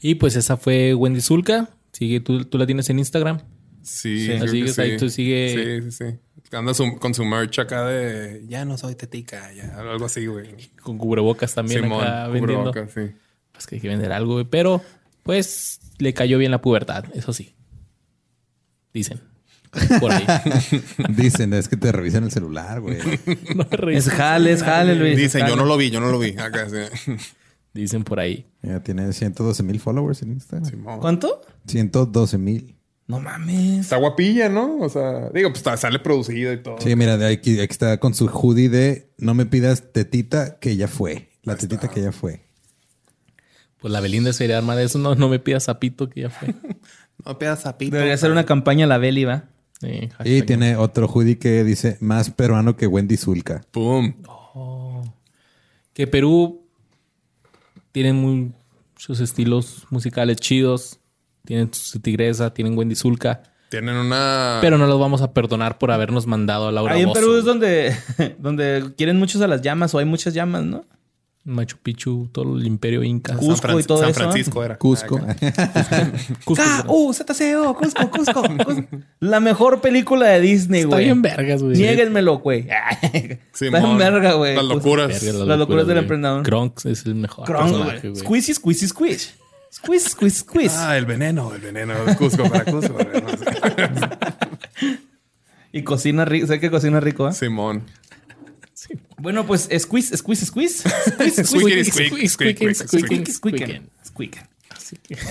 [0.01, 1.69] Y pues esa fue Wendy Zulka.
[1.91, 3.39] Sigue, tú, tú la tienes en Instagram.
[3.81, 4.39] Sí, Sí.
[4.39, 4.97] que sigues ahí, sí.
[4.97, 6.55] tú sigue- Sí, sí, sí.
[6.55, 10.49] Anda su- con su merch acá de ya no soy tetica, ya algo así, güey.
[10.83, 12.71] Con cubrebocas también Simón, acá vendiendo.
[12.71, 13.15] cubrebocas, sí.
[13.53, 14.45] Pues que hay que vender algo, güey.
[14.45, 14.81] Pero,
[15.23, 17.05] pues, le cayó bien la pubertad.
[17.13, 17.55] Eso sí.
[18.93, 19.21] Dicen.
[19.99, 20.25] Por ahí.
[21.09, 22.97] Dicen, es que te revisan el celular, güey.
[23.55, 23.89] No.
[23.89, 25.17] Es jale, es jale, Luis.
[25.17, 26.31] Dicen, yo no lo vi, yo no lo vi.
[26.37, 27.15] Acá, sí.
[27.73, 28.45] Dicen por ahí.
[28.61, 30.69] Ya tiene 112 mil followers en Instagram.
[30.69, 30.99] Simón.
[30.99, 31.41] ¿Cuánto?
[31.67, 32.75] 112 mil.
[33.07, 33.79] No mames.
[33.81, 34.79] Está guapilla, ¿no?
[34.79, 36.77] O sea, digo, pues sale producida y todo.
[36.79, 40.75] Sí, mira, de aquí, aquí está con su hoodie de no me pidas tetita que
[40.75, 41.29] ya fue.
[41.43, 42.41] La tetita que ya fue.
[43.81, 44.99] Pues la Belinda sería arma de eso.
[44.99, 46.53] No, no me pidas zapito que ya fue.
[47.23, 47.93] No pidas zapito.
[47.93, 49.43] Debería ser una campaña la Beli, ¿va?
[49.79, 53.61] Sí, Y tiene otro hoodie que dice más peruano que Wendy Zulka.
[53.69, 54.15] Pum.
[55.93, 56.65] Que Perú
[57.91, 60.99] tienen muchos estilos musicales chidos.
[61.45, 63.43] Tienen su tigresa, tienen Wendy Zulka.
[63.69, 64.57] Tienen una.
[64.61, 67.13] Pero no los vamos a perdonar por habernos mandado a Laura Ahí en.
[67.13, 67.95] Perú es donde,
[68.39, 70.85] donde quieren muchos a las llamas o hay muchas llamas, ¿no?
[71.43, 73.35] Machu Picchu, todo el imperio inca.
[73.35, 74.19] Cusco y todo San eso.
[74.19, 74.77] Francisco era.
[74.77, 75.17] Cusco.
[75.17, 75.35] Acá.
[76.45, 76.63] Cusco.
[76.63, 78.85] K-U-Z-C-O, Cusco, Cusco, Cusco.
[79.19, 81.05] La mejor película de Disney, Está güey.
[81.05, 81.77] bien vergas, güey.
[81.77, 82.67] Niéguenmelo, güey.
[83.53, 83.75] Simón.
[83.75, 84.55] Está en verga, güey.
[84.55, 85.23] Las locuras.
[85.23, 86.43] Las locuras del emprendedor.
[86.43, 88.15] Kronk es el mejor Kronk, güey.
[88.17, 89.35] Squeezy, squeezy, squish.
[89.73, 90.75] Squeeze, squeeze, squeeze.
[90.77, 92.97] Ah, el veneno, el veneno de Cusco para Cusco.
[95.71, 96.47] Y cocina rico.
[96.47, 97.33] Sé que cocina rico, ¿eh?
[97.33, 97.83] Simón.
[99.17, 100.89] Bueno, pues squeeze, squeeze, squeeze.
[100.89, 103.89] Squeeze, squeeze, squeak, squeak, squeaking, squeak, squeaking, squeaken.
[104.05, 104.43] squeaking.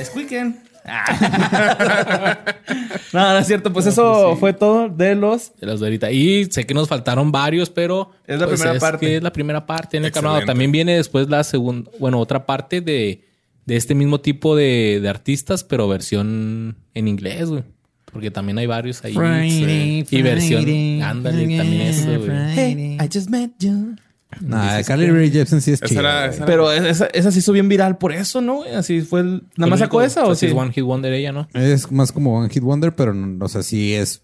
[0.05, 0.61] Squeaken.
[3.13, 3.73] No, no es cierto.
[3.73, 5.55] Pues eso fue todo de los.
[5.57, 6.11] De los de ahorita.
[6.11, 9.07] Y sé que nos faltaron varios, pero Es la pues, primera parte.
[9.07, 10.45] que es la primera parte en el canal.
[10.45, 13.25] También viene después la segunda, bueno, otra parte de,
[13.67, 17.65] de este mismo tipo de, de artistas, pero versión en inglés, güey.
[18.13, 19.15] Porque también hay varios ahí.
[19.15, 20.17] Friday, Sí.
[20.17, 22.31] Y versión, ándale, también eso, güey.
[22.55, 23.97] Hey, I just met you.
[24.41, 26.31] Nah, Carly Rae Jepsen sí es chida.
[26.47, 28.63] Pero esa, esa se hizo bien viral por eso, ¿no?
[28.63, 29.43] Así fue el.
[29.57, 30.41] ¿Nada más sacó esa o sí?
[30.41, 30.47] sí?
[30.47, 31.49] Es One Hit Wonder ella, ¿no?
[31.53, 34.23] Es más como One Hit Wonder, pero no, o sea, sí es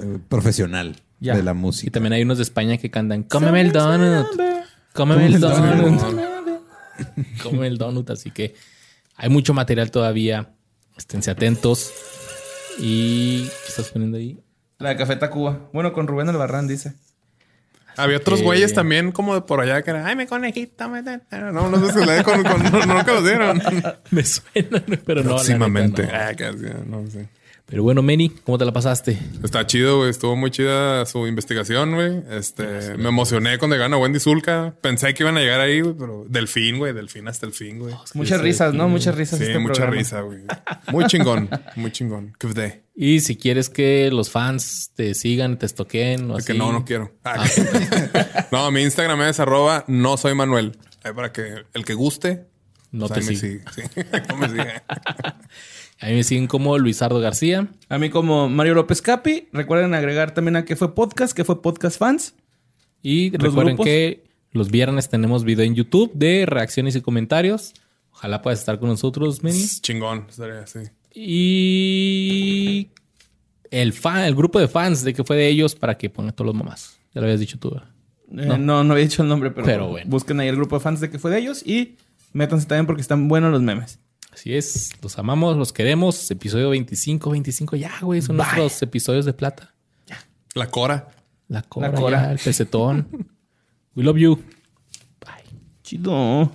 [0.00, 1.36] eh, profesional Ya.
[1.36, 1.92] de la Y música.
[1.92, 4.26] también hay unos de España que cantan Cómeme el donut.
[4.92, 6.00] Cómeme el donut.
[7.42, 8.10] Cómeme el donut.
[8.10, 8.54] Así que
[9.16, 10.50] hay mucho material todavía.
[10.96, 11.92] Esténse atentos.
[12.78, 14.38] Y ¿qué estás poniendo ahí?
[14.78, 15.68] La de Café Tacuba.
[15.72, 16.94] Bueno, con Rubén Albarrán dice.
[17.96, 21.00] Había otros que- güeyes también como de por allá que eran, ay, me conejito, me...
[21.02, 23.62] No, no sé si la con, con, no, nunca los dieron.
[24.10, 25.30] Me suena, pero no.
[25.30, 26.02] la Próximamente.
[26.02, 26.08] no.
[26.12, 27.28] Ah, casi, no sé.
[27.66, 29.18] Pero bueno, Meni, ¿cómo te la pasaste?
[29.42, 30.10] Está chido, güey.
[30.10, 32.22] Estuvo muy chida su investigación, güey.
[32.30, 34.74] Este, me emocioné cuando a Wendy Zulka.
[34.82, 36.92] Pensé que iban a llegar ahí, güey, pero delfín, güey.
[36.92, 37.94] Delfín hasta el fin, güey.
[38.12, 38.88] Muchas risas, ¿no?
[38.88, 39.38] Muchas risas.
[39.38, 39.96] Sí, este mucha programa.
[39.96, 40.42] risa, güey.
[40.92, 42.34] Muy chingón, muy chingón.
[42.38, 42.82] Que de.
[42.94, 46.58] Y si quieres que los fans te sigan, te estoqueen o Que así.
[46.58, 47.12] no, no quiero.
[47.24, 47.44] Ah,
[48.52, 50.76] no, mi Instagram es arroba no soy Manuel.
[51.02, 52.46] Ahí para que el que guste.
[52.92, 53.64] No pues te sigue.
[53.74, 53.82] Sí,
[54.28, 54.82] no me sigue.
[56.00, 57.68] A mí me siguen como Luisardo García.
[57.88, 59.48] A mí como Mario López Capi.
[59.52, 62.34] Recuerden agregar también a que fue podcast, que fue podcast fans.
[63.02, 63.86] Y Los recuerden grupos.
[63.86, 67.72] que los viernes tenemos video en YouTube de reacciones y comentarios.
[68.12, 69.64] Ojalá puedas estar con nosotros, Meni.
[69.80, 70.26] Chingón.
[70.28, 70.80] Estaría así.
[71.14, 72.90] Y
[73.70, 76.46] el fan, el grupo de fans de que fue de ellos para que pongan todos
[76.46, 76.98] los mamás.
[77.14, 77.70] Ya lo habías dicho tú.
[77.76, 77.82] Eh,
[78.58, 78.84] no.
[78.84, 80.10] no, había dicho el nombre, pero, Pero bueno.
[80.10, 81.96] busquen ahí el grupo de fans de que fue de ellos y
[82.32, 83.98] métanse también porque están buenos los memes.
[84.34, 86.28] Así es, los amamos, los queremos.
[86.28, 89.72] Episodio 25, 25 ya, güey, son nuestros episodios de plata.
[90.54, 91.08] La Cora.
[91.48, 92.22] La cora, La cora.
[92.24, 93.28] ya, el pesetón.
[93.94, 94.36] We love you.
[95.20, 95.44] Bye.
[95.82, 96.50] Chido.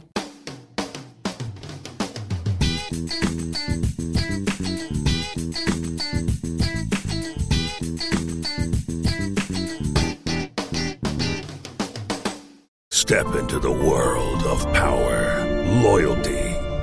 [12.91, 15.45] Step into the world of power,
[15.81, 16.48] loyalty,